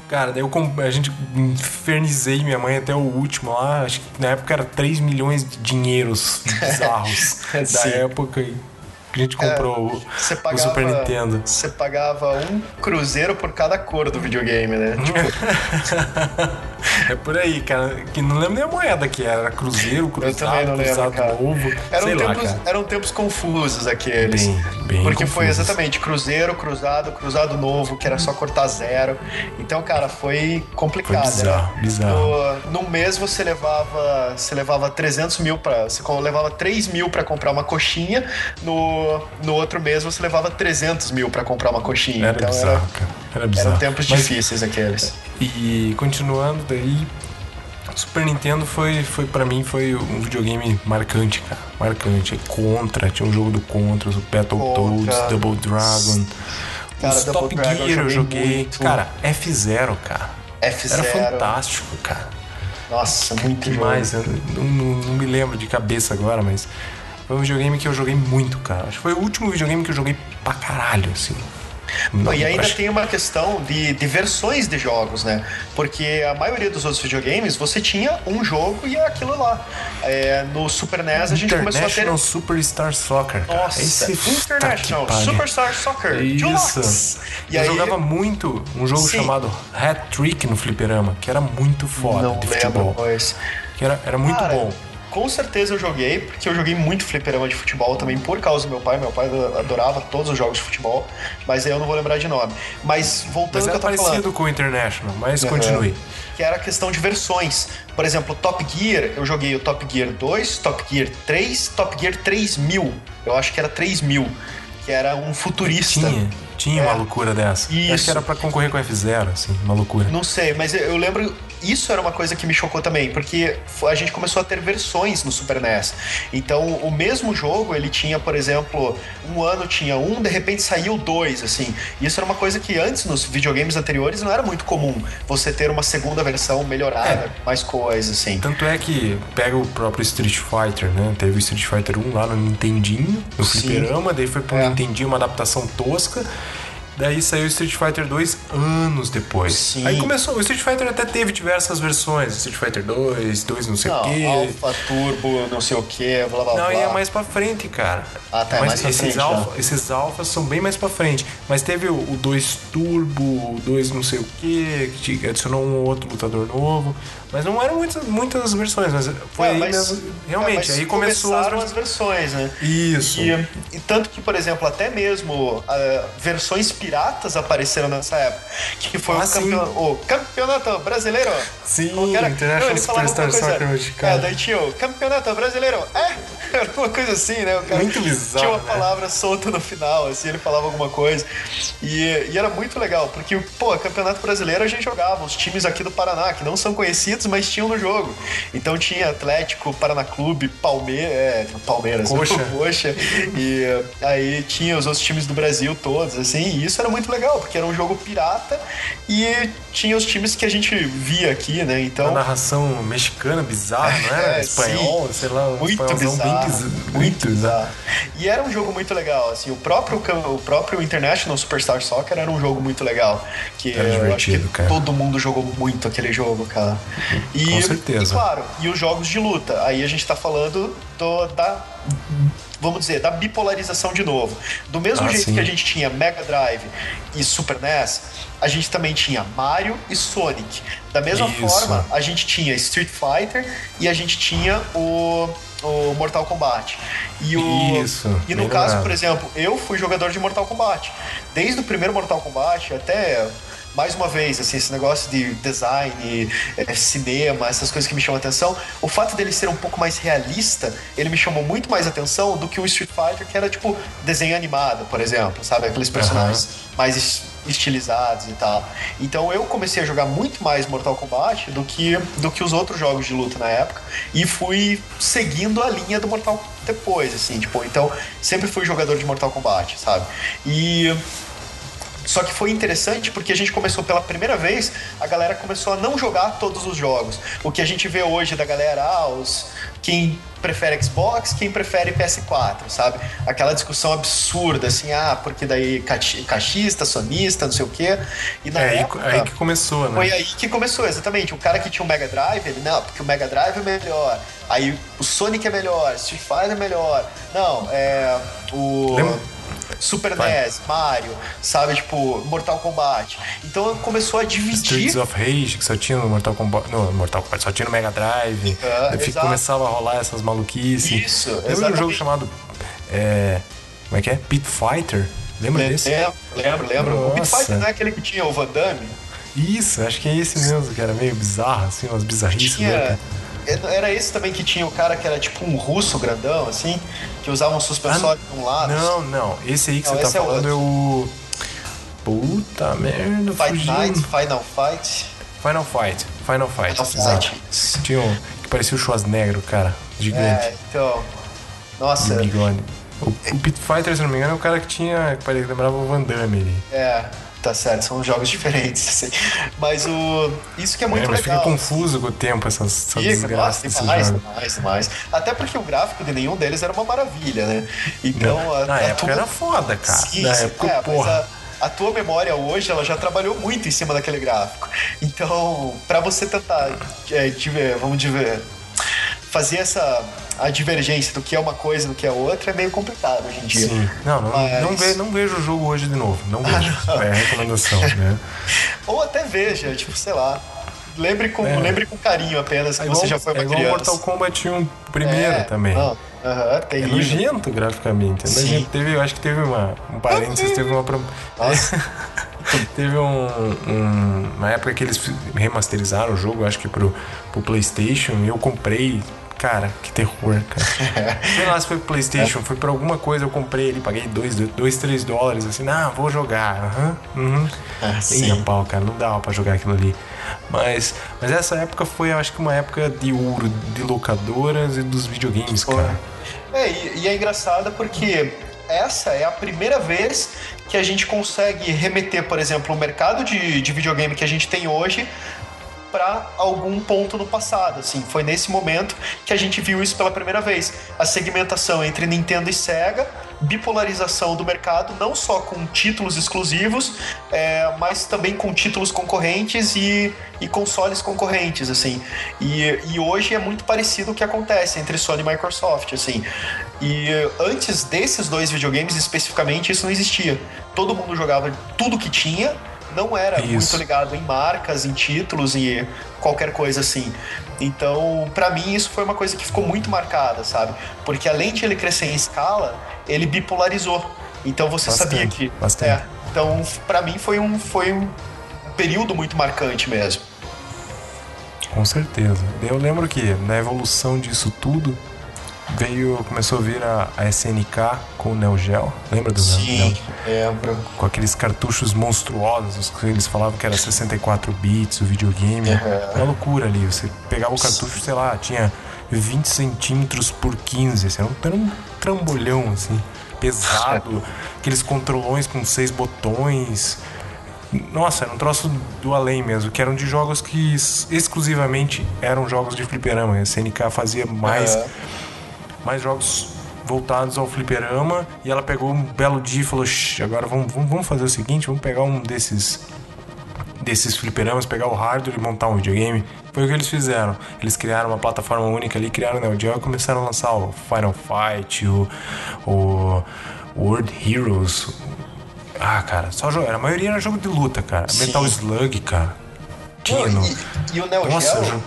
[0.10, 0.50] Cara, daí eu,
[0.80, 3.84] a gente infernizei minha mãe até o último lá.
[3.84, 7.90] Acho que na época era 3 milhões de dinheiros bizarros da Sim.
[7.90, 8.56] época que
[9.14, 11.42] a gente comprou o- Você o, pagava, Super Nintendo.
[11.46, 14.98] Você pagava um cruzeiro por cada cor do videogame, né?
[15.06, 15.20] Tipo,
[17.10, 17.96] É por aí, cara.
[18.14, 19.40] Que não lembro nem a moeda que era.
[19.42, 21.34] Era Cruzeiro, Cruzado, lembro, Cruzado cara.
[21.34, 21.70] Novo.
[21.92, 22.62] eram, sei lá, tempos, cara.
[22.66, 24.48] eram tempos confusos aqueles.
[24.48, 25.66] Bem- bem porque foi confusos.
[25.66, 29.18] exatamente cruzeiro, cruzado, cruzado novo, que era só cortar zero.
[29.60, 31.24] Então, cara, foi complicado.
[31.24, 31.82] Foi bizarro, né?
[31.82, 32.20] bizarro.
[32.72, 37.24] No, num mês você levava, você levava 300 mil para, você levava 3 mil para
[37.24, 38.24] comprar uma coxinha.
[38.62, 42.28] No, no outro mês você levava 300 mil para comprar uma coxinha.
[42.28, 43.19] Era então bizarro, cara.
[43.34, 43.70] Era bizarro.
[43.70, 45.14] eram tempos Mas- difíceis aqueles.
[45.40, 47.06] E continuando daí,
[47.96, 51.60] Super Nintendo foi, foi para mim foi um videogame marcante, cara.
[51.80, 52.40] Marcante.
[52.48, 55.18] Contra, tinha um jogo do Contra, o Battletoads.
[55.30, 56.26] Double Dragon.
[57.02, 58.70] Cara, Os Double Top Dragon Gear eu joguei.
[58.80, 60.30] Cara, F0, cara.
[60.62, 60.92] F0.
[60.94, 62.30] Era fantástico, cara.
[62.90, 64.12] Nossa, muito Demais.
[64.12, 64.30] jogo.
[64.56, 66.68] Eu não, não- não me lembro de cabeça agora, mas
[67.28, 68.84] foi um videogame que eu joguei muito, cara.
[68.88, 71.36] Acho que foi o último videogame que eu joguei pra caralho, assim.
[72.14, 75.46] Não, e ainda tem uma questão de, de versões de jogos, né?
[75.76, 79.66] Porque a maioria dos outros videogames você tinha um jogo e é aquilo lá.
[80.04, 82.18] É, no Super NES a gente começou a ter.
[82.18, 83.46] Superstar Soccer.
[83.46, 83.64] Cara.
[83.64, 85.26] Nossa, Esse International pariu.
[85.26, 86.46] Superstar Soccer Isso.
[86.46, 87.18] Deluxe.
[87.50, 89.18] E eu aí, jogava muito um jogo Sim.
[89.20, 92.94] chamado Hat Trick no fliperama, que era muito foda não de lembro futebol.
[92.96, 93.36] pois.
[93.78, 94.74] Que era, era muito Cara, bom.
[95.10, 98.70] Com certeza eu joguei, porque eu joguei muito fliperama de futebol também por causa do
[98.72, 98.98] meu pai.
[99.00, 99.28] Meu pai
[99.58, 101.08] adorava todos os jogos de futebol,
[101.48, 102.54] mas aí eu não vou lembrar de nome.
[102.84, 104.34] Mas voltando Mas que era eu tava parecido falando.
[104.34, 105.50] com o International, mas Uhum.
[105.50, 105.96] continue.
[106.38, 107.68] Que era a questão de versões.
[107.96, 112.16] Por exemplo, Top Gear, eu joguei o Top Gear 2, Top Gear 3, Top Gear
[112.16, 112.94] 3000.
[113.26, 114.26] Eu acho que era 3000,
[114.86, 116.00] que era um futurista.
[116.08, 116.86] Tinha, tinha É.
[116.86, 117.68] uma loucura dessa.
[117.70, 118.04] Acho Isso.
[118.06, 120.08] que era pra concorrer com o F0, assim, uma loucura.
[120.10, 121.36] Não sei, mas eu lembro.
[121.62, 123.58] Isso era uma coisa que me chocou também, porque
[123.88, 125.94] a gente começou a ter versões no Super NES.
[126.32, 128.98] Então, o mesmo jogo, ele tinha, por exemplo,
[129.34, 131.74] um ano tinha um, de repente saiu dois, assim.
[132.00, 134.96] E isso era uma coisa que antes, nos videogames anteriores, não era muito comum.
[135.28, 138.40] Você ter uma segunda versão melhorada, mais coisas, assim.
[138.40, 141.14] Tanto é que pega o próprio Street Fighter, né?
[141.18, 143.62] Teve o Street Fighter 1 lá no Nintendinho, no Sim.
[143.62, 144.70] fliperama, daí foi pro É.
[144.70, 146.24] Nintendinho uma adaptação tosca.
[147.00, 149.54] Daí saiu o Street Fighter 2 anos depois.
[149.54, 149.88] Sim.
[149.88, 153.90] Aí começou, o Street Fighter até teve diversas versões, Street Fighter 2, 2 não sei
[153.90, 154.26] Não, o quê.
[154.26, 156.64] Alpha, Turbo, não sei o que, blá blá blá.
[156.64, 158.04] Não, e é mais pra frente, cara.
[158.30, 159.60] Ah, tá, é mais pra esses, frente, alfa, né?
[159.60, 161.26] esses alfas são bem mais pra frente.
[161.48, 165.76] Mas teve o, o 2 Turbo, o 2 não sei o que, que adicionou um
[165.78, 166.94] ou outro lutador novo.
[167.32, 170.14] Mas não eram muitas, muitas versões, mas foi É, aí mas- mesmo.
[170.28, 172.50] Realmente, é, aí começou começaram as versões, né?
[172.62, 173.20] Isso.
[173.22, 178.46] E, e tanto que, por exemplo, até mesmo ah, versões piratas apareceram nessa época.
[178.80, 181.32] Que foi Ah, o, campeon- o campeonato brasileiro.
[181.66, 182.30] Sim, era?
[182.30, 184.14] International Não, Superstar alguma coisa- Soccer mexicano.
[184.14, 185.78] É, daí tinha o campeonato brasileiro.
[185.94, 186.40] É?
[186.52, 187.62] Era uma coisa assim, né?
[187.70, 188.64] Cara Muito bizarro, Tinha uma né?
[188.74, 191.24] palavra solta no final, assim, ele falava alguma coisa.
[191.82, 195.84] E, e era muito legal, porque, pô, campeonato brasileiro a gente jogava, os times aqui
[195.84, 198.14] do Paraná, que não são conhecidos, mas tinham no jogo.
[198.54, 202.38] Então tinha Atlético, Paraná Clube, Palmeiras, é, Palmeiras, Coxa.
[202.58, 202.96] Coxa.
[203.36, 203.66] E
[204.02, 207.58] aí tinha os outros times do Brasil todos, assim, e isso era muito legal, porque
[207.58, 208.60] era um jogo pirata
[209.08, 211.76] e tinha os times que a gente via aqui, né?
[211.76, 212.12] Uma Então.
[212.14, 214.38] narração mexicana bizarra, não era?
[214.38, 215.14] É, Espanhol, sim.
[215.14, 216.72] sei lá, um Muito bizarro, bem bizarro.
[216.94, 217.68] muito bizarro.
[218.18, 222.30] E era um jogo muito legal, assim, o próprio, o próprio International Superstar Soccer era
[222.30, 223.26] um jogo muito legal.
[223.60, 224.70] Que Era eu acho que cara.
[224.70, 226.78] todo mundo jogou muito aquele jogo, cara.
[227.36, 228.14] E, Com certeza.
[228.14, 229.62] E claro, e os jogos de luta.
[229.66, 231.62] Aí a gente tá falando do, da.
[232.62, 234.38] Vamos dizer, da bipolarização de novo.
[234.70, 235.34] Do mesmo Ah, jeito sim.
[235.34, 236.62] que a gente tinha Mega Drive
[237.16, 238.02] e Super NES,
[238.42, 240.62] a gente também tinha Mario e Sonic.
[240.94, 241.40] Da mesma Isso.
[241.48, 243.46] forma, a gente tinha Street Fighter
[243.80, 245.30] e a gente tinha o,
[245.64, 246.78] o Mortal Kombat.
[247.22, 248.82] E, o, Isso, e no caso, lembrado.
[248.84, 250.92] por exemplo, eu fui jogador de Mortal Kombat.
[251.34, 253.28] Desde o primeiro Mortal Kombat até.
[253.76, 258.18] Mais uma vez, assim, esse negócio de design, eh, cinema, essas coisas que me chamam
[258.18, 261.86] a atenção, o fato dele ser um pouco mais realista, ele me chamou muito mais
[261.88, 265.68] atenção do que o Street Fighter, que era tipo desenho animado, por exemplo, sabe?
[265.68, 268.68] Aqueles personagens mais es- estilizados e tal.
[269.00, 272.78] Então eu comecei a jogar muito mais Mortal Kombat do que, do que os outros
[272.78, 273.82] jogos de luta na época
[274.14, 277.92] e fui seguindo a linha do Mortal depois, assim, tipo, então
[278.22, 280.06] sempre fui jogador de Mortal Kombat, sabe?
[280.46, 280.94] E
[282.10, 285.76] só que foi interessante porque a gente começou pela primeira vez, a galera começou a
[285.76, 287.20] não jogar todos os jogos.
[287.44, 289.46] O que a gente vê hoje da galera, ah, os,
[289.80, 292.98] quem prefere Xbox, quem prefere PS4, sabe?
[293.28, 298.00] Aquela discussão absurda, assim, ah, porque daí cachi- cachista, sonista, não sei o quê.
[298.44, 299.96] E na É aí, época, aí que começou, né?
[299.96, 301.34] foi aí que começou, exatamente.
[301.36, 304.20] O cara que tinha o Mega Drive, ele, não, porque o Mega Drive é melhor.
[304.50, 307.06] Aí o Sonic é melhor, Street Fighter é melhor.
[307.36, 308.18] Não, é.
[308.52, 308.96] O.
[308.96, 309.39] Lembra-
[309.80, 310.32] Super Vai.
[310.44, 311.12] NES, Mario,
[311.42, 311.76] sabe?
[311.76, 313.18] Tipo, Mortal Kombat.
[313.46, 314.56] Então começou a dividir.
[314.56, 316.70] Streets of Rage, que só tinha no Mortal Kombat.
[316.70, 318.58] No Mortal Kombat, só tinha no Mega Drive.
[318.62, 319.26] É, Daí exato.
[319.26, 320.92] começava a rolar essas maluquices.
[320.92, 321.80] Isso, Lembra de um exatamente.
[321.80, 322.30] jogo chamado.
[322.92, 323.40] É,
[323.88, 324.16] como é que é?
[324.16, 325.08] Pit Fighter?
[325.42, 325.90] Lembra desse?
[325.90, 327.08] Lembro, lembro, lembro.
[327.08, 327.28] O Pit.
[327.28, 328.88] Fighter não é aquele que tinha o Van Damme?
[329.36, 332.58] Isso, acho que é esse mesmo, que era meio bizarro, assim, umas bizarrices.
[332.58, 332.78] Tinha.
[332.78, 332.98] loucas.
[333.72, 336.80] Era esse também que tinha o cara que era tipo um russo grandão, assim,
[337.24, 338.74] que usava um suspensório de um lado.
[338.74, 339.38] Não, não.
[339.46, 340.50] Esse aí que Não, você tá é falando outro.
[340.50, 341.10] é o.
[342.04, 343.74] Puta merda, Fight fugiu.
[343.74, 345.06] Night, Final Fight.
[345.42, 346.06] Final Fight.
[346.26, 347.30] Final Fight, Final exato.
[347.52, 347.82] Fight.
[347.84, 349.76] Tinha um que parecia o Schwarzenegger, cara.
[350.00, 350.46] Gigante.
[350.46, 351.04] É, então.
[351.80, 352.58] Nossa, de bigode.
[353.02, 355.18] O, o Pit Fighter, se não me engano, é o cara que tinha.
[355.24, 356.56] que lembrava o Van Damme ali.
[356.72, 357.06] é,
[357.42, 359.10] tá certo, são jogos diferentes, assim.
[359.58, 360.32] Mas o.
[360.58, 361.40] Isso que é muito É, mas legal.
[361.40, 364.90] fica confuso com o tempo essas, essas Fica, desgraças nossa, demais, demais, demais.
[365.12, 367.68] Até porque o gráfico de nenhum deles era uma maravilha, né?
[368.04, 369.98] Então, a, Na a época era foda, cara.
[370.00, 371.28] Sim, Na sim, época, é, porra.
[371.62, 374.68] a, tua memória hoje, ela já trabalhou muito em cima daquele gráfico.
[375.02, 376.70] Então, pra você tentar,
[377.12, 377.32] é,
[377.80, 378.42] vamos dizer,
[379.32, 380.04] fazer essa
[380.42, 383.26] a divergência do que é uma coisa e do que é outra é meio complicado
[383.28, 383.68] hoje em dia.
[383.68, 383.90] Sim.
[384.06, 386.20] Não, não, Mas- não, ve- não vejo o jogo hoje de novo.
[386.30, 386.78] Não vejo.
[387.02, 388.18] É a recomendação, né?
[388.88, 390.40] Ou até veja, tipo, sei lá.
[390.98, 391.56] Lembre com, É.
[391.58, 393.76] lembre com carinho apenas que É igual, você já foi uma é igual criança.
[393.78, 395.74] Mortal Kombat 1 primeiro É, também.
[395.74, 395.96] não,
[396.26, 398.26] aham, É nojento graficamente.
[398.26, 398.70] É nojento.
[398.70, 399.76] Teve, eu acho que teve uma.
[399.94, 400.84] Um parênteses, teve uma.
[401.38, 401.82] Nossa.
[402.76, 403.28] teve um,
[403.68, 405.00] um- Uma época que eles
[405.36, 406.94] remasterizaram o jogo, acho que pro,
[407.32, 409.02] pro PlayStation, e eu comprei.
[409.40, 411.20] Cara, que terror, cara.
[411.34, 414.36] Sei lá se foi pro PlayStation, foi pra alguma coisa, eu comprei ele, paguei 2,
[414.36, 416.66] 2 3 dólares, assim, não, vou jogar.
[416.66, 417.50] Aham, uhum.
[417.82, 418.44] Ah, sim.
[418.44, 419.96] pau, cara, não dava pra jogar aquilo ali.
[420.50, 425.06] Mas, mas essa época foi, acho que uma época de ouro de locadoras e dos
[425.06, 425.98] videogames, cara.
[426.54, 428.34] É, e, e é engraçado porque
[428.68, 430.32] essa é a primeira vez
[430.68, 434.48] que a gente consegue remeter, por exemplo, o mercado de, de videogame que a gente
[434.48, 435.08] tem hoje
[435.92, 438.96] para algum ponto no passado, assim, foi nesse momento
[439.26, 443.08] que a gente viu isso pela primeira vez, a segmentação entre Nintendo e Sega,
[443.42, 446.96] bipolarização do mercado, não só com títulos exclusivos,
[447.32, 452.02] é, mas também com títulos concorrentes e, e consoles concorrentes, assim,
[452.40, 456.24] e, e hoje é muito parecido o que acontece entre Sony e Microsoft, assim,
[456.82, 457.08] e
[457.40, 460.40] antes desses dois videogames especificamente isso não existia,
[460.76, 462.56] todo mundo jogava tudo que tinha
[462.96, 463.52] não era Isso.
[463.52, 465.88] muito ligado em marcas, em títulos e
[466.20, 467.14] qualquer coisa assim.
[467.62, 470.74] Então, pra mim, isso foi uma coisa que ficou muito marcada, sabe?
[471.06, 474.10] Porque além de ele crescer em escala, ele bipolarizou.
[474.46, 475.50] Então você Bastante, sabia que.
[475.60, 475.92] bastante.
[475.92, 478.08] É, Então, pra mim foi um, foi um
[478.78, 480.22] período muito marcante mesmo.
[481.74, 482.44] Com certeza.
[482.64, 484.98] Eu lembro que na evolução disso tudo
[485.78, 488.92] veio, começou a vir a, a SNK com o Neo Geo.
[489.12, 489.98] Lembra do Sim, Neo?
[490.26, 490.78] lembro.
[490.98, 495.70] Com aqueles cartuchos monstruosos que eles falavam que era 64 bits o videogame.
[495.70, 496.86] Era uma loucura ali.
[496.86, 498.72] Você pegava o cartucho, sei lá, tinha
[499.12, 501.08] 20 centímetros por 15.
[501.08, 503.02] Assim, era um- trambolhão, assim,
[503.40, 504.22] pesado.
[504.60, 506.98] Aqueles controlões com seis botões.
[507.94, 508.68] Nossa, era um troço
[509.02, 513.36] do além mesmo, que eram de jogos que exclusivamente eram jogos de fliperama.
[513.36, 514.86] A SNK fazia mais, Aham.
[515.90, 516.50] Mais jogos
[516.86, 521.08] voltados ao fliperama e ela pegou um belo dia e falou: "Shh, agora vamos, vamos,
[521.08, 522.82] fazer o seguinte, vamos pegar um desses
[523.82, 526.24] desses fliperamas, pegar o hardware e montar um videogame.
[526.54, 527.36] Foi o que eles fizeram.
[527.60, 530.72] Eles criaram uma plataforma única ali, criaram o Neo Geo e começaram a lançar o
[530.72, 532.08] Final Fight, o,
[532.68, 533.24] o
[533.76, 534.90] World Heroes.
[535.80, 536.70] Ah, cara, só jogo.
[536.70, 538.08] A maioria era jogo de luta, cara.
[538.10, 538.28] Sim.
[538.28, 539.36] Metal Slug, cara.
[540.04, 540.46] Tinha Não, no...
[540.46, 540.58] e,
[540.94, 541.84] e o Neo Nossa, Geo, jo-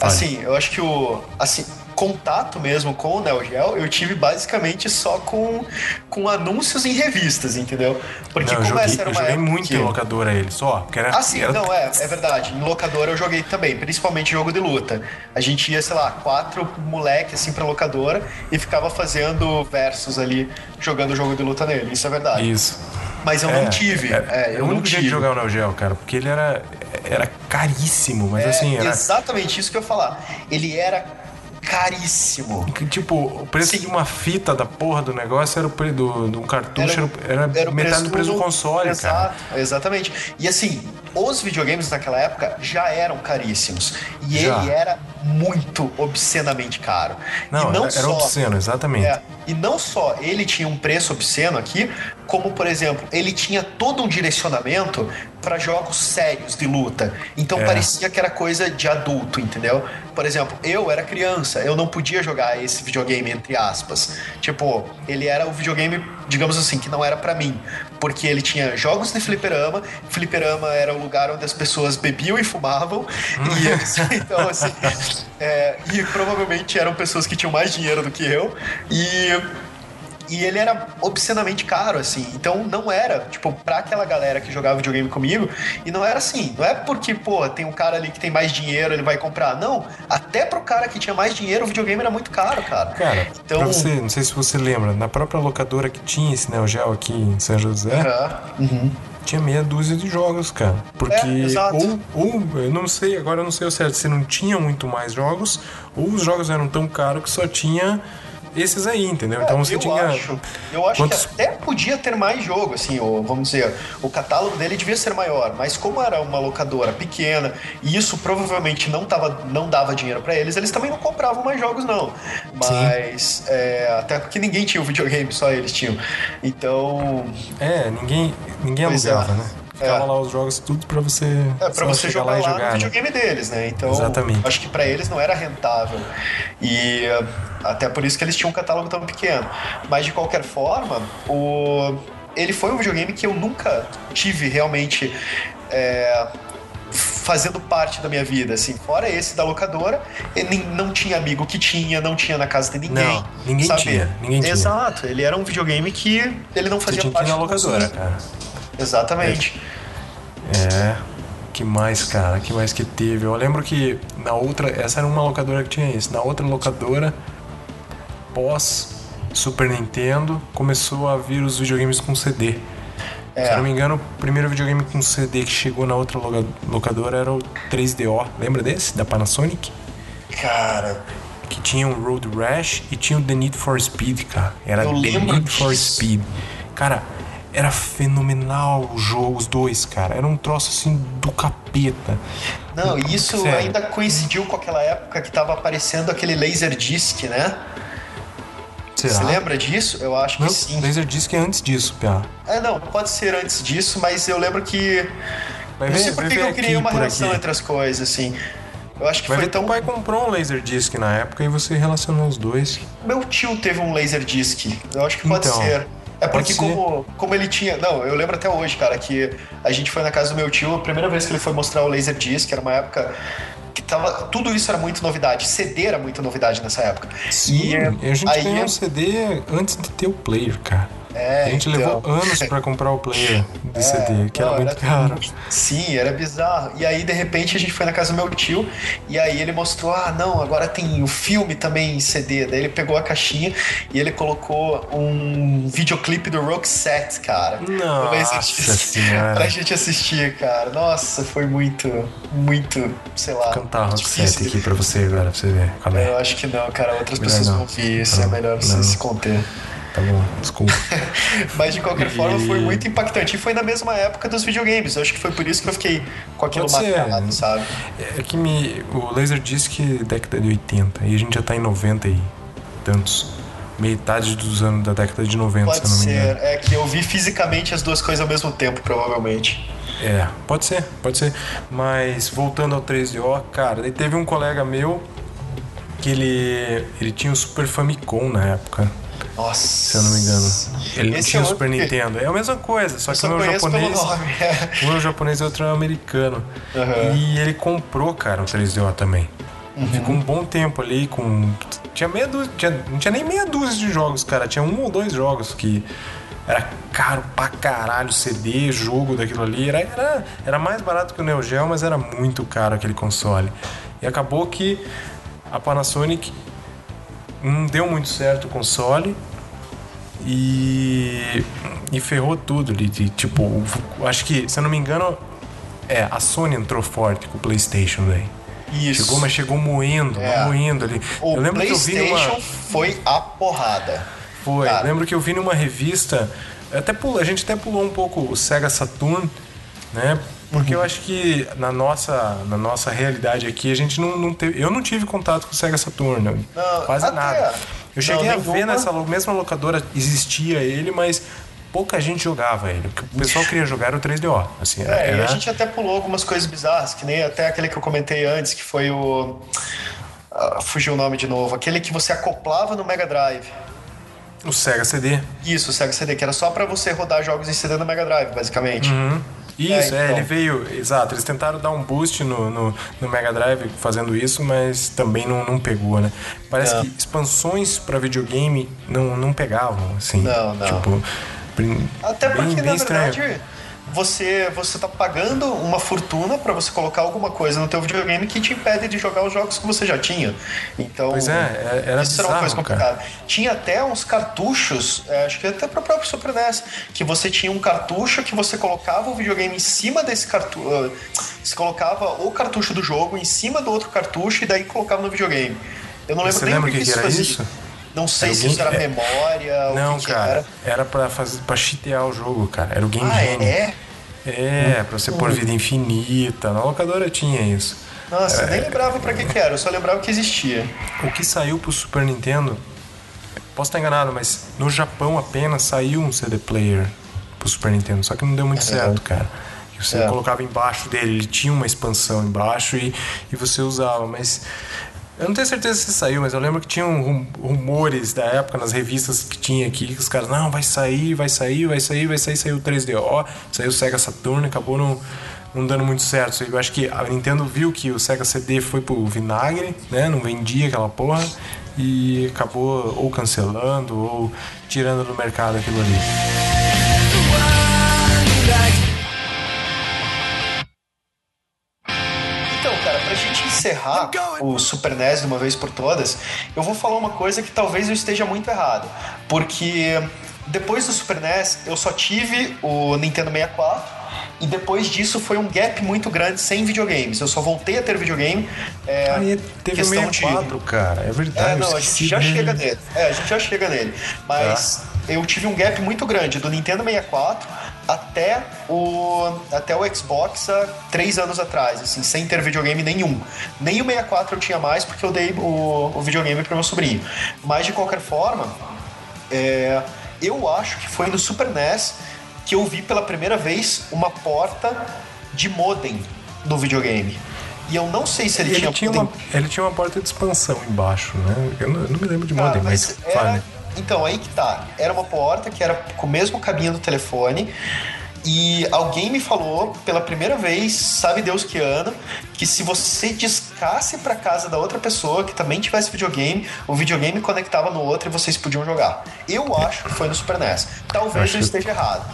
[0.00, 4.88] assim, eu acho que o assim, contato mesmo com o Neo Geo eu tive basicamente
[4.90, 5.64] só com,
[6.10, 8.00] com anúncios em revistas, entendeu?
[8.32, 9.74] Porque Não, eu como joguei, essa era eu joguei muito que...
[9.74, 10.80] em locadora ele, só.
[10.80, 12.52] Porque era, Ah, sim, era- não, é, é verdade.
[12.54, 15.00] Em locadora eu joguei também, principalmente jogo de luta.
[15.34, 20.48] A gente ia, sei lá, quatro moleques assim pra locadora e ficava fazendo versos ali,
[20.78, 21.94] jogando jogo de luta nele.
[21.94, 22.50] Isso é verdade.
[22.50, 22.78] Isso.
[23.24, 24.12] Mas eu É, não tive.
[24.12, 25.04] Era, é, era eu o não único jeito tive.
[25.04, 26.62] de jogar o Neo Geo, cara, porque ele era,
[27.04, 28.88] era caríssimo, mas É assim, era.
[28.90, 30.22] exatamente isso que eu ia falar.
[30.50, 31.04] Ele era
[31.66, 32.64] caríssimo.
[32.72, 33.80] Que, Tipo, o preço Sim.
[33.80, 37.50] de uma fita da porra do negócio era o preço do, de um cartucho, era,
[37.54, 39.60] era o metade do preço do console, Exato, cara.
[39.60, 40.34] Exatamente.
[40.38, 40.82] E assim,
[41.14, 43.94] os videogames naquela época já eram caríssimos.
[44.28, 44.58] E Já.
[44.62, 47.16] ele era muito obscenamente caro.
[47.50, 49.06] Não, não era, era só, obsceno, exatamente.
[49.06, 51.90] É, e não só ele tinha um preço obsceno aqui,
[52.26, 55.08] como, por exemplo, ele tinha todo um direcionamento
[55.40, 57.14] para jogos sérios de luta.
[57.36, 57.64] Então É.
[57.64, 59.84] parecia que era coisa de adulto, entendeu?
[60.12, 64.16] Por exemplo, eu era criança, eu não podia jogar esse videogame, entre aspas.
[64.40, 67.60] Tipo, ele era o videogame, digamos assim, que não era para mim.
[68.00, 72.42] Porque ele tinha jogos de fliperama, fliperama era o lugar onde as pessoas bebiam e
[72.42, 73.06] fumavam.
[73.62, 74.72] e eles, então, assim,
[75.38, 78.52] é, e provavelmente eram pessoas que tinham mais dinheiro do que eu.
[78.90, 79.28] E
[80.28, 82.26] e ele era obscenamente caro, assim.
[82.34, 85.48] Então não era, tipo, pra aquela galera que jogava videogame comigo,
[85.84, 86.54] e não era assim.
[86.56, 89.56] Não é porque, pô, tem um cara ali que tem mais dinheiro, ele vai comprar.
[89.56, 89.84] Não.
[90.08, 92.90] Até pro cara que tinha mais dinheiro, o videogame era muito caro, cara.
[92.90, 93.58] Cara, então.
[93.58, 96.92] pra você, não sei se você lembra, na própria locadora que tinha esse Neo Geo
[96.92, 98.40] aqui em São José, Aham.
[98.58, 98.90] Uhum.
[99.24, 100.76] tinha meia dúzia de jogos, cara.
[100.98, 104.22] Porque, É, ou, ou, eu não sei, agora eu não sei o certo, se não
[104.24, 105.60] tinha muito mais jogos,
[105.96, 108.00] ou os jogos eram tão caros que só tinha
[108.56, 109.42] esses aí, entendeu?
[109.42, 110.02] Então você eu tinha.
[110.06, 110.40] acho,
[110.72, 114.56] eu acho Quantos- que até podia ter mais jogo, assim, ou, vamos dizer, o catálogo
[114.56, 117.52] dele devia ser maior, mas como era uma locadora pequena
[117.82, 121.60] e isso provavelmente não, tava, não dava dinheiro pra eles, eles também não compravam mais
[121.60, 122.12] jogos, não.
[122.54, 125.96] Mas é, até porque ninguém tinha o videogame, só eles tinham.
[126.42, 127.24] Então,
[127.60, 129.10] É, ninguém, ninguém Pois é.
[129.10, 129.44] alugava, né?
[129.76, 130.06] Ficava É.
[130.06, 131.26] lá os jogos tudo pra você.
[131.60, 132.64] É, pra você jogar lá, e no jogar.
[132.72, 132.72] né?
[132.78, 133.68] videogame deles, né?
[133.68, 134.40] Então, Exatamente.
[134.46, 136.00] acho que pra eles não era rentável.
[136.62, 137.24] E eh,
[137.62, 139.46] até por isso que eles tinham um catálogo tão pequeno.
[139.88, 141.94] Mas de qualquer forma, o...
[142.34, 145.14] ele foi um videogame que eu nunca tive realmente
[145.70, 146.28] é,
[146.90, 148.74] fazendo parte da minha vida, assim.
[148.74, 150.00] Fora esse da locadora,
[150.34, 153.04] ele não tinha amigo que tinha, não tinha na casa de ninguém.
[153.04, 153.82] Não, ninguém sabe?
[153.82, 154.52] tinha, ninguém tinha.
[154.52, 156.18] Exato, ele era um videogame que
[156.54, 158.16] ele não Você fazia tinha que ir parte na do locadora, cara.
[158.78, 159.60] Exatamente.
[160.54, 160.96] É.
[161.52, 162.38] Que mais, cara?
[162.38, 163.24] Que mais que teve?
[163.24, 164.68] Eu lembro que na outra.
[164.68, 166.12] Essa era uma locadora que tinha isso.
[166.12, 167.14] Na outra locadora,
[168.34, 168.94] pós
[169.32, 172.56] Super Nintendo, começou a vir os videogames com CD.
[173.34, 173.46] É.
[173.46, 176.18] Se eu não me engano, o primeiro videogame com CD que chegou na outra
[176.68, 177.38] locadora era o
[177.70, 178.26] 3DO.
[178.38, 178.96] Lembra desse?
[178.96, 179.70] Da Panasonic?
[180.40, 181.02] Cara,
[181.48, 184.54] Que tinha o Road Rash e tinha o The Need for Speed, cara.
[184.66, 185.74] Era The Need for.
[185.74, 186.20] Speed.
[186.74, 187.02] Cara,
[187.56, 190.14] era fenomenal o jogo, os dois, cara.
[190.14, 192.18] Era um troço assim do capeta.
[192.74, 193.58] Não, e isso Sério.
[193.58, 197.56] ainda coincidiu com aquela época que tava aparecendo aquele Laserdisc, né?
[198.94, 199.14] Será?
[199.14, 199.98] Você lembra disso?
[200.02, 200.80] Eu acho que Não, sim.
[200.82, 202.20] Laserdisc é antes disso, Pia.
[202.46, 205.08] É, não, pode ser antes disso, mas eu lembro que.
[205.78, 207.36] Vai não sei por que que eu criei uma relação aqui.
[207.36, 208.36] entre as coisas, assim.
[208.98, 209.64] Eu acho que Vai foi ver, tão.
[209.66, 212.80] pai comprou um Laserdisc na época e você relacionou os dois.
[213.04, 214.66] Meu tio teve um Laserdisc.
[214.94, 215.86] Eu acho que pode Então, ser.
[216.20, 217.76] É porque como, como ele tinha.
[217.76, 219.30] Não, eu lembro até hoje, cara, que
[219.62, 221.82] a gente foi na casa do meu tio, a primeira vez que ele foi mostrar
[221.82, 223.14] o Laserdisc, era uma época
[223.74, 224.28] que tava.
[224.28, 225.46] Tudo isso era muito novidade.
[225.46, 227.08] CD era muita novidade nessa época.
[227.30, 230.88] Sim, E, a gente aí, ganhou um CD antes de ter o player, cara.
[231.16, 231.80] É, a gente então.
[231.80, 233.44] levou anos pra comprar o player
[233.74, 235.18] de CD, que não, era muito caro.
[235.48, 236.72] Sim, era bizarro.
[236.76, 238.68] E aí, de repente, a gente foi na casa do meu tio
[239.08, 242.46] e aí ele mostrou: ah, não, agora tem o filme também em CD.
[242.46, 243.52] Daí ele pegou a caixinha
[243.92, 247.60] e ele colocou um videoclipe do Roxette, cara.
[247.60, 249.34] Nossa senhora.
[249.34, 250.70] pra gente assistir, cara.
[250.70, 251.88] Nossa, foi muito,
[252.32, 253.52] muito, sei lá.
[253.52, 256.08] Cantar Roxette aqui pra você agora, pra você ver é.
[256.08, 256.94] Eu acho que não, cara.
[256.94, 257.54] Outras Melhor pessoas não.
[257.54, 258.20] vão ouvir isso.
[258.20, 258.82] É Não, melhor você não.
[258.82, 259.40] se conter.
[259.96, 260.74] Tá bom, desculpa.
[261.56, 263.36] Mas de qualquer forma foi muito impactante.
[263.36, 264.94] E foi na mesma época dos videogames.
[264.94, 266.02] Eu acho que foi por isso que eu fiquei
[266.36, 267.64] com aquilo Pode marcado, sabe?
[267.98, 271.60] É que me, o Laserdisc é década de 80 e a gente já tá em
[271.60, 272.20] 90 e
[272.84, 273.34] tantos.
[273.78, 276.40] Metade dos anos da década de 90, Pode se eu não me engano.
[276.40, 276.46] ser.
[276.46, 279.70] É que eu vi fisicamente as duas coisas ao mesmo tempo, provavelmente.
[280.02, 281.32] É, pode ser, pode ser.
[281.70, 285.02] Mas voltando ao 3DO, cara, daí teve um colega meu
[286.00, 288.90] que ele, ele tinha o Super Famicom na época,
[289.36, 289.66] Nossa.
[289.66, 290.52] se eu não me engano.
[290.96, 292.18] Ele não Esse tinha é o Super que- Nintendo.
[292.18, 294.02] É a mesma coisa, só Eu que só um é o pelo japonês.
[294.02, 294.24] nome.
[294.40, 294.86] é.
[294.86, 296.42] Um é o japonês e outro é o americano.
[296.74, 297.12] Aham.
[297.14, 299.28] E ele comprou, cara, o 3DO também.
[299.76, 299.86] Uhum.
[299.88, 301.50] Ficou um bom tempo ali com.
[301.94, 302.50] Tinha meia dúzia.
[302.56, 304.48] Tinha, não tinha nem meia dúzia de jogos, cara.
[304.48, 305.84] Tinha um ou dois jogos que
[306.48, 309.68] era caro pra caralho, CD, jogo daquilo ali.
[309.68, 313.52] Era, era, era mais barato que o Neo Geo, mas era muito caro aquele console.
[314.00, 314.82] E acabou que
[315.52, 316.32] a Panasonic
[317.50, 319.14] não deu muito certo o console
[320.24, 321.44] e,
[321.92, 322.88] e ferrou tudo ali.
[322.88, 323.62] de, tipo,
[324.04, 325.16] acho que, se eu não me engano,
[325.88, 328.24] é, a Sony entrou forte com o PlayStation daí.
[328.72, 329.04] Isso.
[329.04, 330.44] Chegou, mas chegou moendo, É.
[330.44, 331.00] moendo ali.
[331.20, 332.40] O eu lembro que eu vi PlayStation numa.
[332.40, 334.06] foi a porrada.
[334.44, 334.84] Foi, Cara.
[334.84, 336.30] lembro que eu vi numa revista.
[336.72, 339.30] Até pula, a gente até pulou um pouco o Sega Saturn,
[339.92, 340.18] né?
[340.52, 340.80] Porque Uhum.
[340.80, 344.60] eu acho que na nossa, na nossa realidade aqui, a gente não, não teve.
[344.60, 347.52] Eu não tive contato com o Sega Saturn, não, Não, quase nada.
[347.94, 351.22] Eu cheguei não, a ver nessa mesma locadora, existia ele, mas
[351.72, 352.86] pouca gente jogava ele.
[352.86, 354.46] O que o pessoal queria jogar era o 3DO.
[354.60, 357.68] Assim, era, É, e a gente até pulou algumas coisas bizarras, que nem até aquele
[357.68, 359.40] que eu comentei antes, que foi o.
[360.30, 361.54] ah, fugiu o nome de novo.
[361.54, 363.46] Aquele que você acoplava no Mega Drive.
[364.44, 365.18] o Sega CD.
[365.44, 368.04] Isso, o Sega CD, que era só pra você rodar jogos em CD no Mega
[368.04, 368.90] Drive, basicamente.
[368.90, 369.20] Uhum.
[369.58, 370.16] Isso, é, É, então.
[370.18, 370.66] ele veio.
[370.76, 375.26] Exato, eles tentaram dar um boost no, no, no Mega Drive fazendo isso, mas também
[375.26, 376.12] não, não pegou, né?
[376.50, 376.82] Parece Não.
[376.82, 380.20] que expansões pra videogame não, não pegavam, assim.
[380.22, 380.66] Não, não.
[380.66, 381.02] Tipo,
[381.56, 383.40] bem- Até porque, bem na estranho.
[383.92, 388.40] Você, você tá pagando uma fortuna pra você colocar alguma coisa no teu videogame que
[388.40, 390.34] te impede de jogar os jogos que você já tinha.
[390.78, 392.80] Então, Pois é, é- era isso era uma coisa bizarro, cara.
[392.94, 393.02] complicada.
[393.26, 397.50] Tinha até uns cartuchos, é, acho que até pro próprio Super NES, que você tinha
[397.52, 400.92] um cartucho que você colocava o videogame em cima desse cartucho.
[401.42, 405.10] Você colocava o cartucho do jogo em cima do outro cartucho e daí colocava no
[405.10, 405.56] videogame.
[406.08, 407.22] Eu não lembro Você nem lembra o que, que que que isso era fazia.
[407.22, 407.46] isso?
[407.96, 410.44] Não sei se isso era é- memória Não, que, que cara, era.
[410.64, 412.68] era pra, fazer, pra chitear o jogo, cara.
[412.74, 413.42] Era o Game Ah, Jam.
[413.42, 413.74] é?
[414.26, 416.52] É, pra você pôr vida infinita.
[416.52, 417.76] Na locadora tinha isso.
[418.10, 418.62] Nossa, eu nem É.
[418.62, 420.68] lembrava pra que que era, eu só lembrava que existia.
[421.02, 422.56] O que saiu pro Super Nintendo,
[423.54, 426.86] posso estar enganado, mas no Japão apenas saiu um CD player
[427.38, 429.26] pro Super Nintendo, só que não deu muito certo, cara.
[429.80, 430.06] Você É.
[430.08, 432.94] colocava embaixo dele, ele tinha uma expansão embaixo e,
[433.32, 434.42] e você usava, mas
[435.18, 438.58] eu não tenho certeza se saiu, mas eu lembro que tinham rum- rumores da época
[438.58, 442.06] nas revistas que tinha aqui, que os caras, não, vai sair, vai sair, vai sair,
[442.06, 445.00] vai sair, saiu o 3DO, saiu o Sega Saturn, acabou não,
[445.54, 446.44] não dando muito certo.
[446.44, 450.08] Eu acho que a Nintendo viu que o Sega CD foi pro vinagre, né?
[450.08, 451.24] Não vendia aquela porra.
[451.78, 454.32] E acabou ou cancelando ou
[454.68, 455.96] tirando do mercado aquilo ali.
[463.66, 464.10] Encerrar
[464.40, 466.18] o Super NES de uma vez por todas,
[466.54, 468.88] eu vou falar uma coisa que talvez eu esteja muito errado.
[469.28, 470.00] Porque
[470.46, 473.96] depois do Super NES, eu só tive o Nintendo 64.
[474.38, 477.20] E depois disso foi um gap muito grande sem videogames.
[477.20, 478.46] Eu só voltei a ter videogame.
[478.86, 481.02] É, Aí teve o questão de- 64, cara.
[481.08, 481.52] É verdade.
[481.52, 482.78] É, não, a gente já chega nele.
[482.94, 483.94] É, a gente já chega nele.
[484.28, 487.48] Mas eu tive um gap muito grande do Nintendo 64
[487.88, 493.20] até o, até o Xbox há três anos atrás, assim, sem ter videogame nenhum.
[493.60, 497.00] Nem o 64 eu tinha mais porque eu dei o, o videogame pro meu sobrinho.
[497.44, 498.46] Mas de qualquer forma,
[499.30, 499.82] é,
[500.20, 501.94] eu acho que foi no Super NES
[502.44, 504.86] que eu vi pela primeira vez uma porta
[505.34, 506.00] de modem
[506.44, 507.18] no videogame.
[507.68, 510.06] E eu não sei se ele, Ele tinha, tinha, uma, ele tinha uma porta de
[510.06, 511.34] expansão embaixo, né?
[511.58, 513.42] Eu não, eu não me lembro de modem, mas, era- fala.
[513.76, 514.66] Então, aí que tá.
[514.78, 517.52] Era uma porta que era com o mesmo cabinho do telefone.
[518.28, 521.94] E alguém me falou pela primeira vez, sabe Deus que ano,
[522.34, 526.74] que se você dis- ficasse pra casa da outra pessoa que também tivesse videogame, o
[526.74, 529.04] videogame conectava no outro e vocês podiam jogar.
[529.28, 530.66] Eu acho que foi no Super NES.
[530.88, 532.04] Talvez Acho eu que- esteja errado.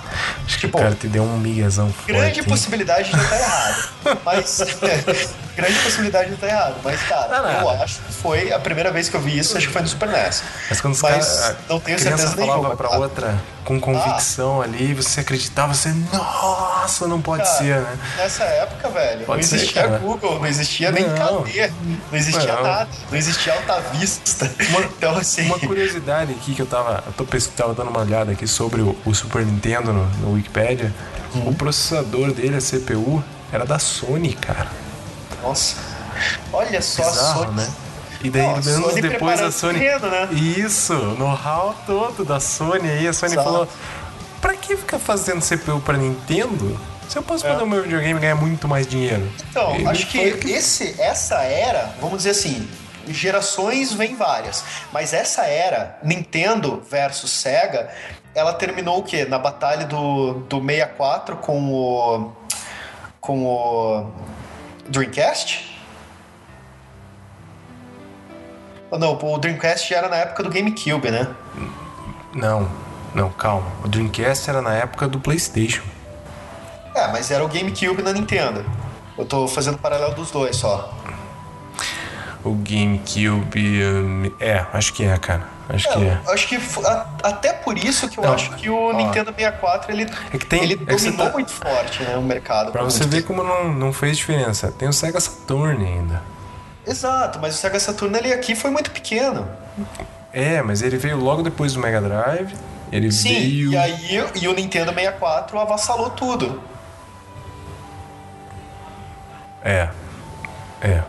[0.47, 2.12] Acho que Tipo, o cara te deu um miguezão forte.
[2.12, 2.47] grande hein?
[2.47, 3.89] possibilidade de eu estar errado.
[4.24, 4.59] Mas.
[5.56, 6.74] grande possibilidade de eu estar errado.
[6.84, 7.60] Mas, cara, Não, não.
[7.62, 9.89] eu acho que foi a primeira vez que eu vi isso, acho que foi no
[9.89, 10.43] Super NES.
[10.68, 11.56] Mas quando os Mas caras.
[11.68, 13.01] não tenho certeza falava nenhuma, pra cara.
[13.01, 15.94] outra com convicção ali, você acreditava, você.
[16.12, 17.98] Nossa, não pode Cara, ser, né?
[18.16, 19.98] Nessa época, velho, Pode não ser, existia cara.
[19.98, 21.42] Google, não existia nem Não.
[21.42, 21.72] KD,
[22.10, 22.62] não existia Não.
[22.62, 24.50] nada, não existia Alta Vista.
[24.96, 25.42] então, assim.
[25.46, 27.02] Uma curiosidade aqui que eu tava.
[27.06, 30.32] Eu tô, pes- tava dando uma olhada aqui sobre o, o Super Nintendo no, no
[30.34, 30.92] Wikipedia.
[31.34, 31.48] Uhum.
[31.48, 33.22] O processador dele, a CPU,
[33.52, 34.66] era da Sony, cara.
[35.42, 35.76] Nossa.
[36.52, 37.56] Olha só a Bizarro, Sony.
[37.56, 37.70] né?
[38.24, 39.78] E daí, Não, a anos Sony depois, a Sony.
[39.80, 40.28] terreno, né?
[40.32, 43.08] Isso, know-how todo da Sony aí.
[43.08, 43.48] A Sony Exato.
[43.48, 43.68] falou:
[44.43, 46.78] pra que ficar fazendo CPU pra Nintendo?
[47.09, 49.23] Se eu posso fazer o meu videogame e ganhar muito mais dinheiro.
[49.23, 49.43] É.
[49.51, 52.69] Então, acho que foi- esse, essa era, vamos dizer assim,
[53.09, 57.90] gerações vem várias, mas essa era, Nintendo versus Sega,
[58.35, 59.24] ela terminou o quê?
[59.27, 62.32] Na batalha do, do 64 com o.
[63.20, 64.10] com o.
[64.89, 65.70] Dreamcast?
[68.90, 71.28] Ou Não, o Dreamcast já era na época do GameCube, né?
[72.35, 72.69] Não,
[73.14, 73.66] não, calma.
[73.84, 75.82] O Dreamcast era na época do PlayStation.
[76.94, 78.64] É, mas era o GameCube na Nintendo.
[79.16, 80.93] Eu tô fazendo paralelo dos dois só.
[82.44, 83.84] O GameCube.
[83.84, 85.51] hum, É, acho que é, cara.
[85.68, 86.20] Acho que é.
[86.28, 88.93] acho que a- até por isso que eu Não, acho que o ó.
[88.93, 90.02] Nintendo 64 ele,
[90.32, 92.72] É que tem- ele é dominou tá- muito forte né, o mercado.
[92.72, 93.28] Pra você ver tempo.
[93.28, 94.70] como não, não fez diferença.
[94.72, 96.20] Tem o Sega Saturn ainda.
[96.86, 99.48] Exato, mas o Sega Saturn ele aqui foi muito pequeno.
[100.32, 102.52] É, mas ele veio logo depois do Mega Drive.
[102.93, 103.73] Ele Sim, veio.
[103.73, 106.62] e aí e o Nintendo 64 avassalou tudo.
[109.64, 109.89] É.
[110.81, 111.02] É.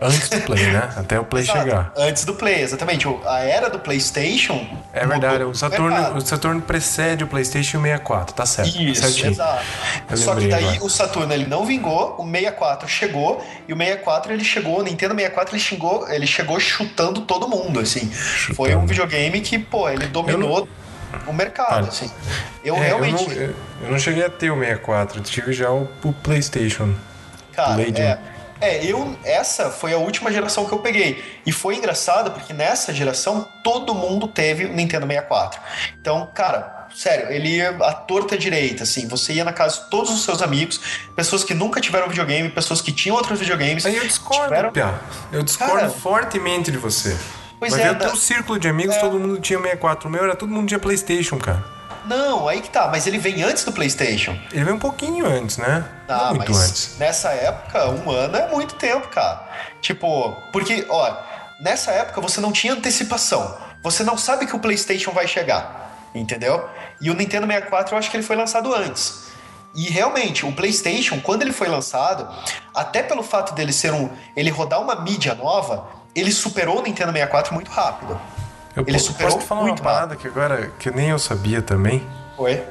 [0.00, 0.90] Antes do Play, né?
[0.96, 1.92] Até o Play Exato, chegar.
[1.96, 3.06] Antes do Play, exatamente.
[3.26, 4.64] A era do PlayStation.
[4.92, 6.16] É verdade, o Saturn, mercado.
[6.16, 8.80] o Saturn precede o PlayStation 64, tá certo.
[8.80, 9.32] Isso, certinho.
[9.32, 9.64] exato.
[10.08, 10.84] Eu Só que daí agora.
[10.84, 15.14] o Saturno ele não vingou, o 64 chegou e o 64 ele chegou, o Nintendo
[15.14, 18.08] 64 ele chegou, ele chegou chutando todo mundo, assim.
[18.54, 20.68] Foi um videogame que, pô, ele dominou
[21.26, 22.10] o mercado, Olha, assim.
[22.64, 23.54] Eu É, realmente, Eu não, eu,
[23.84, 26.94] eu não cheguei a ter o 64, eu tive já o, o PlayStation.
[27.54, 28.18] cara, é,
[28.60, 31.40] é, eu essa foi a última geração que eu peguei.
[31.46, 35.60] E foi engraçado porque nessa geração todo mundo teve o Nintendo 64.
[36.00, 39.06] Então, cara, sério, ele ia à torta direita, assim.
[39.06, 40.80] Você ia na casa de todos os seus amigos,
[41.14, 43.86] pessoas que nunca tiveram videogame, pessoas que tinham outros videogames.
[43.86, 44.94] Aí eu discordo, tiveram- Pia.
[45.30, 47.16] Eu discordo Cara, fortemente de você.
[47.58, 49.00] Pois Vai é, o da- teu círculo de amigos, é.
[49.00, 50.08] todo mundo tinha 64.
[50.08, 51.64] O meu era todo mundo tinha Playstation, cara.
[52.06, 54.38] Não, aí que tá, mas ele vem antes do PlayStation.
[54.50, 55.84] Ele veio um pouquinho antes, né?
[56.08, 56.96] Ah, Não muito mas antes.
[56.98, 59.46] nessa época, um ano é muito tempo, cara.
[59.82, 61.14] Tipo, porque, ó,
[61.60, 63.54] nessa época você não tinha antecipação.
[63.82, 66.66] Você não sabe que o PlayStation vai chegar, entendeu?
[67.00, 69.28] E o Nintendo 64 eu acho que ele foi lançado antes.
[69.74, 72.26] E realmente, o PlayStation, quando ele foi lançado,
[72.74, 74.08] até pelo fato dele ser um.
[74.34, 75.86] ele rodar uma mídia nova,
[76.18, 78.18] ele superou o Nintendo 64 muito rápido.
[78.76, 81.60] Eu ele po- superou posso falar muito uma parada que agora que nem eu sabia
[81.62, 82.06] também.
[82.36, 82.62] Foi.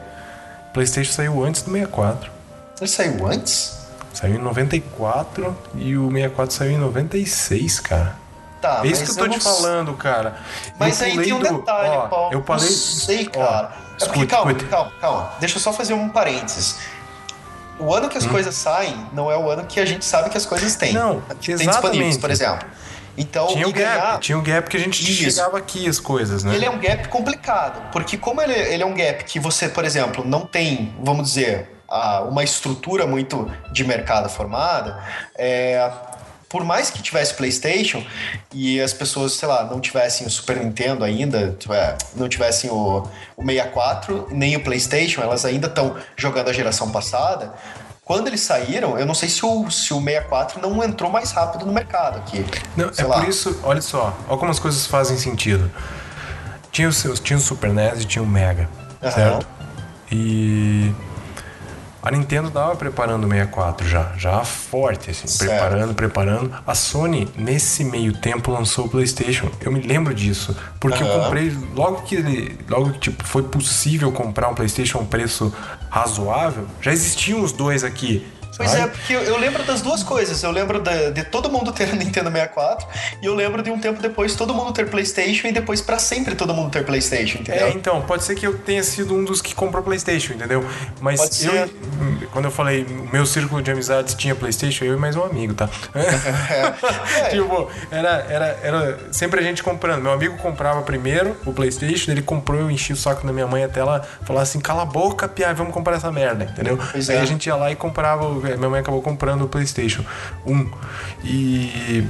[0.73, 2.31] PlayStation saiu antes do 64.
[2.79, 3.77] Ele saiu antes?
[4.13, 8.15] Saiu em 94 e o 64 saiu em 96, cara.
[8.61, 10.37] Tá, é isso que eu tô não te falando, cara.
[10.79, 12.33] Mas eu aí tem um do- detalhe, ó, Paulo.
[12.33, 12.65] Eu falei.
[12.65, 13.67] Não sei, ó, cara.
[13.67, 14.69] é porque, escute, calma, escute.
[14.69, 15.31] calma, calma.
[15.39, 16.77] Deixa eu só fazer um parênteses.
[17.79, 18.09] O ano Hum.
[18.09, 20.75] que as coisas saem não é o ano que a gente sabe que as coisas
[20.75, 20.93] têm.
[20.93, 21.81] Não, que tem exatamente.
[21.81, 22.67] disponíveis, por exemplo.
[23.17, 25.31] Então, Tinha e o gap, ganhar, tinha o gap que a gente Isso.
[25.31, 26.53] chegava aqui as coisas, né?
[26.55, 29.83] ele é um gap complicado, porque como ele, ele é um gap que você, por
[29.83, 35.01] exemplo, não tem, vamos dizer, a- uma estrutura muito de mercado formada,
[35.35, 35.89] é,
[36.49, 38.05] por mais que tivesse PlayStation
[38.53, 43.03] e as pessoas, sei lá, não tivessem o Super Nintendo ainda, tiver- não tivessem o,
[43.35, 47.53] o 64 nem o PlayStation, elas ainda estão jogando a geração passada.
[48.07, 51.65] Quando eles saíram, eu não sei se o, se o 64 não entrou mais rápido
[51.65, 52.45] no mercado aqui.
[52.77, 53.19] Não, é lá.
[53.19, 55.69] por isso, olha só, olha como as coisas fazem sentido.
[56.71, 58.69] Tinha o, tinha o Super NES e tinha o Mega,
[59.03, 59.11] Aham.
[59.11, 59.47] certo?
[60.09, 60.93] E
[62.07, 65.49] a Nintendo tava preparando o 64 já, já forte, assim, Certo.
[65.49, 66.51] preparando, preparando.
[66.65, 69.49] A Sony, nesse meio tempo, lançou o PlayStation.
[69.59, 71.23] Eu me lembro disso, porque eu Aham.
[71.25, 75.53] comprei logo que ele, logo que tipo, foi possível comprar um PlayStation a um preço
[75.89, 78.25] razoável, já existiam os dois aqui.
[78.57, 80.41] Pois é, porque eu, eu, lembro das duas coisas.
[80.41, 82.87] Eu lembro de, de, todo mundo ter Nintendo 64
[83.21, 86.35] e eu lembro de um tempo depois todo mundo ter PlayStation e depois para sempre
[86.35, 87.67] todo mundo ter PlayStation, entendeu?
[87.67, 90.65] É, então, pode ser que eu tenha sido um dos que comprou PlayStation, entendeu?
[90.99, 91.69] Mas eu,
[92.31, 95.69] quando eu falei, meu círculo de amizades tinha PlayStation, eu e mais um amigo, tá?
[96.47, 97.29] É.
[97.29, 100.01] tipo, era, era, era sempre a gente comprando.
[100.01, 103.63] Meu amigo comprava primeiro o PlayStation, ele comprou, eu enchi o saco da minha mãe
[103.63, 106.77] até ela falar assim: cala a boca, Pia, vamos comprar essa merda, entendeu?
[106.91, 107.21] Pois Aí é.
[107.21, 108.25] a gente ia lá e comprava,
[108.55, 110.03] minha mãe acabou comprando o PlayStation
[110.45, 110.71] 1.
[111.23, 112.03] E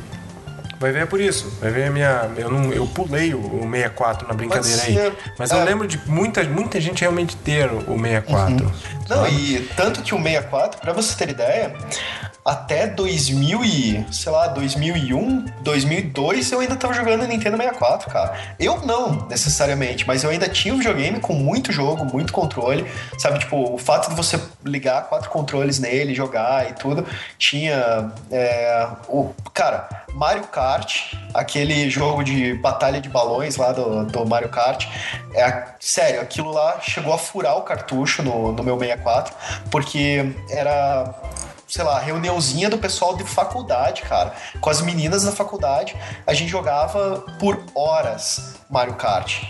[0.80, 1.49] Vai ver é por isso.
[1.60, 2.30] Vai ver a minha.
[2.38, 5.14] Eu, não, eu pulei o 64 na brincadeira aí.
[5.38, 5.64] Mas eu é.
[5.64, 8.66] lembro de muita, muita gente realmente ter o 64.
[8.66, 8.72] Uhum.
[9.10, 11.74] Não, e tanto que o 64, pra você ter ideia,
[12.48, 18.38] até 2000 e, sei lá, 2001, 2002 eu ainda tava jogando Nintendo 64, cara.
[18.58, 22.86] Eu não, necessariamente, mas eu ainda tinha um videogame com muito jogo, muito controle,
[23.18, 23.40] sabe?
[23.40, 27.06] Tipo, o fato de você ligar quatro controles nele, jogar e tudo,
[27.38, 29.34] tinha é, o...
[29.54, 34.88] Cara, Mario Kart, aquele jogo de batalha de balões lá do, do Mario Kart,
[35.31, 39.35] é, sério, aquilo lá chegou a furar o cartucho no, no meu 64,
[39.69, 41.14] porque era
[41.68, 44.34] sei lá, reuniãozinha do pessoal de faculdade, cara.
[44.61, 45.95] Com as meninas da faculdade,
[46.26, 49.44] a gente jogava por horas Mario Kart.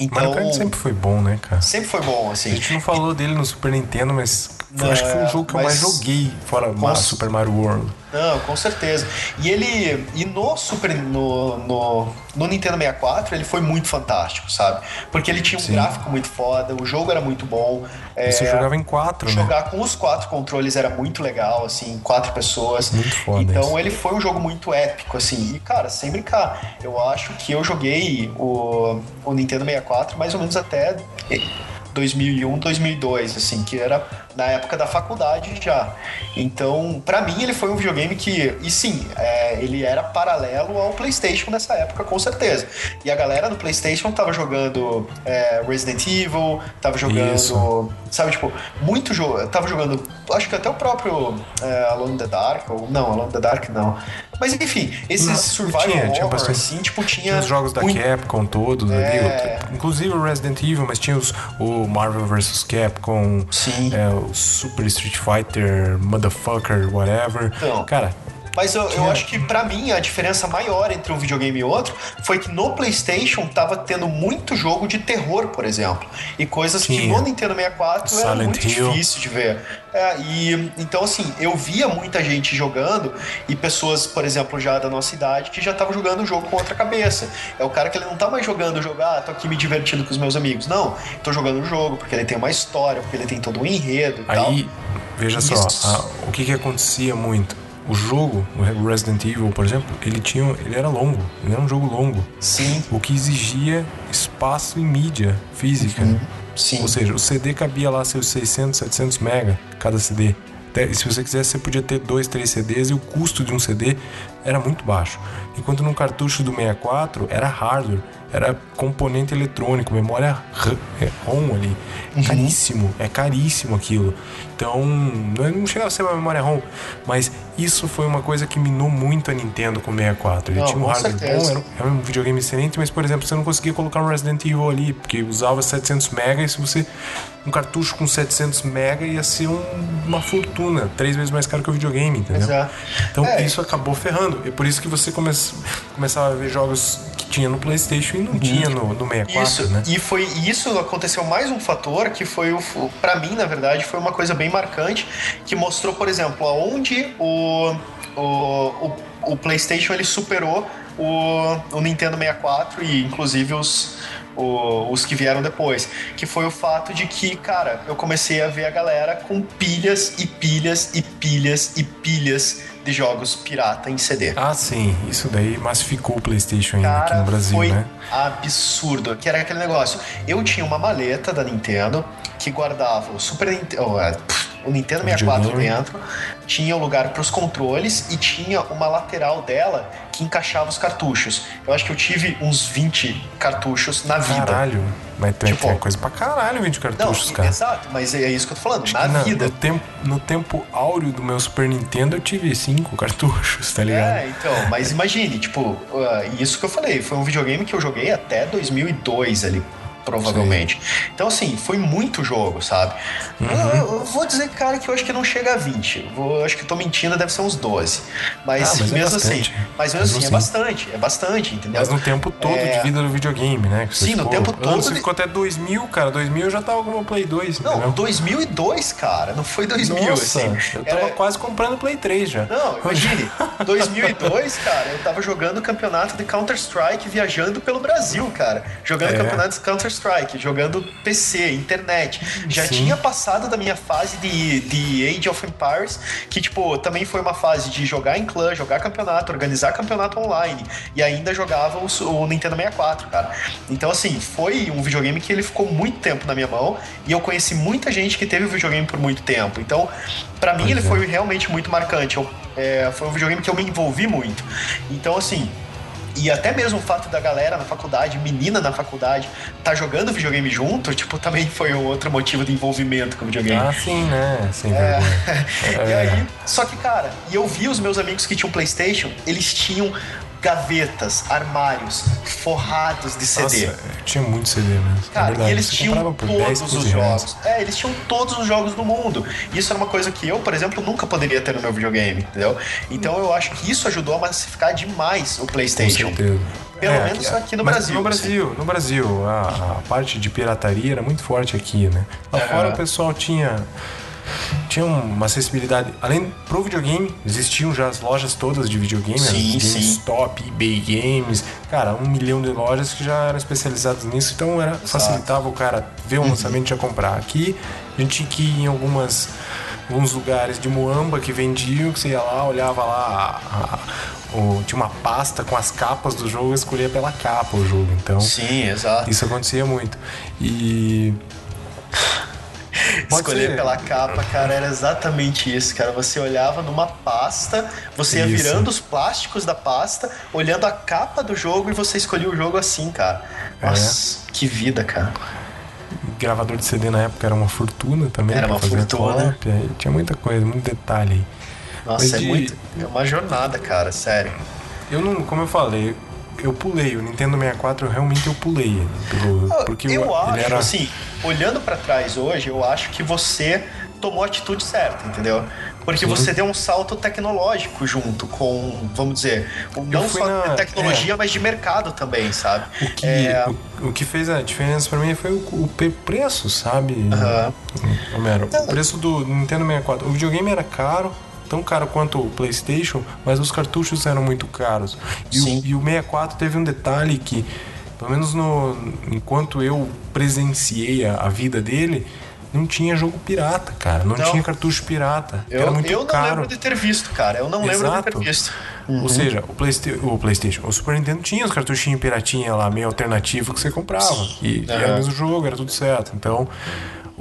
[0.00, 1.60] Então, Mario Kart sempre foi bom, né, cara?
[1.60, 2.50] Sempre foi bom, assim.
[2.50, 5.44] A gente não falou dele no Super Nintendo, mas não, acho que foi o jogo
[5.44, 6.94] que eu mais joguei fora com...
[6.94, 7.92] Super Mario World.
[8.12, 9.06] Não, com certeza.
[9.38, 10.06] E ele.
[10.14, 10.94] E no Super.
[10.94, 14.84] No, no, no, Nintendo 64, ele foi muito fantástico, sabe?
[15.10, 15.72] Porque ele tinha um Sim.
[15.72, 17.84] gráfico muito foda, o jogo era muito bom.
[18.14, 19.48] É, Você jogava em quatro, jogar né?
[19.48, 22.90] Jogar com os quatro controles era muito legal, assim, quatro pessoas.
[22.90, 23.42] Muito foda.
[23.42, 23.78] Então isso.
[23.78, 25.54] ele foi um jogo muito épico, assim.
[25.54, 30.40] E, cara, sem brincar, eu acho que eu joguei o, o Nintendo 64 mais ou
[30.40, 30.96] menos até
[31.94, 35.94] 2001, 2002, assim, que era na época da faculdade já.
[36.36, 40.92] Então, para mim, ele foi um videogame que, e sim, é, ele era paralelo ao
[40.92, 42.66] PlayStation nessa época, com certeza.
[43.04, 47.92] E a galera do PlayStation tava jogando é, Resident Evil, tava jogando, Isso.
[48.10, 49.46] sabe, tipo, muito jogo.
[49.48, 50.02] Tava jogando,
[50.32, 53.40] acho que até o próprio é, Alone in the Dark, ou não, Alone in the
[53.40, 53.96] Dark não.
[54.40, 57.22] Mas enfim, esses não, survival tinha, horror, tinha bastante, assim, tipo, tinha...
[57.22, 58.00] tinha os jogos da muito...
[58.02, 59.58] Capcom todos é...
[59.60, 63.92] ali, inclusive o Resident Evil, mas tinha os, o Marvel vs Capcom, Sim.
[63.94, 67.52] É, Super Street Fighter, Motherfucker, whatever.
[67.56, 68.14] Então, Cara,
[68.54, 71.94] mas eu, eu acho que para mim a diferença maior entre um videogame e outro
[72.22, 76.08] foi que no PlayStation tava tendo muito jogo de terror, por exemplo.
[76.38, 76.98] E coisas Sim.
[77.00, 78.90] que no Nintendo 64 Silent era muito Hill.
[78.90, 79.60] difícil de ver.
[79.92, 83.12] É, e então assim, eu via muita gente jogando
[83.48, 86.56] e pessoas, por exemplo, já da nossa idade que já estavam jogando o jogo com
[86.56, 87.28] outra cabeça.
[87.58, 90.04] É o cara que ele não tá mais jogando jogar, ah, tô aqui me divertindo
[90.04, 90.66] com os meus amigos.
[90.66, 93.66] Não, tô jogando o jogo porque ele tem uma história, porque ele tem todo um
[93.66, 94.54] enredo e Aí, tal.
[95.18, 95.70] veja Isso.
[95.70, 97.61] só, a, o que que acontecia muito?
[97.88, 101.68] O jogo, o Resident Evil, por exemplo, ele tinha, ele era longo, ele era um
[101.68, 102.24] jogo longo.
[102.40, 102.82] Sim.
[102.90, 106.02] O que exigia espaço em mídia física.
[106.02, 106.20] Uhum.
[106.54, 106.82] Sim.
[106.82, 110.34] Ou seja, o CD cabia lá seus 600, 700 mega cada CD.
[110.74, 113.58] E se você quisesse, você podia ter dois, três CDs e o custo de um
[113.58, 113.96] CD
[114.44, 115.20] era muito baixo.
[115.58, 118.00] Enquanto no cartucho do 64 era hardware,
[118.32, 120.38] era componente eletrônico, memória
[121.26, 121.76] ROM ali.
[122.16, 122.24] Uhum.
[122.24, 124.14] Caríssimo, é caríssimo aquilo.
[124.56, 126.60] Então, não chegava a ser uma memória ROM,
[127.06, 130.52] mas isso foi uma coisa que minou muito a Nintendo com o 64.
[130.52, 131.54] Ele não, tinha um hardware certeza.
[131.54, 134.70] bom, era, um videogame excelente, mas, por exemplo, você não conseguia colocar um Resident Evil
[134.70, 136.86] ali, porque usava 700 MB e se você.
[137.44, 139.60] Um cartucho com 700 MB ia ser um,
[140.06, 142.42] uma fortuna, três vezes mais caro que o videogame, entendeu?
[142.42, 142.72] Exato.
[143.10, 143.42] Então, é.
[143.42, 144.40] isso acabou ferrando.
[144.46, 145.32] É por isso que você come,
[145.96, 147.00] começava a ver jogos
[147.32, 149.82] tinha no PlayStation e não tinha no, no 64, isso, né?
[149.88, 152.60] E foi isso aconteceu mais um fator que foi o
[153.00, 155.08] para mim, na verdade, foi uma coisa bem marcante
[155.46, 157.74] que mostrou, por exemplo, aonde o
[158.14, 158.96] o, o,
[159.32, 160.68] o PlayStation ele superou
[160.98, 163.96] o, o Nintendo 64 e inclusive os
[164.36, 168.48] o, os que vieram depois, que foi o fato de que, cara, eu comecei a
[168.48, 173.98] ver a galera com pilhas e pilhas e pilhas e pilhas de jogos pirata em
[173.98, 174.32] CD.
[174.36, 177.86] Ah, sim, isso daí massificou o PlayStation ainda cara, aqui no Brasil, foi né?
[178.10, 180.00] Absurdo, que era aquele negócio.
[180.26, 182.04] Eu tinha uma maleta da Nintendo
[182.38, 184.16] que guardava o Super Nintendo, oh, é,
[184.64, 186.00] o Nintendo 64 dentro,
[186.46, 190.78] tinha o um lugar para os controles e tinha uma lateral dela que encaixava os
[190.78, 191.46] cartuchos.
[191.66, 194.46] Eu acho que eu tive uns 20 cartuchos na vida.
[194.46, 194.84] Caralho.
[195.18, 197.48] Mas tem, tipo, tem coisa pra caralho 20 cartuchos, não, cara.
[197.48, 199.44] Exato, mas é isso que eu tô falando, acho na vida.
[199.44, 204.18] No tempo, no tempo áureo do meu Super Nintendo eu tive 5 cartuchos, tá ligado?
[204.18, 205.78] É, então, mas imagine, tipo, uh,
[206.40, 209.62] isso que eu falei, foi um videogame que eu joguei até 2002 ali,
[210.04, 210.74] provavelmente.
[210.74, 211.10] Sim.
[211.14, 212.94] Então, assim, foi muito jogo, sabe?
[213.40, 213.48] Uhum.
[213.48, 216.12] Eu, eu, vou dizer, cara, que eu acho que não chega a 20.
[216.16, 218.02] Eu acho que tô mentindo, deve ser uns 12.
[218.44, 219.42] Mas, ah, mas é mesmo é assim.
[219.76, 220.88] Mas mesmo assim, assim, é bastante.
[220.92, 221.80] É bastante, entendeu?
[221.80, 222.78] Mas no tempo todo é...
[222.78, 223.88] de vida do videogame, né?
[223.90, 224.82] Sim, no tempo todo.
[224.82, 224.96] Você de...
[224.96, 226.10] ficou até 2000, cara.
[226.10, 227.60] 2000 eu já tava com o Play 2.
[227.60, 227.92] Não, entendeu?
[227.92, 229.32] 2002, cara.
[229.32, 230.56] Não foi 2000, Nossa, assim.
[230.74, 231.10] Eu tava Era...
[231.10, 232.44] quase comprando Play 3 já.
[232.46, 233.30] Não, imagine.
[233.64, 238.64] 2002, cara, eu tava jogando o campeonato de Counter-Strike viajando pelo Brasil, cara.
[238.84, 239.16] Jogando é.
[239.16, 239.60] campeonato de
[239.92, 242.20] Counter-Strike, jogando PC, internet.
[242.48, 242.76] Já Sim.
[242.76, 246.00] tinha passado da minha fase de, de Age of Empires,
[246.30, 250.62] que, tipo, também foi uma fase de jogar em clã, jogar campeonato, organizar campeonato online.
[250.96, 253.30] E ainda jogava o, o Nintendo 64, cara.
[253.68, 257.20] Então, assim, foi um videogame que ele ficou muito tempo na minha mão e eu
[257.20, 259.60] conheci muita gente que teve o videogame por muito tempo.
[259.60, 259.88] Então,
[260.40, 260.82] para mim, ele é.
[260.82, 262.16] foi realmente muito marcante.
[262.16, 264.44] Eu, é, foi um videogame que eu me envolvi muito.
[264.90, 265.50] Então, assim,
[266.16, 269.28] e até mesmo o fato da galera na faculdade, menina na faculdade,
[269.62, 273.60] tá jogando videogame junto, tipo, também foi um outro motivo de envolvimento com o videogame.
[273.60, 274.50] Ah, sim, né?
[274.52, 274.98] Sim, é.
[275.88, 279.52] e aí, só que, cara, e eu vi os meus amigos que tinham PlayStation, eles
[279.54, 279.92] tinham
[280.42, 283.66] gavetas, armários forrados de CD.
[283.66, 284.98] Nossa, tinha muito CD mesmo.
[285.10, 287.36] É Cara, e eles tinham todos os jogos.
[287.44, 289.24] É, eles tinham todos os jogos do mundo.
[289.54, 292.56] Isso era uma coisa que eu, por exemplo, nunca poderia ter no meu videogame, entendeu?
[292.90, 296.10] Então eu acho que isso ajudou a massificar demais o PlayStation.
[296.10, 296.40] Com certeza.
[296.80, 297.94] Pelo é, menos aqui no Brasil.
[297.94, 298.58] No Brasil, assim.
[298.58, 299.42] no Brasil, a,
[299.78, 302.04] a, parte de pirataria era muito forte aqui, né?
[302.32, 302.48] Lá é.
[302.48, 303.64] fora o pessoal tinha
[304.68, 305.92] tinha uma acessibilidade.
[306.00, 311.94] Além pro videogame, existiam já as lojas todas de videogame, sim, GameStop, eBay Games, cara,
[311.94, 316.18] um milhão de lojas que já eram especializadas nisso, então era, facilitava o cara ver
[316.18, 316.30] um uhum.
[316.30, 317.16] lançamento e já comprar.
[317.16, 317.56] Aqui
[317.96, 319.28] a gente tinha que ir em algumas
[319.90, 324.62] alguns lugares de Moamba que vendiam, que você ia lá, olhava lá, a, a, o,
[324.64, 327.88] tinha uma pasta com as capas do jogo, escolhia pela capa o jogo.
[328.00, 329.10] Então, sim, exato.
[329.10, 329.98] Isso acontecia muito.
[330.40, 331.12] E
[333.10, 333.56] Escolher ser.
[333.56, 335.92] pela capa, cara, era exatamente isso, cara.
[335.92, 338.42] Você olhava numa pasta, você ia isso.
[338.42, 342.56] virando os plásticos da pasta, olhando a capa do jogo e você escolhia o jogo
[342.56, 343.22] assim, cara.
[343.60, 343.66] É.
[343.66, 344.32] Nossa, é.
[344.32, 345.12] que vida, cara.
[346.18, 348.36] Gravador de CD na época era uma fortuna também.
[348.36, 349.36] Era uma fortuna.
[349.78, 351.24] tinha muita coisa, muito detalhe aí.
[351.84, 352.26] Nossa, Mas é de...
[352.26, 352.56] muito.
[352.80, 354.32] É uma jornada, cara, sério.
[354.90, 355.96] Eu não, como eu falei,
[356.42, 356.96] eu pulei.
[356.96, 358.86] O Nintendo 64 realmente eu pulei.
[359.10, 360.58] Pelo, porque eu o, acho, era...
[360.58, 360.88] assim,
[361.22, 363.64] olhando para trás hoje, eu acho que você
[364.00, 365.44] tomou a atitude certa, entendeu?
[365.84, 366.06] Porque Sim.
[366.06, 369.48] você deu um salto tecnológico junto com, vamos dizer,
[369.86, 370.48] não só na...
[370.48, 371.16] de tecnologia, é.
[371.16, 372.66] mas de mercado também, sabe?
[372.82, 373.46] O que, é...
[373.80, 375.70] o, o, que fez a diferença para mim foi o, o,
[376.04, 376.94] preço, sabe?
[376.94, 377.52] Uhum.
[378.16, 380.06] Homero, o preço do Nintendo 64.
[380.06, 381.12] O videogame era caro,
[381.52, 384.96] tão caro quanto o PlayStation, mas os cartuchos eram muito caros.
[385.30, 387.44] E, o, e o 64 teve um detalhe que,
[387.98, 388.74] pelo menos no,
[389.10, 392.06] enquanto eu presenciei a, a vida dele,
[392.54, 394.02] não tinha jogo pirata, cara.
[394.02, 394.30] Não, não.
[394.30, 395.44] tinha cartucho pirata.
[395.50, 396.22] Eu, era muito eu caro.
[396.22, 397.38] não lembro de ter visto, cara.
[397.38, 397.82] Eu não Exato.
[397.82, 398.52] lembro de ter visto.
[398.88, 399.02] Uhum.
[399.02, 402.86] Ou seja, o, Playsta o PlayStation, o Super Nintendo tinha os cartuchinhos piratinha lá, meio
[402.86, 404.26] alternativo que você comprava.
[404.40, 404.64] E, uhum.
[404.64, 406.12] e era o mesmo jogo, era tudo certo.
[406.14, 406.48] Então,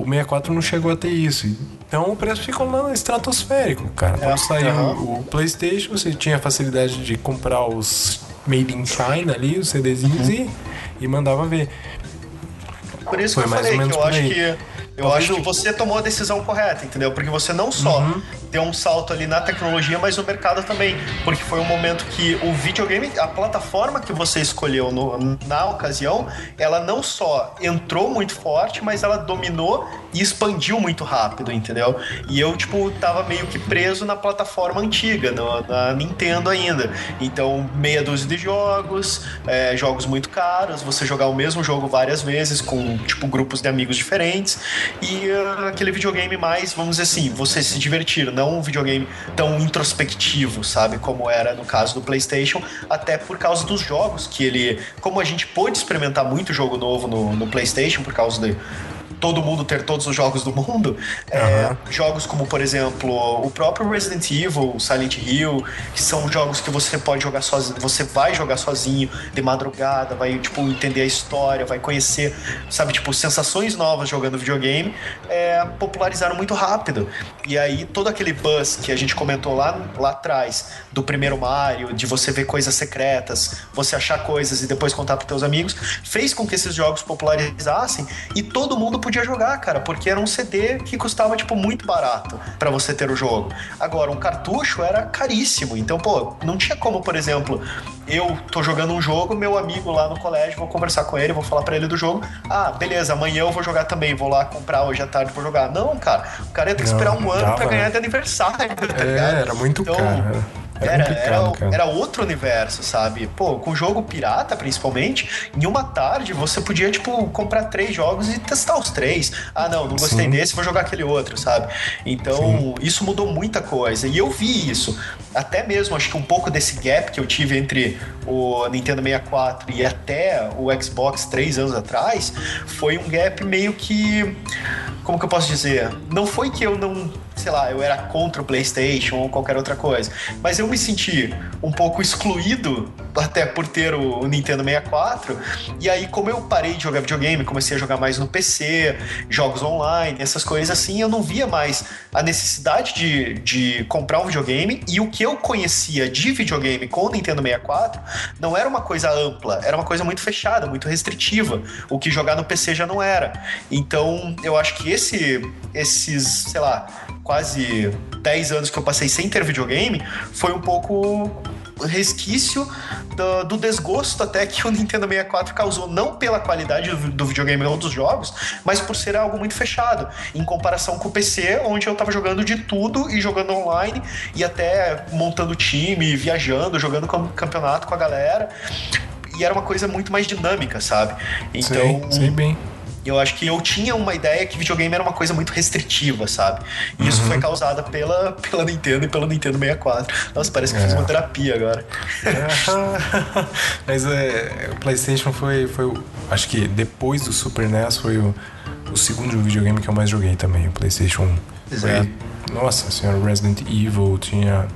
[0.02, 1.48] o 64 não chegou a ter isso.
[1.88, 4.18] Então o preço ficou lá estratosférico, cara.
[4.18, 5.19] Quando é, saiu uhum.
[5.19, 10.28] o PlayStation, você tinha a facilidade de comprar os Made in China ali, os CDzinhos
[10.28, 10.34] uhum.
[10.34, 10.49] e,
[11.02, 11.69] e mandava ver.
[13.06, 14.57] Por isso Foi que eu falei que eu acho que
[15.02, 17.11] eu acho que você tomou a decisão correta, entendeu?
[17.11, 18.22] Porque você não só uhum.
[18.49, 20.95] deu um salto ali na tecnologia, mas no mercado também.
[21.23, 26.28] Porque foi um momento que o videogame, a plataforma que você escolheu no, na ocasião,
[26.57, 31.95] ela não só entrou muito forte, mas ela dominou e expandiu muito rápido, entendeu?
[32.30, 36.91] E eu, tipo, tava meio que preso na plataforma antiga, no, na Nintendo ainda.
[37.19, 42.22] Então, meia dúzia de jogos, é, jogos muito caros, você jogar o mesmo jogo várias
[42.22, 44.60] vezes com, tipo, grupos de amigos diferentes
[45.01, 49.59] e uh, aquele videogame mais, vamos dizer assim, você se divertir, não um videogame tão
[49.59, 50.97] introspectivo, sabe?
[50.97, 54.80] Como era no caso do PlayStation, até por causa dos jogos que ele.
[54.99, 58.55] Como a gente pôde experimentar muito jogo novo no, no PlayStation, por causa de
[59.22, 60.98] todo mundo ter todos os jogos do mundo.
[61.31, 61.38] Uhum.
[61.38, 66.69] É, jogos como, por exemplo, o próprio Resident Evil, Silent Hill, que são jogos que
[66.69, 71.65] você pode jogar sozinho, você vai jogar sozinho de madrugada, vai, tipo, entender a história,
[71.65, 72.35] vai conhecer,
[72.69, 74.93] sabe, tipo, sensações novas jogando videogame,
[75.30, 77.07] é, popularizaram muito rápido.
[77.48, 81.93] E aí, todo aquele buzz que a gente comentou lá, lá atrás, do primeiro Mario,
[81.93, 86.34] de você ver coisas secretas, você achar coisas e depois contar para teus amigos, fez
[86.34, 90.25] com que esses jogos popularizassem e todo mundo podia podia jogar, cara, porque era um
[90.25, 93.51] CD que custava, tipo, muito barato para você ter o jogo.
[93.77, 95.75] Agora, um cartucho era caríssimo.
[95.75, 97.61] Então, pô, não tinha como, por exemplo,
[98.07, 101.43] eu tô jogando um jogo, meu amigo lá no colégio, vou conversar com ele, vou
[101.43, 102.21] falar para ele do jogo.
[102.49, 105.69] Ah, beleza, amanhã eu vou jogar também, vou lá comprar hoje à tarde pra jogar.
[105.69, 109.03] Não, cara, o cara ia ter que esperar um ano para ganhar de aniversário, tá
[109.03, 110.60] é, era muito então, caro.
[110.81, 113.27] Era, era, era, outro universo, sabe?
[113.35, 118.39] Pô, com jogo pirata, principalmente, em uma tarde você podia, tipo, comprar três jogos e
[118.39, 119.31] testar os três.
[119.53, 120.29] Ah, não, não gostei Sim.
[120.29, 121.71] desse, vou jogar aquele outro, sabe?
[122.05, 122.75] Então, Sim.
[122.81, 124.07] isso mudou muita coisa.
[124.07, 124.97] E eu vi isso.
[125.33, 129.73] Até mesmo, acho que um pouco desse gap que eu tive entre o Nintendo 64
[129.73, 132.33] e até o Xbox três anos atrás,
[132.65, 134.35] foi um gap meio que.
[135.03, 135.89] Como que eu posso dizer?
[136.09, 139.75] Não foi que eu não sei lá, eu era contra o PlayStation ou qualquer outra
[139.75, 140.11] coisa.
[140.41, 145.37] Mas eu me senti um pouco excluído, até por ter o, Nintendo 64.
[145.79, 148.97] E aí, como eu parei de jogar videogame, comecei a jogar mais no PC,
[149.29, 151.83] jogos online, essas coisas assim, eu não via mais
[152.13, 154.83] a necessidade de, de comprar um videogame.
[154.87, 158.02] E o que eu conhecia de videogame com o Nintendo 64
[158.39, 161.61] não era uma coisa ampla, era uma coisa muito fechada, muito restritiva.
[161.89, 163.34] O que jogar no PC já não era.
[163.69, 165.41] Então, eu acho que esse,
[165.73, 166.88] esses, sei lá,
[167.23, 167.91] quase
[168.22, 170.02] 10 anos que eu passei sem ter videogame,
[170.34, 171.31] foi um pouco
[171.85, 172.67] resquício
[173.15, 177.63] do, do, desgosto até que o Nintendo 64 causou, não pela qualidade do, do, videogame
[177.65, 178.33] ou dos jogos,
[178.63, 182.43] mas por ser algo muito fechado, em comparação com o PC, onde eu tava jogando
[182.43, 184.01] de tudo e jogando online
[184.35, 188.49] e até montando time, viajando, jogando campeonato com a galera.
[189.37, 191.15] E era uma coisa muito mais dinâmica, sabe?
[191.53, 192.01] Então.
[192.09, 192.57] Sei, sei bem
[193.06, 196.64] eu acho que eu tinha uma ideia que videogame era uma coisa muito restritiva, sabe?
[196.99, 197.28] E isso uhum.
[197.28, 200.15] foi causada pela, pela Nintendo e pelo Nintendo 64.
[200.36, 200.84] Nossa, parece que é.
[200.84, 201.86] eu fiz uma terapia agora.
[202.26, 203.45] É.
[203.88, 205.91] Mas é, o PlayStation foi, foi.
[206.30, 208.36] Acho que depois do Super NES foi o,
[208.91, 211.38] o segundo videogame que eu mais joguei também, o PlayStation 1.
[211.72, 212.10] Exato.
[212.53, 214.68] Nossa senhora, Resident Evil, tinha